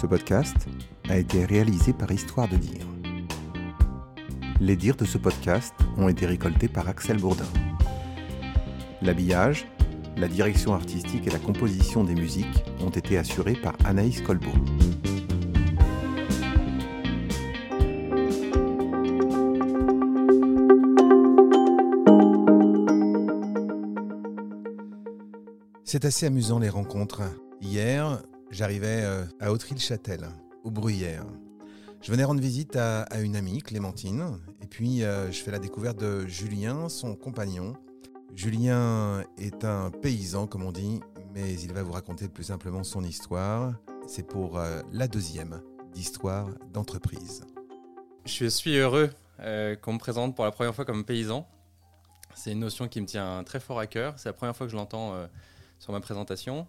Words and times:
Ce 0.00 0.06
podcast 0.06 0.54
a 1.08 1.18
été 1.18 1.44
réalisé 1.44 1.92
par 1.92 2.12
Histoire 2.12 2.46
de 2.46 2.54
dire. 2.54 2.86
Les 4.60 4.76
dires 4.76 4.94
de 4.94 5.04
ce 5.04 5.18
podcast 5.18 5.74
ont 5.96 6.08
été 6.08 6.24
récoltés 6.24 6.68
par 6.68 6.88
Axel 6.88 7.16
Bourdin. 7.16 7.48
L'habillage, 9.02 9.66
la 10.16 10.28
direction 10.28 10.72
artistique 10.72 11.26
et 11.26 11.30
la 11.30 11.40
composition 11.40 12.04
des 12.04 12.14
musiques 12.14 12.62
ont 12.80 12.90
été 12.90 13.18
assurés 13.18 13.56
par 13.56 13.74
Anaïs 13.84 14.20
Colbeau. 14.20 14.52
C'est 25.82 26.04
assez 26.04 26.26
amusant 26.26 26.60
les 26.60 26.68
rencontres. 26.68 27.22
Hier, 27.60 28.22
j'arrivais 28.50 29.02
euh, 29.02 29.24
à 29.40 29.52
Autry-le-Châtel, 29.52 30.28
au 30.64 30.70
Bruyère. 30.70 31.24
Je 32.00 32.10
venais 32.10 32.24
rendre 32.24 32.40
visite 32.40 32.76
à, 32.76 33.06
une 33.20 33.36
amie, 33.36 33.60
Clémentine, 33.60 34.38
et 34.62 34.66
puis 34.66 35.02
euh, 35.02 35.30
je 35.32 35.42
fais 35.42 35.50
la 35.50 35.58
découverte 35.58 35.98
de 35.98 36.26
Julien, 36.26 36.88
son 36.88 37.16
compagnon. 37.16 37.74
Julien 38.34 39.24
est 39.36 39.64
un 39.64 39.90
paysan, 39.90 40.46
comme 40.46 40.62
on 40.62 40.72
dit, 40.72 41.00
mais 41.34 41.54
il 41.54 41.72
va 41.72 41.82
vous 41.82 41.92
raconter 41.92 42.28
plus 42.28 42.44
simplement 42.44 42.84
son 42.84 43.02
histoire. 43.02 43.74
C'est 44.06 44.26
pour 44.26 44.58
euh, 44.58 44.80
la 44.92 45.08
deuxième 45.08 45.60
d'histoire 45.92 46.48
d'entreprise. 46.72 47.42
Je 48.24 48.46
suis 48.46 48.76
heureux 48.76 49.10
qu'on 49.82 49.92
me 49.92 49.98
présente 49.98 50.34
pour 50.34 50.44
la 50.44 50.50
première 50.50 50.74
fois 50.74 50.84
comme 50.84 51.04
paysan. 51.04 51.48
C'est 52.34 52.52
une 52.52 52.60
notion 52.60 52.88
qui 52.88 53.00
me 53.00 53.06
tient 53.06 53.42
très 53.44 53.60
fort 53.60 53.78
à 53.78 53.86
cœur. 53.86 54.14
C'est 54.16 54.28
la 54.28 54.32
première 54.32 54.54
fois 54.54 54.66
que 54.66 54.72
je 54.72 54.76
l'entends 54.76 55.14
sur 55.78 55.92
ma 55.92 56.00
présentation. 56.00 56.66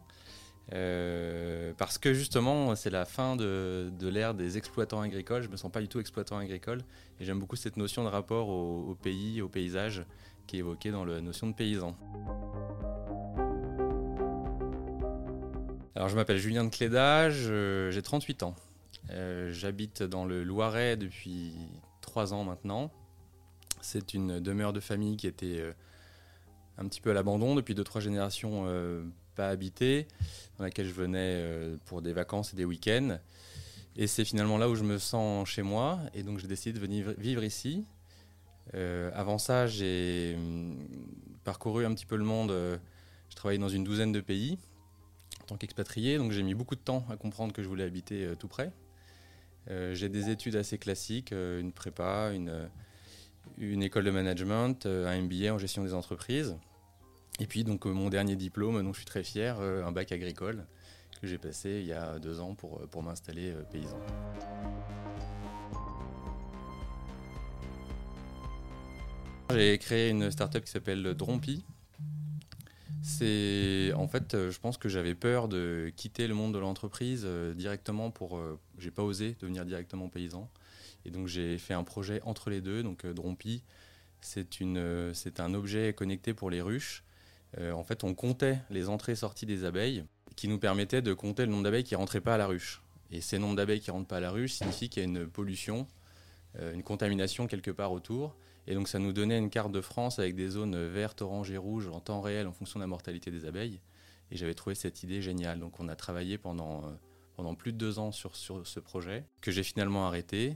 Euh, 0.73 1.73
parce 1.77 1.97
que 1.97 2.13
justement, 2.13 2.75
c'est 2.75 2.89
la 2.89 3.05
fin 3.05 3.35
de, 3.35 3.91
l'ère 4.01 4.33
des 4.33 4.57
exploitants 4.57 5.01
agricoles. 5.01 5.41
Je 5.41 5.47
ne 5.47 5.51
me 5.51 5.57
sens 5.57 5.71
pas 5.71 5.81
du 5.81 5.87
tout 5.87 5.99
exploitant 5.99 6.37
agricole. 6.37 6.81
Et 7.19 7.25
j'aime 7.25 7.39
beaucoup 7.39 7.55
cette 7.55 7.77
notion 7.77 8.03
de 8.03 8.09
rapport 8.09 8.49
au, 8.49 8.95
pays, 9.01 9.41
au 9.41 9.49
paysage, 9.49 10.03
qui 10.47 10.57
est 10.57 10.59
évoquée 10.59 10.91
dans 10.91 11.05
la 11.05 11.21
notion 11.21 11.47
de 11.47 11.53
paysan. 11.53 11.95
Alors, 15.95 16.07
je 16.07 16.15
m'appelle 16.15 16.37
Julien 16.37 16.63
de 16.63 16.69
Clédage, 16.69 17.51
j'ai 17.91 18.01
38 18.01 18.43
ans. 18.43 18.55
Euh, 19.11 19.51
j'habite 19.51 20.03
dans 20.03 20.23
le 20.23 20.43
Loiret 20.43 20.97
depuis 20.97 21.53
3 22.01 22.33
ans 22.33 22.43
maintenant. 22.43 22.91
C'est 23.81 24.13
une 24.13 24.39
demeure 24.39 24.71
de 24.71 24.79
famille 24.79 25.17
qui 25.17 25.25
était 25.25 25.59
euh, 25.59 25.73
un 26.77 26.87
petit 26.87 27.01
peu 27.01 27.09
à 27.09 27.13
l'abandon 27.13 27.55
depuis 27.55 27.73
2-3 27.73 28.01
générations 28.01 28.65
pas 29.39 29.47
habitée, 29.47 30.05
dans 30.57 30.65
laquelle 30.65 30.85
je 30.85 30.91
venais 30.91 31.35
euh, 31.37 31.77
pour 31.85 32.01
des 32.01 32.11
vacances 32.11 32.51
et 32.53 32.57
des 32.57 32.65
week-ends. 32.65 33.17
Et 33.95 34.05
c'est 34.05 34.25
finalement 34.25 34.57
là 34.57 34.67
où 34.67 34.75
je 34.75 34.83
me 34.83 34.97
sens 34.97 35.47
chez 35.47 35.61
moi, 35.61 36.01
et 36.13 36.23
donc 36.23 36.39
j'ai 36.39 36.47
décidé 36.47 36.73
de 36.73 36.79
venir 36.79 37.13
vivre 37.17 37.41
ici. 37.45 37.85
Euh, 38.73 39.09
avant 39.13 39.37
ça, 39.37 39.65
j'ai 39.65 40.35
hum, 40.35 40.75
parcouru 41.45 41.85
un 41.85 41.93
petit 41.93 42.05
peu 42.05 42.17
le 42.17 42.25
monde. 42.25 42.51
Euh, 42.51 42.77
je 43.29 43.35
travaillais 43.37 43.61
dans 43.61 43.69
une 43.69 43.85
douzaine 43.85 44.11
de 44.11 44.19
pays 44.19 44.57
en 45.43 45.45
tant 45.45 45.55
qu'expatrié, 45.55 46.17
donc 46.17 46.33
j'ai 46.33 46.43
mis 46.43 46.53
beaucoup 46.53 46.75
de 46.75 46.81
temps 46.81 47.05
à 47.09 47.15
comprendre 47.15 47.53
que 47.53 47.63
je 47.63 47.69
voulais 47.69 47.85
habiter 47.85 48.33
tout 48.39 48.49
près. 48.49 48.73
j'ai 49.67 50.09
des 50.09 50.29
études 50.29 50.57
assez 50.57 50.77
classiques, 50.77 51.31
une 51.31 51.71
prépa, 51.71 52.31
une, 52.33 52.69
une 53.57 53.83
école 53.83 54.03
de 54.03 54.11
management, 54.11 54.85
un 54.85 55.21
MBA 55.21 55.53
en 55.53 55.57
gestion 55.57 55.83
des 55.83 55.93
entreprises. 55.93 56.57
Et 57.39 57.47
puis 57.47 57.63
donc 57.63 57.87
euh, 57.87 57.91
mon 57.91 58.09
dernier 58.09 58.35
diplôme, 58.35 58.83
dont 58.83 58.91
je 58.91 58.97
suis 58.97 59.05
très 59.05 59.23
fier, 59.23 59.57
euh, 59.59 59.85
un 59.85 59.91
bac 59.91 60.11
agricole 60.11 60.65
que 61.21 61.27
j'ai 61.27 61.37
passé 61.37 61.79
il 61.81 61.87
y 61.87 61.93
a 61.93 62.19
deux 62.19 62.39
ans 62.39 62.53
pour, 62.53 62.79
euh, 62.79 62.87
pour 62.87 63.01
m'installer 63.01 63.53
paysan. 63.71 63.97
J'ai 69.51 69.77
créé 69.77 70.09
une 70.09 70.29
startup 70.31 70.63
qui 70.63 70.71
s'appelle 70.71 71.15
Drompi. 71.15 71.63
C'est 73.01 73.91
en 73.95 74.07
fait, 74.07 74.49
je 74.49 74.59
pense 74.59 74.77
que 74.77 74.89
j'avais 74.89 75.15
peur 75.15 75.47
de 75.47 75.91
quitter 75.95 76.27
le 76.27 76.35
monde 76.35 76.53
de 76.53 76.59
l'entreprise 76.59 77.25
directement 77.55 78.11
pour. 78.11 78.39
j'ai 78.77 78.91
pas 78.91 79.01
osé 79.01 79.35
devenir 79.39 79.65
directement 79.65 80.09
paysan, 80.09 80.47
et 81.05 81.09
donc 81.09 81.27
j'ai 81.27 81.57
fait 81.57 81.73
un 81.73 81.83
projet 81.83 82.21
entre 82.23 82.51
les 82.51 82.61
deux. 82.61 82.83
Donc 82.83 83.07
Drompi, 83.07 83.63
c'est 84.21 85.39
un 85.39 85.53
objet 85.55 85.93
connecté 85.93 86.35
pour 86.35 86.51
les 86.51 86.61
ruches 86.61 87.03
euh, 87.57 87.71
en 87.71 87.83
fait, 87.83 88.03
on 88.03 88.13
comptait 88.13 88.59
les 88.69 88.89
entrées-sorties 88.89 89.45
des 89.45 89.65
abeilles, 89.65 90.05
qui 90.35 90.47
nous 90.47 90.59
permettait 90.59 91.01
de 91.01 91.13
compter 91.13 91.45
le 91.45 91.51
nombre 91.51 91.63
d'abeilles 91.63 91.83
qui 91.83 91.95
ne 91.95 91.99
rentraient 91.99 92.21
pas 92.21 92.35
à 92.35 92.37
la 92.37 92.47
ruche. 92.47 92.81
Et 93.11 93.19
ces 93.21 93.39
nombres 93.39 93.55
d'abeilles 93.55 93.81
qui 93.81 93.89
ne 93.89 93.95
rentrent 93.95 94.07
pas 94.07 94.17
à 94.17 94.21
la 94.21 94.31
ruche 94.31 94.53
signifie 94.53 94.87
qu'il 94.87 95.03
y 95.03 95.05
a 95.05 95.09
une 95.09 95.27
pollution, 95.27 95.85
euh, 96.59 96.73
une 96.73 96.83
contamination 96.83 97.47
quelque 97.47 97.71
part 97.71 97.91
autour. 97.91 98.37
Et 98.67 98.75
donc 98.75 98.87
ça 98.87 98.99
nous 98.99 99.11
donnait 99.11 99.37
une 99.37 99.49
carte 99.49 99.71
de 99.71 99.81
France 99.81 100.17
avec 100.19 100.35
des 100.35 100.47
zones 100.47 100.87
vertes, 100.87 101.21
oranges 101.21 101.51
et 101.51 101.57
rouges 101.57 101.87
en 101.87 101.99
temps 101.99 102.21
réel 102.21 102.47
en 102.47 102.53
fonction 102.53 102.79
de 102.79 102.83
la 102.83 102.87
mortalité 102.87 103.31
des 103.31 103.45
abeilles. 103.45 103.81
Et 104.31 104.37
j'avais 104.37 104.53
trouvé 104.53 104.75
cette 104.75 105.03
idée 105.03 105.21
géniale. 105.21 105.59
Donc 105.59 105.79
on 105.79 105.89
a 105.89 105.95
travaillé 105.95 106.37
pendant, 106.37 106.85
euh, 106.85 106.91
pendant 107.35 107.55
plus 107.55 107.73
de 107.73 107.77
deux 107.77 107.99
ans 107.99 108.13
sur, 108.13 108.35
sur 108.35 108.65
ce 108.65 108.79
projet, 108.79 109.25
que 109.41 109.51
j'ai 109.51 109.63
finalement 109.63 110.07
arrêté. 110.07 110.55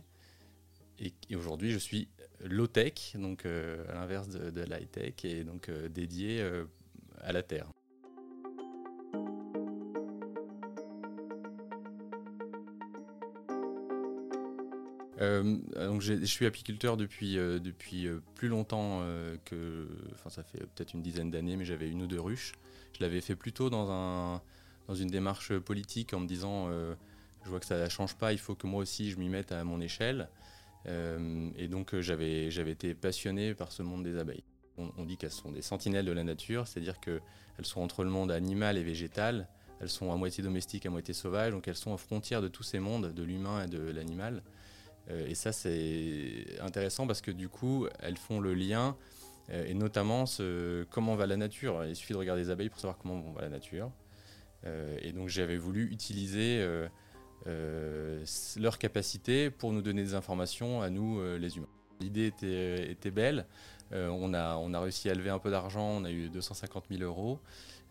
Et, 1.00 1.36
aujourd'hui, 1.36 1.72
je 1.72 1.80
suis 1.80 2.08
low-tech, 2.40 3.16
donc 3.16 3.46
à 3.46 3.94
l'inverse 3.96 4.30
de, 4.30 4.52
de 4.52 4.62
l'high-tech, 4.62 5.26
et 5.26 5.44
donc 5.44 5.72
dédié 5.90 6.40
à 7.22 7.32
la 7.32 7.44
terre. 7.44 7.68
Euh, 15.24 15.58
donc 15.88 16.02
je 16.02 16.26
suis 16.26 16.46
apiculteur 16.46 16.98
depuis, 16.98 17.38
euh, 17.38 17.60
depuis 17.60 18.08
euh, 18.08 18.20
plus 18.36 18.48
longtemps 18.48 19.02
que. 19.46 19.88
Enfin, 20.14 20.30
ça 20.30 20.44
fait 20.44 20.60
peut-être 20.60 20.94
une 20.94 21.02
dizaine 21.02 21.32
d'années, 21.32 21.58
mais 21.58 21.66
j'avais 21.66 21.90
une 21.90 22.02
ou 22.04 22.08
deux 22.08 22.20
ruches. 22.20 22.54
Je 22.98 23.04
l'avais 23.04 23.22
fait 23.22 23.36
plutôt 23.36 23.70
dans, 23.70 23.90
un, 23.92 24.42
dans 24.88 24.96
une 24.96 25.10
démarche 25.10 25.58
politique 25.60 26.14
en 26.14 26.20
me 26.20 26.28
disant 26.28 26.70
je 27.44 27.50
vois 27.50 27.60
que 27.60 27.66
ça 27.66 27.84
ne 27.84 27.90
change 27.90 28.16
pas, 28.16 28.32
il 28.34 28.40
faut 28.40 28.56
que 28.56 28.68
moi 28.68 28.82
aussi 28.82 29.10
je 29.10 29.18
m'y 29.18 29.30
mette 29.30 29.52
à 29.52 29.64
mon 29.64 29.82
échelle. 29.82 30.30
et 30.86 31.68
donc 31.68 32.00
j'avais 32.00 32.48
été 32.48 32.94
passionné 32.94 33.56
par 33.56 33.72
ce 33.72 33.82
monde 33.82 34.04
des 34.04 34.18
abeilles. 34.18 34.44
On, 34.78 35.06
dit 35.06 35.18
qu'elles 35.18 35.32
sont 35.32 35.52
des 35.52 35.62
sentinelles 35.62 36.06
de 36.06 36.12
la 36.12 36.24
nature, 36.24 36.68
c'est-à-dire 36.68 37.00
qu'elles 37.00 37.22
sont 37.62 37.82
entre 37.82 38.04
le 38.04 38.10
monde 38.10 38.32
animal 38.32 38.78
et 38.78 38.84
végétal, 38.84 39.48
elles 39.80 39.90
sont 39.90 40.12
à 40.12 40.16
moitié 40.16 40.44
domestiques, 40.44 40.86
à 40.86 40.90
moitié 40.90 41.14
sauvages, 41.14 41.52
donc 41.52 41.68
elles 41.68 41.76
sont 41.76 41.92
aux 41.92 41.98
frontières 41.98 42.42
de 42.42 42.48
tous 42.48 42.64
ces 42.64 42.80
mondes, 42.80 43.14
de 43.14 43.24
l'humain 43.24 43.66
et 43.66 43.68
de 43.68 43.80
l'animal. 43.80 44.42
Euh, 45.10 45.28
et 45.28 45.36
ça, 45.36 45.52
c'est 45.52 46.46
intéressant 46.62 47.08
parce 47.08 47.22
que 47.22 47.32
du 47.32 47.50
coup, 47.50 47.88
elles 48.00 48.18
font 48.18 48.40
le 48.40 48.54
lien, 48.54 48.96
euh, 49.50 49.66
et 49.68 49.74
notamment 49.74 50.26
comment 50.90 51.16
va 51.16 51.28
la 51.28 51.38
nature. 51.38 51.84
Il 51.86 51.96
suffit 51.96 52.14
de 52.14 52.18
regarder 52.18 52.44
les 52.44 52.50
abeilles 52.50 52.70
pour 52.70 52.80
savoir 52.80 52.98
comment 52.98 53.20
va 53.32 53.42
la 53.42 53.50
nature. 53.50 53.92
Euh, 54.66 54.98
et 55.02 55.12
donc 55.12 55.28
j'avais 55.28 55.58
voulu 55.58 55.92
utiliser 55.92 56.66
leur 57.46 58.78
capacité 58.78 59.50
pour 59.50 59.74
nous 59.74 59.82
donner 59.82 60.04
des 60.04 60.16
informations 60.16 60.82
à 60.82 60.90
nous, 60.90 61.22
les 61.38 61.58
humains. 61.58 61.68
L'idée 62.00 62.28
était, 62.28 63.12
belle. 63.12 63.46
Euh, 63.92 64.08
on, 64.10 64.34
a, 64.34 64.80
réussi 64.80 65.10
à 65.10 65.14
lever 65.14 65.30
un 65.30 65.40
peu 65.40 65.52
d'argent, 65.52 65.84
on 65.84 66.04
a 66.04 66.12
eu 66.12 66.30
250 66.30 66.86
000 66.90 67.04
euros. 67.04 67.40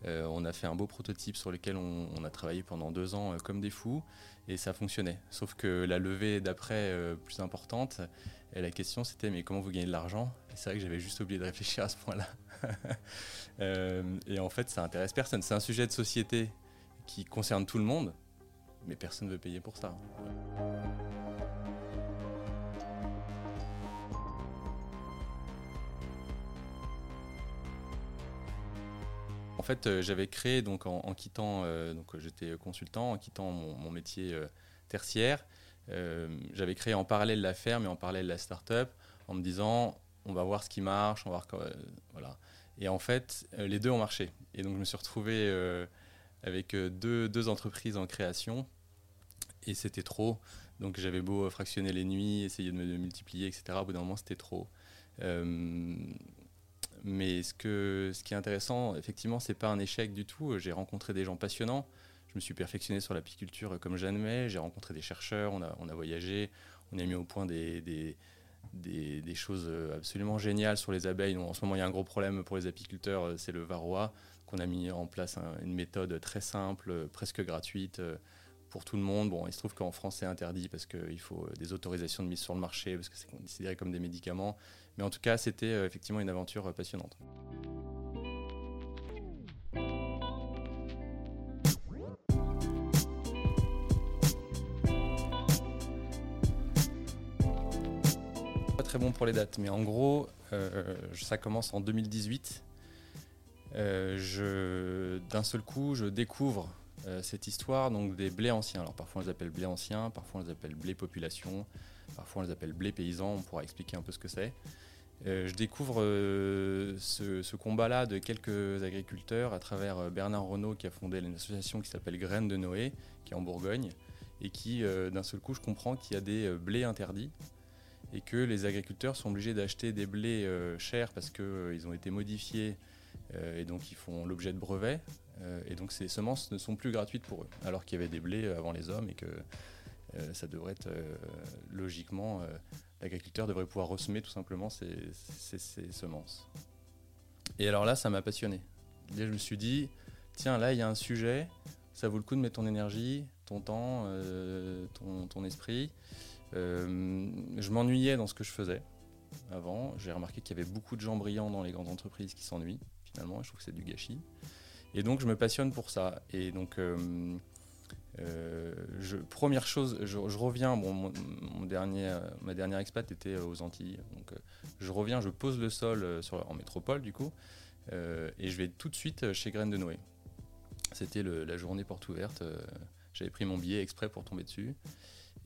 Euh, 0.04 0.26
on 0.30 0.44
a 0.44 0.52
fait 0.52 0.66
un 0.66 0.74
beau 0.74 0.86
prototype 0.86 1.36
sur 1.36 1.52
lequel 1.52 1.76
on, 1.76 2.24
a 2.24 2.30
travaillé 2.30 2.64
pendant 2.64 2.90
deux 2.90 3.14
ans 3.14 3.32
euh, 3.34 3.36
comme 3.36 3.60
des 3.60 3.70
fous 3.70 4.02
et 4.48 4.56
ça 4.56 4.72
fonctionnait. 4.72 5.18
Sauf 5.30 5.54
que 5.54 5.84
la 5.84 6.00
levée 6.00 6.40
d'après 6.40 6.92
plus 7.24 7.38
importante, 7.38 8.00
et 8.54 8.60
la 8.60 8.72
question 8.72 9.04
c'était 9.04 9.30
mais 9.30 9.44
comment 9.44 9.60
vous 9.60 9.70
gagnez 9.70 9.86
de 9.86 9.92
l'argent? 9.92 10.34
C'est 10.56 10.70
vrai 10.70 10.78
que 10.78 10.84
j'avais 10.84 10.98
juste 10.98 11.20
oublié 11.20 11.38
de 11.38 11.44
réfléchir 11.44 11.84
à 11.84 11.88
ce 11.88 11.96
point-là. 11.98 12.26
et 14.26 14.40
en 14.40 14.50
fait 14.50 14.68
ça 14.68 14.82
intéresse 14.82 15.12
personne. 15.12 15.42
C'est 15.42 15.54
un 15.54 15.60
sujet 15.60 15.86
de 15.86 15.92
société 15.92 16.50
qui 17.06 17.24
concerne 17.24 17.64
tout 17.64 17.78
le 17.78 17.84
monde, 17.84 18.12
mais 18.88 18.96
personne 18.96 19.28
ne 19.28 19.32
veut 19.32 19.38
payer 19.38 19.60
pour 19.60 19.76
ça. 19.76 19.96
En 29.62 29.64
fait, 29.64 29.86
euh, 29.86 30.02
j'avais 30.02 30.26
créé 30.26 30.60
donc 30.60 30.86
en, 30.86 31.14
quittant, 31.14 31.62
euh, 31.64 31.94
donc 31.94 32.18
j'étais 32.18 32.56
consultant, 32.58 33.12
en 33.12 33.16
quittant 33.16 33.52
mon, 33.52 33.92
métier 33.92 34.34
euh, 34.34 34.48
tertiaire, 34.88 35.46
j'avais 36.52 36.74
créé 36.74 36.94
en 36.94 37.04
parallèle 37.04 37.40
la 37.40 37.54
ferme 37.54 37.84
et 37.84 37.86
en 37.86 37.94
parallèle 37.94 38.26
la 38.26 38.38
start-up, 38.38 38.92
en 39.28 39.34
me 39.34 39.40
disant 39.40 39.96
on 40.24 40.32
va 40.32 40.42
voir 40.42 40.64
ce 40.64 40.68
qui 40.68 40.80
marche, 40.80 41.24
on 41.28 41.30
va 41.30 41.44
voir 41.48 41.64
voilà. 42.10 42.36
Et 42.78 42.88
en 42.88 42.98
fait, 42.98 43.46
les 43.56 43.78
deux 43.78 43.90
ont 43.90 43.98
marché. 43.98 44.32
Et 44.52 44.62
donc 44.62 44.72
je 44.72 44.78
me 44.78 44.84
suis 44.84 44.96
retrouvé 44.96 45.48
avec 46.42 46.74
deux, 46.74 47.28
deux, 47.28 47.48
entreprises 47.48 47.96
en 47.96 48.08
création 48.08 48.66
et 49.68 49.74
c'était 49.74 50.02
trop. 50.02 50.40
Donc 50.80 50.98
j'avais 50.98 51.22
beau 51.22 51.48
fractionner 51.50 51.92
les 51.92 52.04
nuits, 52.04 52.42
essayer 52.42 52.72
de 52.72 52.76
me 52.76 52.84
multiplier, 52.96 53.46
etc. 53.46 53.78
Au 53.80 53.84
bout 53.84 53.92
d'un 53.92 54.00
moment, 54.00 54.16
c'était 54.16 54.34
trop. 54.34 54.68
Mais 57.04 57.42
ce, 57.42 57.52
qui 58.22 58.34
est 58.34 58.36
intéressant, 58.36 58.94
effectivement, 58.96 59.40
c'est 59.40 59.54
pas 59.54 59.68
un 59.68 59.78
échec 59.78 60.12
du 60.14 60.24
tout. 60.24 60.58
J'ai 60.58 60.72
rencontré 60.72 61.12
des 61.12 61.24
gens 61.24 61.36
passionnants. 61.36 61.86
je 62.28 62.34
me 62.36 62.40
suis 62.40 62.54
perfectionné 62.54 63.00
sur 63.00 63.14
l'apiculture 63.14 63.78
comme 63.80 63.96
jamais. 63.96 64.48
J'ai 64.48 64.58
rencontré 64.58 64.94
des 64.94 65.02
chercheurs, 65.02 65.52
on 65.52 65.62
a, 65.62 65.94
voyagé, 65.94 66.50
on 66.92 66.98
a 66.98 67.04
mis 67.04 67.14
au 67.14 67.24
point 67.24 67.46
des, 67.46 67.80
des, 67.80 68.16
des, 68.74 69.34
choses 69.34 69.70
absolument 69.94 70.38
géniales 70.38 70.76
sur 70.76 70.92
les 70.92 71.06
abeilles. 71.06 71.36
en 71.36 71.54
ce 71.54 71.64
moment, 71.64 71.74
il 71.74 71.78
y 71.78 71.82
a 71.82 71.86
un 71.86 71.90
gros 71.90 72.04
problème 72.04 72.44
pour 72.44 72.56
les 72.56 72.66
apiculteurs, 72.66 73.38
c'est 73.38 73.52
le 73.52 73.62
varroa. 73.62 74.12
qu'on 74.46 74.58
a 74.58 74.66
mis 74.66 74.90
en 74.90 75.06
place 75.06 75.38
une 75.62 75.74
méthode 75.74 76.20
très 76.20 76.40
simple, 76.40 77.08
presque 77.08 77.44
gratuite 77.44 78.00
pour 78.72 78.86
tout 78.86 78.96
le 78.96 79.02
monde. 79.02 79.28
Bon, 79.28 79.46
il 79.46 79.52
se 79.52 79.58
trouve 79.58 79.74
qu'en 79.74 79.92
France, 79.92 80.16
c'est 80.20 80.26
interdit 80.26 80.66
parce 80.66 80.86
qu'il 80.86 81.20
faut 81.20 81.46
des 81.58 81.74
autorisations 81.74 82.22
de 82.22 82.28
mise 82.28 82.40
sur 82.40 82.54
le 82.54 82.60
marché, 82.60 82.96
parce 82.96 83.10
que 83.10 83.16
c'est 83.18 83.30
considéré 83.30 83.76
comme 83.76 83.92
des 83.92 84.00
médicaments. 84.00 84.56
Mais 84.96 85.04
en 85.04 85.10
tout 85.10 85.20
cas, 85.20 85.36
c'était 85.36 85.66
euh, 85.66 85.84
effectivement 85.84 86.20
une 86.20 86.30
aventure 86.30 86.66
euh, 86.66 86.72
passionnante. 86.72 87.18
Pas 98.78 98.82
très 98.82 98.98
bon 98.98 99.12
pour 99.12 99.26
les 99.26 99.34
dates, 99.34 99.58
mais 99.58 99.68
en 99.68 99.82
gros, 99.82 100.28
euh, 100.54 100.96
ça 101.12 101.36
commence 101.36 101.74
en 101.74 101.80
2018. 101.80 102.64
D'un 103.74 105.42
seul 105.42 105.60
coup, 105.60 105.94
je 105.94 106.06
découvre 106.06 106.70
cette 107.22 107.46
histoire 107.46 107.90
donc 107.90 108.16
des 108.16 108.30
blés 108.30 108.50
anciens. 108.50 108.82
Alors 108.82 108.94
parfois 108.94 109.22
on 109.22 109.24
les 109.24 109.30
appelle 109.30 109.50
blés 109.50 109.66
anciens, 109.66 110.10
parfois 110.10 110.40
on 110.40 110.44
les 110.44 110.50
appelle 110.50 110.74
blés 110.74 110.94
population, 110.94 111.66
parfois 112.16 112.42
on 112.42 112.46
les 112.46 112.52
appelle 112.52 112.72
blés 112.72 112.92
paysans. 112.92 113.34
On 113.34 113.42
pourra 113.42 113.62
expliquer 113.62 113.96
un 113.96 114.02
peu 114.02 114.12
ce 114.12 114.18
que 114.18 114.28
c'est. 114.28 114.52
Euh, 115.26 115.46
je 115.46 115.54
découvre 115.54 116.02
euh, 116.02 116.96
ce, 116.98 117.54
combat-là 117.54 118.06
de 118.06 118.18
quelques 118.18 118.82
agriculteurs 118.82 119.52
à 119.52 119.60
travers 119.60 119.98
euh, 119.98 120.10
Bernard 120.10 120.44
Renault 120.44 120.74
qui 120.74 120.88
a 120.88 120.90
fondé 120.90 121.20
une 121.20 121.34
association 121.34 121.80
qui 121.80 121.88
s'appelle 121.88 122.18
Graines 122.18 122.48
de 122.48 122.56
Noé, 122.56 122.92
qui 123.24 123.32
est 123.32 123.36
en 123.36 123.40
Bourgogne, 123.40 123.90
et 124.40 124.50
qui, 124.50 124.82
d'un 124.82 125.22
seul 125.22 125.38
coup, 125.38 125.54
je 125.54 125.60
comprends 125.60 125.94
qu'il 125.94 126.14
y 126.14 126.16
a 126.16 126.20
des 126.20 126.50
blés 126.50 126.82
interdits 126.82 127.30
et 128.12 128.20
que 128.20 128.36
les 128.36 128.64
agriculteurs 128.64 129.14
sont 129.14 129.30
obligés 129.30 129.54
d'acheter 129.54 129.92
des 129.92 130.04
blés 130.04 130.44
chers 130.78 131.12
parce 131.12 131.30
qu'ils 131.30 131.86
ont 131.86 131.92
été 131.92 132.10
modifiés 132.10 132.76
et 133.56 133.64
donc 133.64 133.92
ils 133.92 133.94
font 133.94 134.26
l'objet 134.26 134.52
de 134.52 134.58
brevets. 134.58 135.00
Et 135.66 135.74
donc 135.74 135.92
ces 135.92 136.08
semences 136.08 136.50
ne 136.52 136.58
sont 136.58 136.76
plus 136.76 136.92
gratuites 136.92 137.24
pour 137.24 137.42
eux, 137.42 137.48
alors 137.64 137.84
qu'il 137.84 137.98
y 137.98 138.02
avait 138.02 138.10
des 138.10 138.20
blés 138.20 138.46
avant 138.46 138.72
les 138.72 138.90
hommes 138.90 139.08
et 139.08 139.14
que 139.14 139.26
ça 140.32 140.46
devrait 140.46 140.72
être 140.72 140.88
logiquement 141.72 142.42
l'agriculteur 143.02 143.46
devrait 143.46 143.66
pouvoir 143.66 143.88
ressemer 143.88 144.22
tout 144.22 144.30
simplement 144.30 144.70
ses, 144.70 144.96
semences. 145.90 146.48
Et 147.58 147.68
alors 147.68 147.84
là, 147.84 147.96
ça 147.96 148.08
m'a 148.08 148.22
passionné. 148.22 148.60
je 149.14 149.24
me 149.24 149.36
suis 149.36 149.58
dit, 149.58 149.88
tiens, 150.34 150.56
là, 150.56 150.72
il 150.72 150.78
y 150.78 150.82
a 150.82 150.88
un 150.88 150.94
sujet, 150.94 151.48
ça 151.92 152.08
vaut 152.08 152.16
le 152.16 152.22
coup 152.22 152.36
de 152.36 152.40
mettre 152.40 152.54
ton 152.54 152.66
énergie, 152.66 153.26
ton 153.44 153.60
temps, 153.60 154.04
euh, 154.06 154.86
ton, 155.28 155.44
esprit. 155.44 155.90
Euh, 156.54 157.30
je 157.58 157.70
m'ennuyais 157.70 158.16
dans 158.16 158.26
ce 158.26 158.34
que 158.34 158.44
je 158.44 158.52
faisais 158.52 158.82
avant. 159.50 159.94
J'ai 159.98 160.12
remarqué 160.12 160.40
qu'il 160.40 160.56
y 160.56 160.60
avait 160.60 160.70
beaucoup 160.70 160.96
de 160.96 161.00
gens 161.00 161.16
brillants 161.16 161.50
dans 161.50 161.62
les 161.62 161.72
grandes 161.72 161.88
entreprises 161.88 162.34
qui 162.34 162.44
s'ennuient, 162.44 162.80
finalement. 163.12 163.42
Je 163.42 163.48
trouve 163.48 163.58
que 163.58 163.64
c'est 163.64 163.74
du 163.74 163.82
gâchis. 163.82 164.20
Et 164.94 165.02
donc, 165.02 165.20
je 165.20 165.26
me 165.26 165.36
passionne 165.36 165.72
pour 165.72 165.90
ça. 165.90 166.22
Et 166.32 166.50
donc, 166.50 166.78
euh, 166.78 166.96
euh, 168.20 168.74
je, 169.00 169.16
première 169.16 169.66
chose, 169.66 169.98
je, 170.02 170.18
reviens, 170.18 170.76
bon, 170.76 170.92
mon, 170.92 171.64
dernier, 171.64 172.08
euh, 172.08 172.20
ma 172.42 172.54
dernière 172.54 172.78
expat 172.78 173.10
était 173.10 173.36
aux 173.36 173.62
Antilles, 173.62 173.98
donc 174.14 174.32
je 174.80 174.92
reviens, 174.92 175.20
je 175.20 175.30
pose 175.30 175.58
le 175.58 175.70
sol 175.70 176.04
en 176.30 176.54
métropole 176.54 177.00
du 177.00 177.12
coup, 177.12 177.32
et 177.90 178.48
je 178.48 178.56
vais 178.56 178.68
tout 178.68 178.90
de 178.90 178.94
suite 178.94 179.32
chez 179.32 179.50
Graines 179.50 179.70
de 179.70 179.78
Noé. 179.78 179.98
C'était 180.92 181.22
la 181.22 181.56
journée 181.56 181.84
porte 181.84 182.06
ouverte, 182.10 182.42
j'avais 183.14 183.30
pris 183.30 183.46
mon 183.46 183.56
billet 183.56 183.80
exprès 183.80 184.10
pour 184.10 184.24
tomber 184.24 184.42
dessus, 184.42 184.74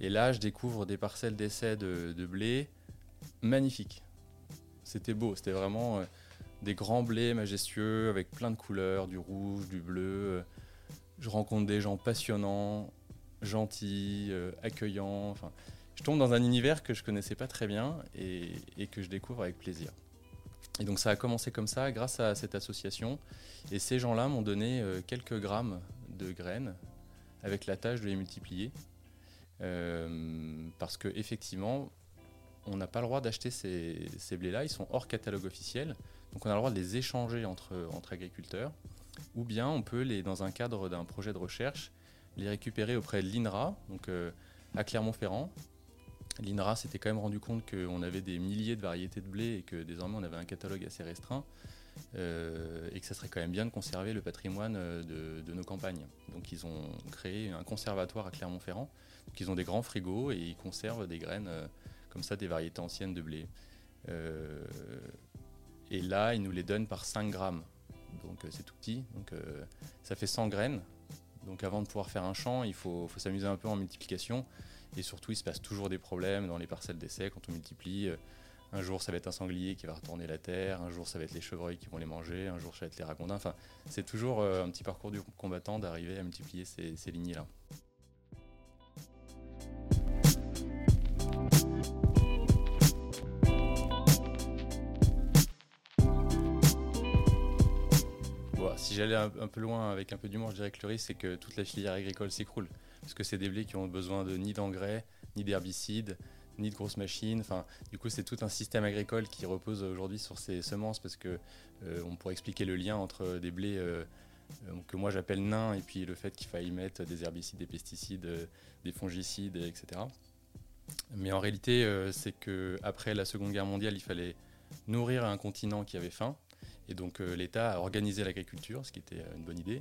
et 0.00 0.08
là 0.08 0.32
je 0.32 0.40
découvre 0.40 0.87
des 0.87 0.96
parcelles 0.96 1.37
d'essai 1.37 1.76
de, 1.76 2.12
de, 2.12 2.26
blé 2.26 2.69
magnifiques. 3.42 4.02
C'était 4.82 5.14
beau, 5.14 5.37
c'était 5.37 5.52
vraiment 5.52 6.02
des 6.62 6.74
grands 6.74 7.02
blés 7.02 7.34
majestueux 7.34 8.08
avec 8.08 8.30
plein 8.30 8.50
de 8.50 8.56
couleurs, 8.56 9.06
du 9.08 9.18
rouge, 9.18 9.68
du 9.68 9.80
bleu 9.80 10.44
je 11.18 11.28
rencontre 11.28 11.66
des 11.66 11.80
gens 11.80 11.96
passionnants, 11.96 12.92
gentils, 13.42 14.28
euh, 14.30 14.52
accueillants. 14.62 15.30
Enfin, 15.30 15.50
je 15.94 16.02
tombe 16.02 16.18
dans 16.18 16.32
un 16.32 16.42
univers 16.42 16.82
que 16.82 16.94
je 16.94 17.02
connaissais 17.02 17.34
pas 17.34 17.46
très 17.46 17.66
bien 17.66 17.96
et, 18.14 18.86
que 18.90 19.02
je 19.02 19.08
découvre 19.08 19.42
avec 19.42 19.58
plaisir. 19.58 19.90
Et 20.78 20.84
donc 20.84 20.98
ça 20.98 21.10
a 21.10 21.16
commencé 21.16 21.50
comme 21.50 21.66
ça 21.66 21.90
grâce 21.90 22.20
à 22.20 22.34
cette 22.34 22.54
association. 22.54 23.18
Et 23.72 23.78
ces 23.78 23.98
gens-là 23.98 24.28
m'ont 24.28 24.42
donné 24.42 24.80
euh, 24.82 25.00
quelques 25.06 25.40
grammes 25.40 25.80
de 26.18 26.32
graines 26.32 26.74
avec 27.42 27.66
la 27.66 27.76
tâche 27.76 28.00
de 28.00 28.06
les 28.06 28.16
multiplier. 28.16 28.72
Euh, 29.62 30.68
parce 30.78 30.98
que 30.98 31.08
effectivement, 31.16 31.90
on 32.66 32.76
n'a 32.76 32.86
pas 32.86 33.00
le 33.00 33.06
droit 33.06 33.22
d'acheter 33.22 33.50
ces 33.50 34.36
blés-là, 34.36 34.64
ils 34.64 34.68
sont 34.68 34.86
hors 34.90 35.08
catalogue 35.08 35.46
officiel. 35.46 35.96
Donc 36.32 36.44
on 36.44 36.50
a 36.50 36.52
le 36.52 36.58
droit 36.58 36.70
de 36.70 36.76
les 36.76 36.96
échanger 36.96 37.44
entre, 37.44 37.88
agriculteurs 38.11 38.73
ou 39.34 39.44
bien 39.44 39.69
on 39.69 39.82
peut, 39.82 40.02
les, 40.02 40.23
dans 40.23 40.43
un 40.43 40.50
cadre 40.50 40.88
d'un 40.88 41.05
projet 41.05 41.32
de 41.32 41.38
recherche, 41.38 41.90
les 42.37 42.49
récupérer 42.49 42.96
auprès 42.96 43.23
de 43.23 43.28
l'INRA, 43.28 43.75
donc 43.88 44.08
euh, 44.08 44.31
à 44.76 44.84
Clermont-Ferrand. 44.84 45.50
L'INRA 46.43 46.76
s'était 46.76 46.99
quand 46.99 47.08
même 47.08 47.19
rendu 47.19 47.40
compte 47.40 47.62
qu'on 47.70 48.02
avait 48.02 48.20
des 48.20 48.38
milliers 48.38 48.76
de 48.76 48.82
variétés 48.82 49.23
de 49.23 49.26
blé 49.26 49.58
et 49.58 49.62
que 49.62 49.82
désormais 49.82 50.17
on 50.19 50.23
avait 50.23 50.37
un 50.37 50.44
catalogue 50.44 50.84
assez 50.84 51.02
restreint 51.02 51.44
euh, 52.14 52.90
et 52.93 53.00
que 53.00 53.06
ça 53.06 53.14
serait 53.14 53.28
quand 53.28 53.40
même 53.40 53.52
bien 53.52 53.64
de 53.64 53.70
conserver 53.70 54.12
le 54.12 54.20
patrimoine 54.20 54.76
euh, 54.76 55.40
de, 55.43 55.52
nos 55.55 55.64
campagnes. 55.64 56.06
Donc 56.34 56.52
ils 56.52 56.67
ont 56.67 56.90
créé 57.11 57.50
un 57.50 57.64
conservatoire 57.64 58.26
à 58.26 58.31
Clermont-Ferrand. 58.31 58.90
Ils 59.40 59.50
ont 59.50 59.55
des 59.55 59.64
grands 59.64 59.82
frigos 59.82 60.31
et 60.31 60.37
ils 60.37 60.56
conservent 60.56 61.06
des 61.06 61.19
graines 61.19 61.49
comme 62.11 62.23
ça, 62.23 62.37
des 62.37 62.46
variétés 62.46 62.81
anciennes 62.81 63.14
de 63.14 63.23
blé. 63.23 63.46
Et 65.90 66.02
là, 66.02 66.34
ils 66.34 66.42
nous 66.42 66.50
les 66.50 66.62
donnent 66.62 66.86
par 66.86 67.04
5 67.04 67.30
grammes 67.30 67.62
donc 68.26 68.44
euh, 68.44 68.48
c'est 68.50 68.64
tout 68.64 68.74
petit. 68.74 69.04
Donc 69.14 69.32
euh, 69.32 69.64
ça 70.02 70.14
fait 70.14 70.26
100 70.26 70.48
graines. 70.48 70.80
Donc 71.46 71.62
avant 71.64 71.80
de 71.80 71.86
pouvoir 71.86 72.10
faire 72.10 72.24
un 72.24 72.34
champ, 72.34 72.64
il 72.64 72.74
faut, 72.74 73.08
s'amuser 73.16 73.46
un 73.46 73.56
peu 73.56 73.68
en 73.68 73.76
multiplication. 73.76 74.44
Et 74.96 75.02
surtout, 75.02 75.32
il 75.32 75.36
se 75.36 75.44
passe 75.44 75.60
toujours 75.60 75.88
des 75.88 75.98
problèmes 75.98 76.48
dans 76.48 76.58
les 76.58 76.66
parcelles 76.66 76.98
d'essai 76.98 77.30
quand 77.30 77.48
on 77.48 77.52
multiplie. 77.52 78.08
Euh, 78.08 78.16
un 78.72 78.82
jour, 78.82 79.00
ça 79.00 79.12
va 79.12 79.18
être 79.18 79.28
un 79.28 79.32
sanglier 79.32 79.76
qui 79.76 79.87
va 79.87 79.94
retourner 79.94 80.26
la 80.26 80.38
terre. 80.38 80.82
Un 80.82 80.90
jour, 80.90 81.06
ça 81.06 81.18
va 81.18 81.25
être 81.25 81.34
les 81.34 81.40
chevreuils 81.40 81.78
qui 81.78 81.87
vont 81.87 81.99
les 81.99 82.06
manger. 82.06 82.49
Un 82.49 82.58
jour, 82.58 82.75
ça 82.75 82.80
va 82.80 82.87
être 82.88 82.99
les 82.99 83.04
ragondins. 83.04 83.37
Enfin, 83.37 83.54
c'est 83.88 84.04
toujours 84.04 84.42
un 84.42 84.68
petit 84.70 84.82
parcours 84.82 85.12
du 85.12 85.22
combattant 85.38 85.78
d'arriver 85.78 86.18
à 86.18 86.22
multiplier 86.25 86.64
ces, 86.64 86.96
ces 86.96 87.12
lignées-là. 87.12 87.46
J'allais 98.96 99.14
un, 99.14 99.28
peu 99.28 99.60
loin 99.60 99.92
avec 99.92 100.12
un 100.12 100.16
peu 100.16 100.28
d'humour, 100.28 100.50
je 100.50 100.56
dirais 100.56 100.70
que 100.70 100.78
le 100.82 100.88
risque, 100.88 101.06
c'est 101.06 101.14
que 101.14 101.36
toute 101.36 101.56
la 101.56 101.64
filière 101.64 101.92
agricole 101.92 102.30
s'écroule. 102.30 102.68
Parce 103.00 103.14
que 103.14 103.22
c'est 103.22 103.38
des 103.38 103.48
blés 103.48 103.64
qui 103.64 103.76
ont 103.76 103.86
besoin 103.86 104.24
de 104.24 104.36
ni 104.36 104.52
d'engrais, 104.52 105.04
ni 105.36 105.44
d'herbicides, 105.44 106.16
ni 106.58 106.70
de 106.70 106.74
grosses 106.74 106.96
machines. 106.96 107.40
Enfin, 107.40 107.64
du 107.90 107.98
coup, 107.98 108.08
c'est 108.08 108.24
tout 108.24 108.38
un 108.40 108.48
système 108.48 108.84
agricole 108.84 109.28
qui 109.28 109.46
repose 109.46 109.82
aujourd'hui 109.82 110.18
sur 110.18 110.38
ces 110.38 110.62
semences 110.62 110.98
parce 110.98 111.16
que 111.16 111.38
euh, 111.84 112.02
on 112.06 112.16
pourrait 112.16 112.32
expliquer 112.32 112.64
le 112.64 112.76
lien 112.76 112.96
entre 112.96 113.38
des 113.38 113.50
blés 113.50 113.76
euh, 113.76 114.04
euh, 114.68 114.72
que 114.86 114.96
moi 114.96 115.10
j'appelle 115.10 115.46
nains 115.46 115.74
et 115.74 115.80
puis 115.80 116.06
le 116.06 116.14
fait 116.14 116.34
qu'il 116.34 116.46
faille 116.46 116.70
mettre 116.70 117.04
des 117.04 117.24
herbicides, 117.24 117.58
des 117.58 117.66
pesticides, 117.66 118.48
des 118.84 118.92
fongicides, 118.92 119.56
etc. 119.56 120.00
Mais 121.16 121.32
en 121.32 121.40
réalité, 121.40 121.84
c'est 122.12 122.32
que 122.32 122.78
après 122.82 123.12
la 123.14 123.24
Seconde 123.24 123.52
Guerre 123.52 123.66
mondiale, 123.66 123.94
il 123.94 124.00
fallait 124.00 124.36
nourrir 124.86 125.24
un 125.24 125.36
continent 125.36 125.84
qui 125.84 125.96
avait 125.96 126.10
faim 126.10 126.36
et 126.88 126.95
donc 126.95 127.21
euh, 127.21 127.35
l'État 127.35 127.73
a 127.73 127.78
organisé 127.78 128.25
l'agriculture, 128.25 128.85
ce 128.85 128.93
qui 128.93 128.99
était 128.99 129.23
une 129.37 129.43
bonne 129.43 129.59
idée, 129.59 129.81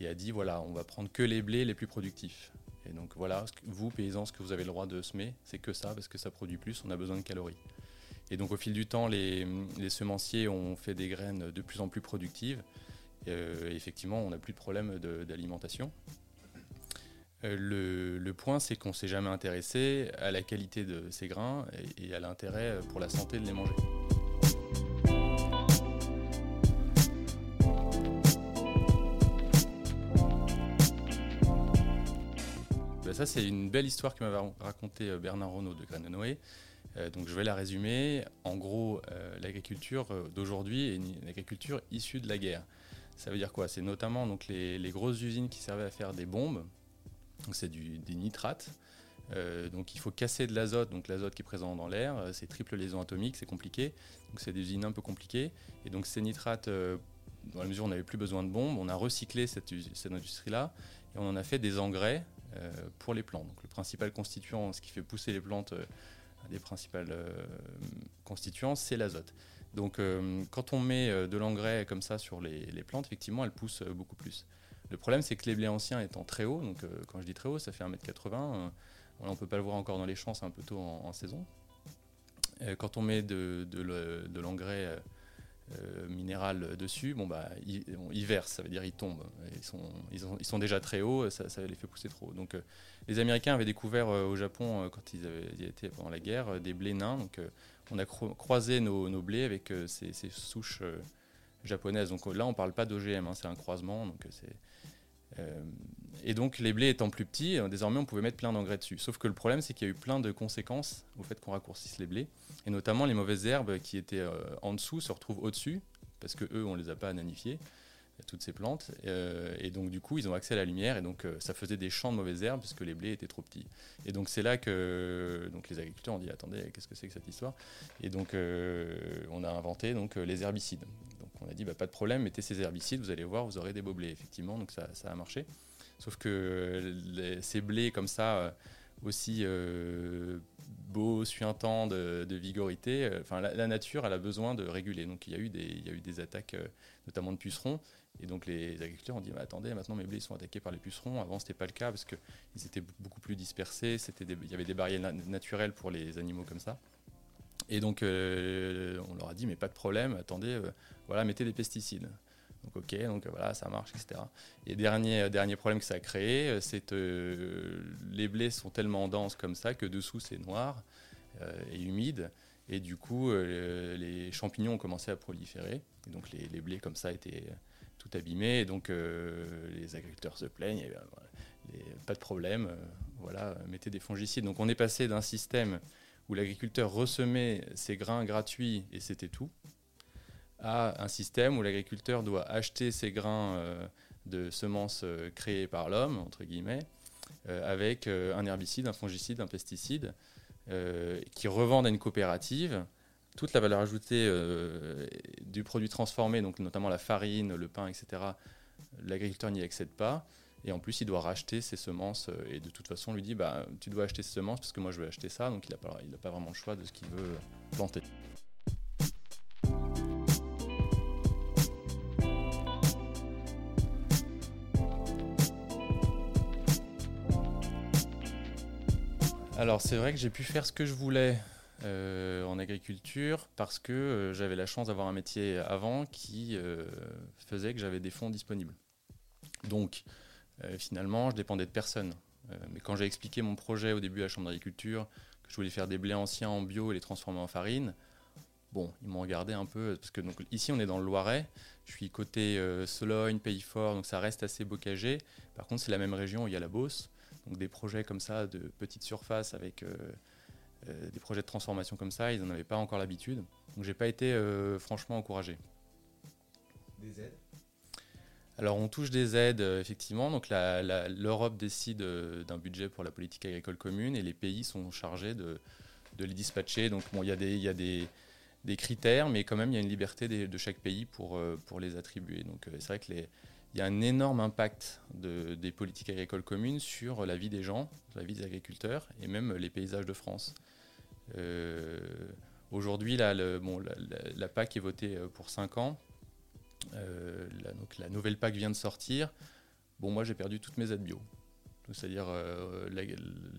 et 0.00 0.08
a 0.08 0.14
dit 0.14 0.30
voilà, 0.30 0.60
on 0.62 0.72
va 0.72 0.84
prendre 0.84 1.10
que 1.10 1.22
les 1.22 1.42
blés 1.42 1.64
les 1.64 1.74
plus 1.74 1.86
productifs. 1.86 2.52
Et 2.88 2.92
donc 2.92 3.12
voilà, 3.16 3.44
vous 3.64 3.90
paysans, 3.90 4.26
ce 4.26 4.32
que 4.32 4.42
vous 4.42 4.52
avez 4.52 4.64
le 4.64 4.68
droit 4.68 4.86
de 4.86 5.02
semer, 5.02 5.34
c'est 5.44 5.58
que 5.58 5.72
ça, 5.72 5.94
parce 5.94 6.08
que 6.08 6.18
ça 6.18 6.30
produit 6.30 6.56
plus, 6.56 6.82
on 6.84 6.90
a 6.90 6.96
besoin 6.96 7.16
de 7.16 7.22
calories. 7.22 7.56
Et 8.30 8.36
donc 8.36 8.50
au 8.50 8.56
fil 8.56 8.72
du 8.72 8.86
temps, 8.86 9.06
les, 9.06 9.46
semenciers 9.88 10.48
ont 10.48 10.74
fait 10.76 10.94
des 10.94 11.08
graines 11.08 11.50
de 11.50 11.62
plus 11.62 11.80
en 11.80 11.88
plus 11.88 12.00
productives. 12.00 12.62
Euh, 13.28 13.70
effectivement, 13.70 14.20
on 14.22 14.30
n'a 14.30 14.38
plus 14.38 14.52
de 14.52 14.58
problème 14.58 14.98
d'alimentation. 14.98 15.92
Euh, 17.44 18.18
le, 18.20 18.32
point, 18.32 18.58
c'est 18.58 18.76
qu'on 18.76 18.90
ne 18.90 18.94
s'est 18.94 19.08
jamais 19.08 19.30
intéressé 19.30 20.10
à 20.18 20.30
la 20.30 20.42
qualité 20.42 20.84
de 20.84 21.10
ces 21.10 21.28
grains 21.28 21.66
et 21.98 22.14
à 22.14 22.20
l'intérêt 22.20 22.80
pour 22.90 23.00
la 23.00 23.08
santé 23.08 23.38
de 23.38 23.46
les 23.46 23.52
manger. 23.52 23.74
Ça, 33.14 33.26
c'est 33.26 33.46
une 33.46 33.70
belle 33.70 33.86
histoire 33.86 34.14
que 34.14 34.24
m'avait 34.24 34.52
raconté 34.60 35.08
euh, 35.08 35.18
Bernard 35.18 35.52
Renault 35.52 35.74
de 35.74 35.84
Graines 35.84 36.04
de 36.04 36.08
Noé. 36.08 36.38
Euh, 36.96 37.10
donc 37.10 37.28
je 37.28 37.34
vais 37.34 37.44
la 37.44 37.54
résumer. 37.54 38.24
En 38.44 38.56
gros, 38.56 39.00
euh, 39.10 39.38
l'agriculture 39.40 40.06
d'aujourd'hui 40.34 40.88
est 40.88 40.96
une, 40.96 41.28
agriculture 41.28 41.80
issue 41.90 42.20
de 42.20 42.28
la 42.28 42.38
guerre. 42.38 42.62
Ça 43.16 43.30
veut 43.30 43.38
dire 43.38 43.52
quoi? 43.52 43.68
C'est 43.68 43.82
notamment 43.82 44.26
donc, 44.26 44.46
les, 44.48 44.90
grosses 44.90 45.20
usines 45.22 45.48
qui 45.48 45.60
servaient 45.60 45.84
à 45.84 45.90
faire 45.90 46.12
des 46.12 46.26
bombes, 46.26 46.64
donc 47.44 47.54
c'est 47.54 47.70
des 47.70 48.14
nitrates. 48.14 48.70
Euh, 49.34 49.68
donc 49.68 49.94
il 49.94 49.98
faut 49.98 50.10
casser 50.10 50.46
de 50.46 50.54
l'azote, 50.54 50.90
donc 50.90 51.08
l'azote 51.08 51.34
qui 51.34 51.42
est 51.42 51.44
présent 51.44 51.74
dans 51.74 51.88
l'air, 51.88 52.16
euh, 52.16 52.32
c'est 52.32 52.46
triple 52.46 52.76
liaison 52.76 53.00
atomique, 53.00 53.36
c'est 53.36 53.46
compliqué, 53.46 53.94
donc 54.30 54.40
c'est 54.40 54.52
des 54.52 54.60
usines 54.60 54.84
un 54.84 54.92
peu 54.92 55.00
compliquées. 55.00 55.52
Et 55.86 55.90
donc 55.90 56.06
ces 56.06 56.20
nitrates, 56.20 56.68
euh, 56.68 56.96
dans 57.54 57.62
la 57.62 57.68
mesure 57.68 57.84
où 57.84 57.86
on 57.86 57.90
n'avait 57.90 58.02
plus 58.02 58.18
besoin 58.18 58.42
de 58.42 58.48
bombes, 58.48 58.78
on 58.78 58.88
a 58.88 58.94
recyclé 58.94 59.46
cette 59.46 59.72
industrie-là 60.12 60.72
et 61.14 61.18
on 61.18 61.28
en 61.28 61.36
a 61.36 61.42
fait 61.42 61.58
des 61.58 61.78
engrais 61.78 62.24
pour 62.98 63.14
les 63.14 63.22
plantes. 63.22 63.46
Donc 63.46 63.62
le 63.62 63.68
principal 63.68 64.12
constituant, 64.12 64.72
ce 64.72 64.80
qui 64.80 64.90
fait 64.90 65.02
pousser 65.02 65.32
les 65.32 65.40
plantes, 65.40 65.72
un 65.72 66.48
des 66.50 66.58
principaux 66.58 66.98
constituants, 68.24 68.74
c'est 68.74 68.96
l'azote. 68.96 69.34
Donc 69.74 70.00
quand 70.50 70.72
on 70.72 70.80
met 70.80 71.08
de 71.08 71.36
l'engrais 71.38 71.86
comme 71.86 72.02
ça 72.02 72.18
sur 72.18 72.40
les, 72.40 72.66
les, 72.66 72.82
plantes, 72.82 73.06
effectivement, 73.06 73.44
elles 73.44 73.50
poussent 73.50 73.82
beaucoup 73.82 74.16
plus. 74.16 74.44
Le 74.90 74.96
problème, 74.96 75.22
c'est 75.22 75.36
que 75.36 75.46
les 75.46 75.54
blés 75.54 75.68
anciens 75.68 76.00
étant 76.00 76.24
très 76.24 76.44
hauts, 76.44 76.60
donc 76.60 76.78
quand 77.06 77.20
je 77.20 77.26
dis 77.26 77.34
très 77.34 77.48
haut, 77.48 77.58
ça 77.58 77.72
fait 77.72 77.84
1m80 77.84 78.70
on 79.22 79.30
ne 79.30 79.36
peut 79.36 79.46
pas 79.46 79.56
le 79.56 79.62
voir 79.62 79.76
encore 79.76 79.98
dans 79.98 80.06
les 80.06 80.16
champs, 80.16 80.34
c'est 80.34 80.44
un 80.44 80.50
peu 80.50 80.62
tôt 80.62 80.78
en, 80.78 81.12
saison. 81.12 81.44
Euh, 82.62 82.74
quand 82.76 82.96
on 82.96 83.02
met 83.02 83.22
de, 83.22 83.66
l'engrais 84.34 84.86
euh, 84.86 84.96
euh, 85.78 86.08
minéral 86.08 86.76
dessus, 86.76 87.14
bon 87.14 87.26
bah, 87.26 87.48
ils, 87.66 88.26
versent, 88.26 88.52
ça 88.52 88.62
veut 88.62 88.68
dire 88.68 88.84
ils 88.84 88.92
tombent. 88.92 89.24
Ils 90.12 90.44
sont, 90.44 90.58
déjà 90.58 90.80
très 90.80 91.00
hauts, 91.00 91.30
ça, 91.30 91.44
les 91.66 91.74
fait 91.74 91.86
pousser 91.86 92.08
trop. 92.08 92.32
Donc 92.32 92.56
les 93.08 93.18
Américains 93.18 93.54
avaient 93.54 93.64
découvert 93.64 94.08
au 94.08 94.36
Japon, 94.36 94.88
quand 94.90 95.14
ils, 95.14 95.26
avaient, 95.26 95.68
été 95.68 95.88
pendant 95.88 96.10
la 96.10 96.20
guerre, 96.20 96.60
des 96.60 96.72
blés 96.72 96.94
nains. 96.94 97.18
Donc 97.18 97.40
on 97.90 97.98
a 97.98 98.04
croisé 98.04 98.80
nos, 98.80 99.22
blés 99.22 99.44
avec 99.44 99.72
ces, 99.86 100.12
souches 100.30 100.82
japonaises. 101.64 102.10
Donc 102.10 102.26
là, 102.26 102.46
on 102.46 102.50
ne 102.50 102.54
parle 102.54 102.72
pas 102.72 102.84
d'OGM, 102.84 103.26
hein, 103.26 103.34
c'est 103.34 103.46
un 103.46 103.54
croisement. 103.54 104.06
Donc 104.06 104.24
euh, 104.26 104.46
et 106.24 106.34
donc 106.34 106.58
les 106.58 106.72
blés 106.72 106.88
étant 106.88 107.10
plus 107.10 107.24
petits, 107.24 107.58
euh, 107.58 107.68
désormais 107.68 107.98
on 107.98 108.04
pouvait 108.04 108.22
mettre 108.22 108.36
plein 108.36 108.52
d'engrais 108.52 108.78
dessus. 108.78 108.98
Sauf 108.98 109.18
que 109.18 109.28
le 109.28 109.34
problème 109.34 109.60
c'est 109.60 109.74
qu'il 109.74 109.88
y 109.88 109.90
a 109.90 109.92
eu 109.92 109.96
plein 109.96 110.20
de 110.20 110.30
conséquences 110.30 111.04
au 111.18 111.22
fait 111.22 111.40
qu'on 111.40 111.52
raccourcisse 111.52 111.98
les 111.98 112.06
blés. 112.06 112.28
Et 112.66 112.70
notamment 112.70 113.06
les 113.06 113.14
mauvaises 113.14 113.46
herbes 113.46 113.78
qui 113.78 113.96
étaient 113.96 114.18
euh, 114.18 114.30
en 114.62 114.74
dessous 114.74 115.00
se 115.00 115.10
retrouvent 115.10 115.42
au-dessus, 115.42 115.80
parce 116.20 116.34
que 116.34 116.44
eux 116.54 116.64
on 116.64 116.74
les 116.74 116.90
a 116.90 116.96
pas 116.96 117.12
nanifiées, 117.12 117.58
toutes 118.28 118.42
ces 118.42 118.52
plantes. 118.52 118.92
et 119.58 119.70
donc 119.70 119.90
du 119.90 120.00
coup 120.00 120.16
ils 120.16 120.28
ont 120.28 120.34
accès 120.34 120.54
à 120.54 120.56
la 120.56 120.64
lumière 120.64 120.96
et 120.96 121.02
donc 121.02 121.26
ça 121.40 121.54
faisait 121.54 121.76
des 121.76 121.90
champs 121.90 122.12
de 122.12 122.16
mauvaises 122.18 122.44
herbes 122.44 122.60
parce 122.60 122.74
que 122.74 122.84
les 122.84 122.94
blés 122.94 123.10
étaient 123.10 123.26
trop 123.26 123.42
petits. 123.42 123.66
Et 124.04 124.12
donc 124.12 124.28
c'est 124.28 124.42
là 124.42 124.58
que 124.58 125.50
les 125.68 125.78
agriculteurs 125.80 126.14
ont 126.14 126.18
dit 126.18 126.30
attendez 126.30 126.70
qu'est-ce 126.72 126.86
que 126.86 126.94
c'est 126.94 127.08
que 127.08 127.14
cette 127.14 127.26
histoire? 127.26 127.54
Et 128.00 128.10
donc 128.10 128.28
on 128.34 129.42
a 129.42 129.50
inventé 129.50 129.92
donc 129.92 130.14
les 130.14 130.44
herbicides 130.44 130.84
on 131.46 131.50
a 131.50 131.54
dit 131.54 131.64
bah, 131.64 131.74
pas 131.74 131.86
de 131.86 131.90
problème, 131.90 132.22
mettez 132.22 132.42
ces 132.42 132.60
herbicides, 132.60 133.00
vous 133.00 133.10
allez 133.10 133.24
voir, 133.24 133.44
vous 133.44 133.58
aurez 133.58 133.72
des 133.72 133.82
beaux 133.82 133.94
blés. 133.94 134.10
Effectivement, 134.10 134.58
donc 134.58 134.70
ça, 134.70 134.88
a 135.04 135.14
marché. 135.14 135.46
Sauf 135.98 136.16
que 136.16 136.94
ces 137.40 137.60
blés 137.60 137.90
comme 137.90 138.08
ça, 138.08 138.36
euh, 138.38 138.50
aussi 139.04 139.40
euh, 139.42 140.38
beaux, 140.88 141.24
suintants, 141.24 141.86
de, 141.86 142.26
vigorité, 142.30 143.04
euh, 143.04 143.40
la, 143.40 143.66
nature, 143.66 144.06
elle 144.06 144.12
a 144.12 144.18
besoin 144.18 144.54
de 144.54 144.64
réguler. 144.64 145.06
Donc 145.06 145.26
il 145.26 145.32
y 145.32 145.36
a 145.36 145.38
eu 145.38 145.48
des, 145.48 146.20
attaques, 146.20 146.56
notamment 147.06 147.32
de 147.32 147.38
pucerons. 147.38 147.80
Et 148.20 148.26
donc 148.26 148.46
les 148.46 148.80
agriculteurs 148.82 149.16
ont 149.16 149.20
dit 149.20 149.30
bah, 149.30 149.40
attendez, 149.40 149.72
maintenant 149.74 149.96
mes 149.96 150.04
blés 150.04 150.20
sont 150.20 150.34
attaqués 150.34 150.60
par 150.60 150.72
les 150.72 150.78
pucerons. 150.78 151.20
Avant 151.20 151.38
c'était 151.38 151.54
pas 151.54 151.66
le 151.66 151.72
cas 151.72 151.90
parce 151.90 152.04
qu'ils 152.04 152.66
étaient 152.66 152.82
beaucoup 153.00 153.20
plus 153.20 153.36
dispersés. 153.36 153.96
Il 154.20 154.50
y 154.50 154.54
avait 154.54 154.64
des 154.64 154.74
barrières 154.74 155.12
naturelles 155.26 155.72
pour 155.72 155.90
les 155.90 156.18
animaux 156.18 156.44
comme 156.44 156.60
ça. 156.60 156.78
Et 157.72 157.80
donc, 157.80 158.02
euh, 158.02 158.98
on 159.08 159.14
leur 159.14 159.30
a 159.30 159.34
dit, 159.34 159.46
mais 159.46 159.56
pas 159.56 159.66
de 159.66 159.72
problème, 159.72 160.14
attendez, 160.20 160.48
euh, 160.48 160.70
voilà, 161.06 161.24
mettez 161.24 161.42
des 161.42 161.54
pesticides. 161.54 162.06
Donc, 162.64 162.76
ok, 162.76 163.02
donc 163.06 163.26
voilà, 163.28 163.54
ça 163.54 163.70
marche, 163.70 163.92
etc. 163.94 164.20
Et 164.66 164.76
dernier, 164.76 165.30
dernier 165.30 165.56
problème 165.56 165.78
que 165.78 165.86
ça 165.86 165.94
a 165.94 165.98
créé, 165.98 166.60
c'est 166.60 166.82
que 166.82 167.82
les 168.12 168.28
blés 168.28 168.50
sont 168.50 168.68
tellement 168.68 169.08
denses 169.08 169.36
comme 169.36 169.54
ça 169.54 169.72
que 169.72 169.86
dessous 169.86 170.20
c'est 170.20 170.36
noir 170.36 170.82
euh, 171.40 171.50
et 171.72 171.80
humide. 171.80 172.30
Et 172.68 172.78
du 172.78 172.98
coup, 172.98 173.32
les 173.32 174.30
champignons 174.32 174.74
ont 174.74 174.78
commencé 174.78 175.10
à 175.10 175.16
proliférer. 175.16 175.80
Et 176.06 176.10
donc, 176.10 176.30
les, 176.30 176.60
blés 176.60 176.78
comme 176.78 176.94
ça 176.94 177.10
étaient 177.10 177.44
tout 177.98 178.10
abîmés. 178.12 178.60
Et 178.60 178.64
donc, 178.64 178.88
les 178.88 179.96
agriculteurs 179.96 180.38
se 180.38 180.46
plaignent. 180.46 180.88
pas 182.06 182.14
de 182.14 182.18
problème, 182.18 182.70
voilà, 183.18 183.56
mettez 183.68 183.90
des 183.90 183.98
fongicides. 183.98 184.44
Donc, 184.44 184.60
on 184.60 184.68
est 184.68 184.76
passé 184.76 185.08
d'un 185.08 185.20
système 185.20 185.80
où 186.32 186.34
l'agriculteur 186.34 186.90
ressemait 186.90 187.62
ses 187.74 187.98
grains 187.98 188.24
gratuits 188.24 188.86
et 188.90 189.00
c'était 189.00 189.28
tout, 189.28 189.50
à 190.60 191.04
un 191.04 191.08
système 191.08 191.58
où 191.58 191.62
l'agriculteur 191.62 192.22
doit 192.22 192.50
acheter 192.50 192.90
ses 192.90 193.12
grains 193.12 193.56
euh, 193.56 193.86
de 194.24 194.48
semences 194.48 195.02
euh, 195.04 195.28
créées 195.34 195.66
par 195.66 195.90
l'homme, 195.90 196.16
entre 196.16 196.44
guillemets, 196.44 196.86
euh, 197.50 197.70
avec 197.70 198.06
un 198.06 198.46
herbicide, 198.46 198.88
un 198.88 198.94
fongicide, 198.94 199.42
un 199.42 199.46
pesticide, 199.46 200.14
qui 201.34 201.48
revendent 201.48 201.86
à 201.86 201.90
une 201.90 201.98
coopérative. 201.98 202.86
Toute 203.36 203.52
la 203.52 203.60
valeur 203.60 203.80
ajoutée 203.80 204.30
du 205.42 205.64
produit 205.64 205.88
transformé, 205.88 206.40
donc 206.40 206.60
notamment 206.60 206.88
la 206.88 206.98
farine, 206.98 207.54
le 207.54 207.68
pain, 207.68 207.88
etc., 207.88 208.22
l'agriculteur 209.04 209.50
n'y 209.50 209.60
accède 209.60 209.90
pas. 209.90 210.26
Et 210.64 210.72
en 210.72 210.78
plus, 210.78 211.00
il 211.00 211.06
doit 211.06 211.20
racheter 211.20 211.60
ses 211.60 211.76
semences. 211.76 212.28
Euh, 212.28 212.44
et 212.50 212.60
de 212.60 212.70
toute 212.70 212.86
façon, 212.86 213.10
on 213.12 213.14
lui 213.14 213.22
dit 213.22 213.34
bah, 213.34 213.66
Tu 213.80 213.90
dois 213.90 214.04
acheter 214.04 214.22
ces 214.22 214.32
semences 214.32 214.60
parce 214.60 214.72
que 214.72 214.80
moi, 214.80 214.92
je 214.92 215.00
veux 215.00 215.08
acheter 215.08 215.28
ça. 215.28 215.50
Donc, 215.50 215.68
il 215.68 215.72
n'a 215.72 215.78
pas, 215.78 215.98
pas 216.22 216.30
vraiment 216.30 216.48
le 216.48 216.54
choix 216.54 216.76
de 216.76 216.84
ce 216.84 216.92
qu'il 216.92 217.08
veut 217.08 217.36
planter. 217.72 218.02
Alors, 229.58 229.80
c'est 229.80 229.96
vrai 229.96 230.12
que 230.12 230.18
j'ai 230.18 230.30
pu 230.30 230.42
faire 230.44 230.66
ce 230.66 230.72
que 230.72 230.84
je 230.84 230.92
voulais 230.92 231.38
euh, 231.84 232.44
en 232.44 232.58
agriculture 232.58 233.48
parce 233.56 233.78
que 233.78 233.92
euh, 233.92 234.34
j'avais 234.34 234.56
la 234.56 234.66
chance 234.66 234.88
d'avoir 234.88 235.06
un 235.08 235.12
métier 235.12 235.58
avant 235.58 236.06
qui 236.06 236.56
faisait 237.46 237.74
que 237.74 237.80
j'avais 237.80 238.00
des 238.00 238.10
fonds 238.10 238.30
disponibles. 238.30 238.74
Donc, 239.68 240.04
finalement, 240.78 241.30
je 241.30 241.36
dépendais 241.36 241.66
de 241.66 241.70
personne. 241.70 242.14
Euh, 242.50 242.56
mais 242.72 242.80
quand 242.80 242.96
j'ai 242.96 243.04
expliqué 243.04 243.42
mon 243.42 243.54
projet 243.54 243.92
au 243.92 244.00
début 244.00 244.20
à 244.20 244.24
la 244.24 244.28
Chambre 244.28 244.46
d'agriculture, 244.48 245.06
que 245.42 245.50
je 245.50 245.56
voulais 245.56 245.70
faire 245.70 245.88
des 245.88 245.98
blés 245.98 246.14
anciens 246.14 246.48
en 246.48 246.62
bio 246.62 246.90
et 246.90 246.94
les 246.94 247.00
transformer 247.00 247.40
en 247.40 247.46
farine, 247.46 247.94
bon, 248.72 248.92
ils 249.02 249.08
m'ont 249.08 249.20
regardé 249.20 249.52
un 249.52 249.66
peu, 249.66 249.96
parce 249.98 250.10
que 250.10 250.20
donc, 250.20 250.34
ici 250.50 250.72
on 250.72 250.80
est 250.80 250.86
dans 250.86 250.98
le 250.98 251.04
Loiret, 251.04 251.48
je 251.84 251.92
suis 251.92 252.10
côté 252.10 252.58
euh, 252.58 252.86
Sologne, 252.86 253.38
Pays-Fort, 253.38 253.94
donc 253.94 254.06
ça 254.06 254.18
reste 254.20 254.42
assez 254.42 254.64
bocagé. 254.64 255.18
Par 255.54 255.66
contre, 255.66 255.82
c'est 255.82 255.92
la 255.92 255.98
même 255.98 256.14
région 256.14 256.44
où 256.44 256.48
il 256.48 256.52
y 256.52 256.56
a 256.56 256.60
la 256.60 256.68
Beauce, 256.68 257.10
donc 257.46 257.58
des 257.58 257.68
projets 257.68 258.04
comme 258.04 258.20
ça 258.20 258.46
de 258.46 258.58
petite 258.78 259.02
surface 259.02 259.54
avec 259.54 259.84
des 260.86 261.20
projets 261.20 261.42
de 261.42 261.46
transformation 261.46 261.96
comme 261.96 262.10
ça, 262.10 262.32
ils 262.32 262.42
n'en 262.42 262.50
avaient 262.50 262.64
pas 262.64 262.76
encore 262.76 262.98
l'habitude. 262.98 263.44
Donc 263.74 263.84
j'ai 263.84 263.94
pas 263.94 264.06
été 264.06 264.36
franchement 264.78 265.16
encouragé. 265.16 265.58
Des 266.98 267.20
aides? 267.20 267.41
Alors 268.58 268.76
on 268.76 268.88
touche 268.88 269.10
des 269.10 269.34
aides, 269.36 269.60
euh, 269.60 269.80
effectivement. 269.80 270.30
Donc 270.30 270.48
l'Europe 270.50 271.56
décide 271.56 272.02
euh, 272.02 272.44
d'un 272.44 272.58
budget 272.58 272.88
pour 272.88 273.04
la 273.04 273.10
politique 273.10 273.46
agricole 273.46 273.76
commune 273.76 274.14
et 274.14 274.22
les 274.22 274.34
pays 274.34 274.64
sont 274.64 274.90
chargés 274.90 275.34
de, 275.34 275.58
les 276.18 276.34
dispatcher. 276.34 276.90
Donc 276.90 277.02
il 277.14 277.24
y 277.24 277.68
a, 277.68 277.74
des, 277.74 278.08
critères, 278.76 279.28
mais 279.28 279.44
quand 279.44 279.56
même 279.56 279.70
il 279.70 279.74
y 279.74 279.78
a 279.78 279.80
une 279.80 279.88
liberté 279.88 280.28
de 280.28 280.58
chaque 280.58 280.78
pays 280.78 281.06
pour, 281.06 281.36
euh, 281.36 281.58
les 281.80 281.96
attribuer. 281.96 282.44
Donc 282.44 282.66
c'est 282.78 282.88
vrai 282.88 282.98
qu'il 282.98 283.26
y 283.74 283.80
a 283.80 283.86
un 283.86 284.00
énorme 284.02 284.40
impact 284.40 285.00
des 285.14 285.72
politiques 285.72 286.10
agricoles 286.10 286.42
communes 286.42 286.78
sur 286.78 287.24
la 287.24 287.36
vie 287.36 287.48
des 287.48 287.62
gens, 287.62 287.90
la 288.14 288.22
vie 288.22 288.34
des 288.34 288.44
agriculteurs 288.44 289.08
et 289.22 289.28
même 289.28 289.54
les 289.56 289.70
paysages 289.70 290.06
de 290.06 290.12
France. 290.12 290.54
Aujourd'hui, 292.70 293.16
la, 293.16 293.32
la, 293.34 294.48
PAC 294.48 294.76
est 294.76 294.80
votée 294.80 295.18
pour 295.34 295.48
5 295.48 295.78
ans. 295.78 295.98
Euh, 296.94 297.48
la, 297.98 298.08
nouvelle 298.08 298.36
PAC 298.36 298.54
vient 298.54 298.70
de 298.70 298.76
sortir. 298.76 299.32
Bon, 300.00 300.10
moi, 300.10 300.24
j'ai 300.24 300.34
perdu 300.34 300.60
toutes 300.60 300.78
mes 300.78 300.92
aides 300.92 301.02
bio. 301.02 301.20
C'est-à-dire, 301.92 302.26
euh, 302.28 302.88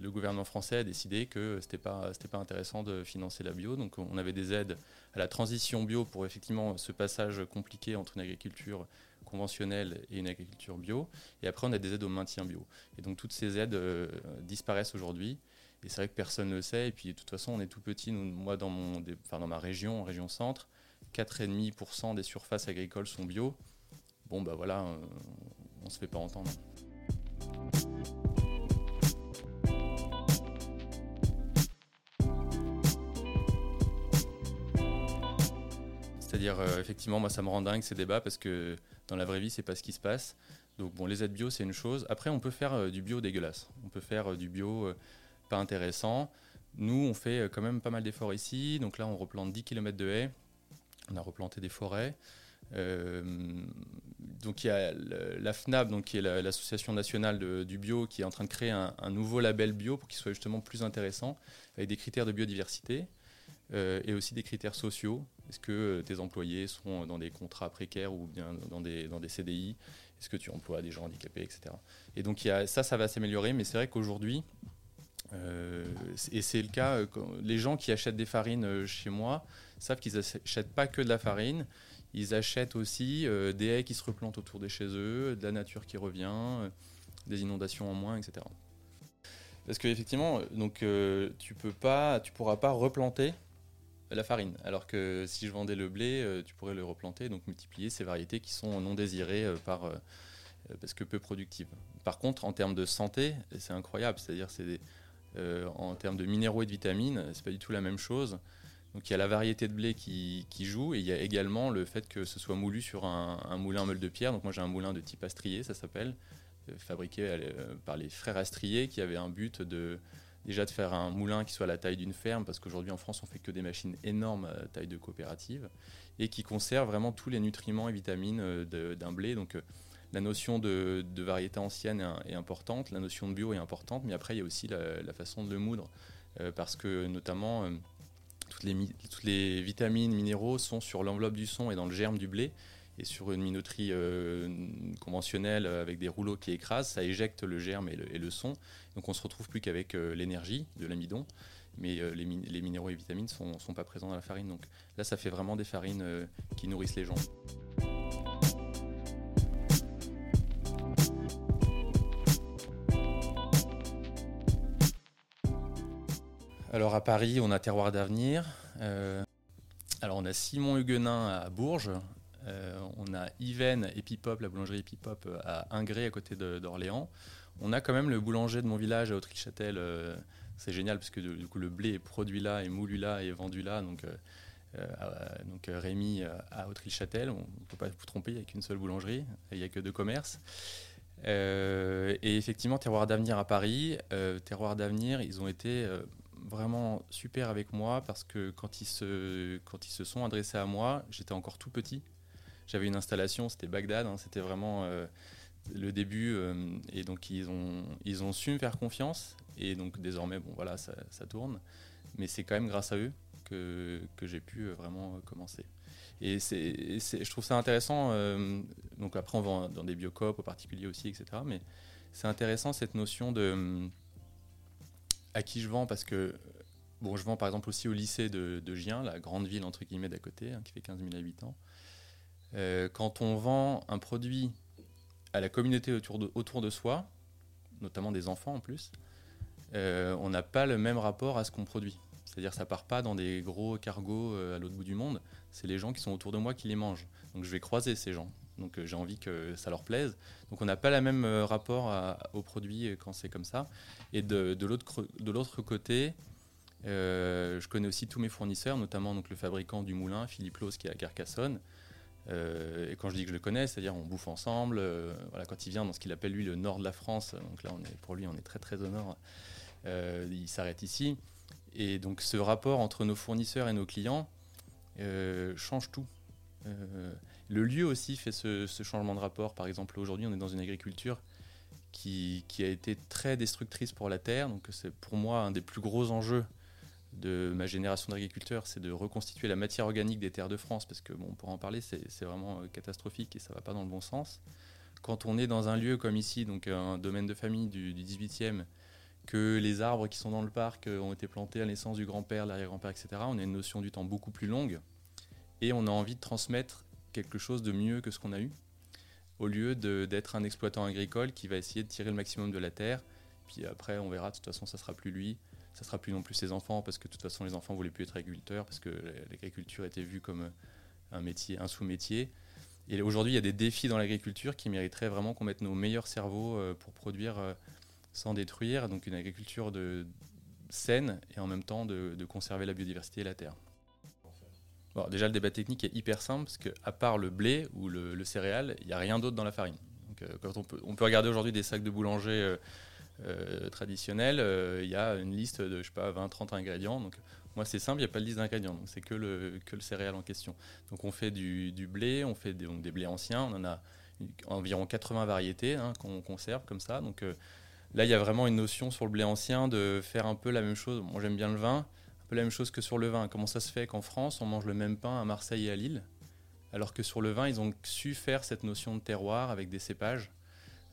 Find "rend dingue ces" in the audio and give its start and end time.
37.49-37.93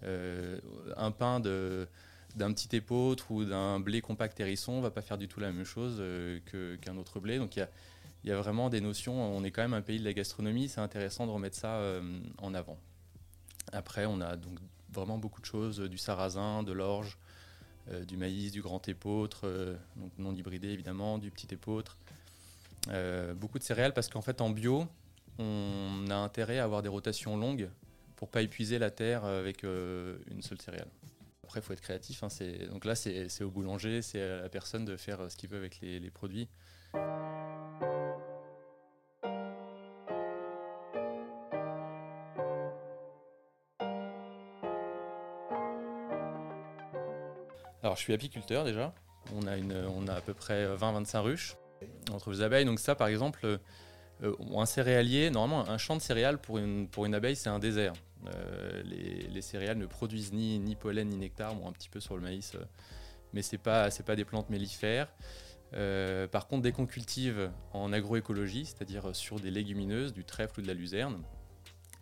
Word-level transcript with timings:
Euh, 0.03 0.59
un 0.97 1.11
pain 1.11 1.41
d'un 1.41 2.53
petit 2.53 2.75
épeautre 2.75 3.31
ou 3.31 3.45
d'un 3.45 3.81
blé 3.81 4.01
compact 4.01 4.41
hérisson 4.41 4.81
va 4.81 4.91
pas 4.91 5.03
faire 5.03 5.19
du 5.19 5.29
tout 5.29 5.41
la 5.41 5.53
même 5.53 5.65
chose 5.65 5.97
euh, 6.01 6.41
qu'un 6.81 6.97
autre 6.97 7.21
blé. 7.21 7.39
Donc 7.39 7.57
il 7.57 7.67
y 8.25 8.31
a, 8.31 8.37
vraiment 8.37 8.71
des 8.71 8.81
notions. 8.81 9.15
On 9.15 9.45
est 9.45 9.51
quand 9.51 9.63
même 9.63 9.75
un 9.75 9.83
pays 9.83 9.99
de 9.99 10.05
la 10.05 10.13
gastronomie. 10.13 10.69
C'est 10.69 10.81
intéressant 10.81 11.27
de 11.27 11.33
remettre 11.33 11.57
ça 11.57 11.77
euh, 11.77 12.21
en 12.39 12.55
avant. 12.55 12.79
Après, 13.73 14.07
on 14.07 14.21
a 14.21 14.37
donc 14.37 14.59
vraiment 14.93 15.19
beaucoup 15.19 15.41
de 15.41 15.47
choses 15.47 15.79
du 15.79 15.99
sarrasin, 15.99 16.65
de 16.65 16.73
l'orge, 16.73 17.19
euh, 17.91 18.05
du 18.05 18.17
maïs, 18.17 18.53
du 18.53 18.63
grand 18.63 18.87
épeautre, 18.89 19.47
donc 19.97 20.13
non 20.19 20.35
hybridé 20.35 20.69
évidemment, 20.69 21.19
du 21.19 21.31
petit 21.31 21.49
épeautre. 21.53 21.97
beaucoup 23.37 23.59
de 23.59 23.65
céréales 23.65 23.95
parce 23.95 24.09
qu'en 24.09 24.23
fait 24.23 24.41
en 24.41 24.51
bio, 24.51 24.87
on 25.39 26.07
a 26.11 26.17
intérêt 26.17 26.59
à 26.59 26.65
avoir 26.65 26.83
des 26.83 26.89
rotations 26.89 27.37
longues 27.37 27.71
pour 28.17 28.29
pas 28.29 28.43
épuiser 28.43 28.79
la 28.79 28.91
terre 28.91 29.25
avec 29.25 29.63
une 29.63 30.43
seule 30.43 30.61
céréale. 30.61 30.89
Après, 31.51 31.59
il 31.59 31.65
faut 31.65 31.73
être 31.73 31.81
créatif. 31.81 32.23
Hein, 32.23 32.29
donc 32.71 32.85
là, 32.85 32.95
c'est 32.95 33.43
au 33.43 33.51
boulanger, 33.51 34.03
c'est 34.03 34.23
à 34.23 34.43
la 34.43 34.49
personne 34.49 34.85
de 34.85 34.97
faire 34.97 35.29
ce 35.29 35.37
qu'il 35.37 35.51
veut 35.51 35.59
avec 35.59 35.81
les, 35.81 36.11
produits. 36.11 36.49
Alors, 47.91 47.99
je 47.99 48.05
suis 48.05 48.13
apiculteur 48.13 48.63
déjà. 48.63 48.95
On 49.35 49.49
a, 49.49 50.15
à 50.15 50.21
peu 50.21 50.33
près 50.33 50.65
20-25 50.77 51.19
ruches 51.23 51.57
entre 52.13 52.31
les 52.31 52.41
abeilles. 52.41 52.65
Donc 52.65 52.79
ça, 52.79 52.95
par 52.95 53.09
exemple, 53.09 53.59
euh, 54.23 54.35
un 54.57 54.65
céréalier, 54.65 55.29
normalement, 55.31 55.69
un 55.69 55.77
champ 55.77 55.97
de 55.97 56.01
céréales 56.01 56.39
pour 56.39 56.59
une, 56.59 56.89
abeille, 57.13 57.35
c'est 57.35 57.49
un 57.49 57.59
désert. 57.59 57.95
Euh, 58.29 58.85
les, 58.85 59.43
céréales 59.43 59.77
ne 59.77 59.87
produisent 59.87 60.33
ni, 60.33 60.77
pollen 60.77 61.09
ni 61.09 61.17
nectar, 61.17 61.53
bon, 61.57 61.69
un 61.69 61.73
petit 61.73 61.89
peu 61.89 61.99
sur 61.99 62.15
le 62.15 62.23
maïs, 62.23 62.55
euh, 62.55 62.65
mais 63.33 63.43
ce 63.43 63.57
n'est 63.57 63.61
pas, 63.61 63.91
pas 63.91 64.15
des 64.15 64.25
plantes 64.25 64.51
mellifères. 64.51 65.09
Euh, 65.75 66.29
par 66.29 66.47
contre, 66.47 66.63
dès 66.63 66.71
qu'on 66.71 66.87
cultive 66.87 67.51
en 67.73 67.93
agroécologie, 67.93 68.67
c'est-à-dire 68.67 69.17
sur 69.17 69.41
des 69.41 69.51
légumineuses, 69.51 70.13
du 70.13 70.25
trèfle 70.25 70.61
ou 70.61 70.63
de 70.63 70.69
la 70.69 70.75
luzerne, 70.75 71.25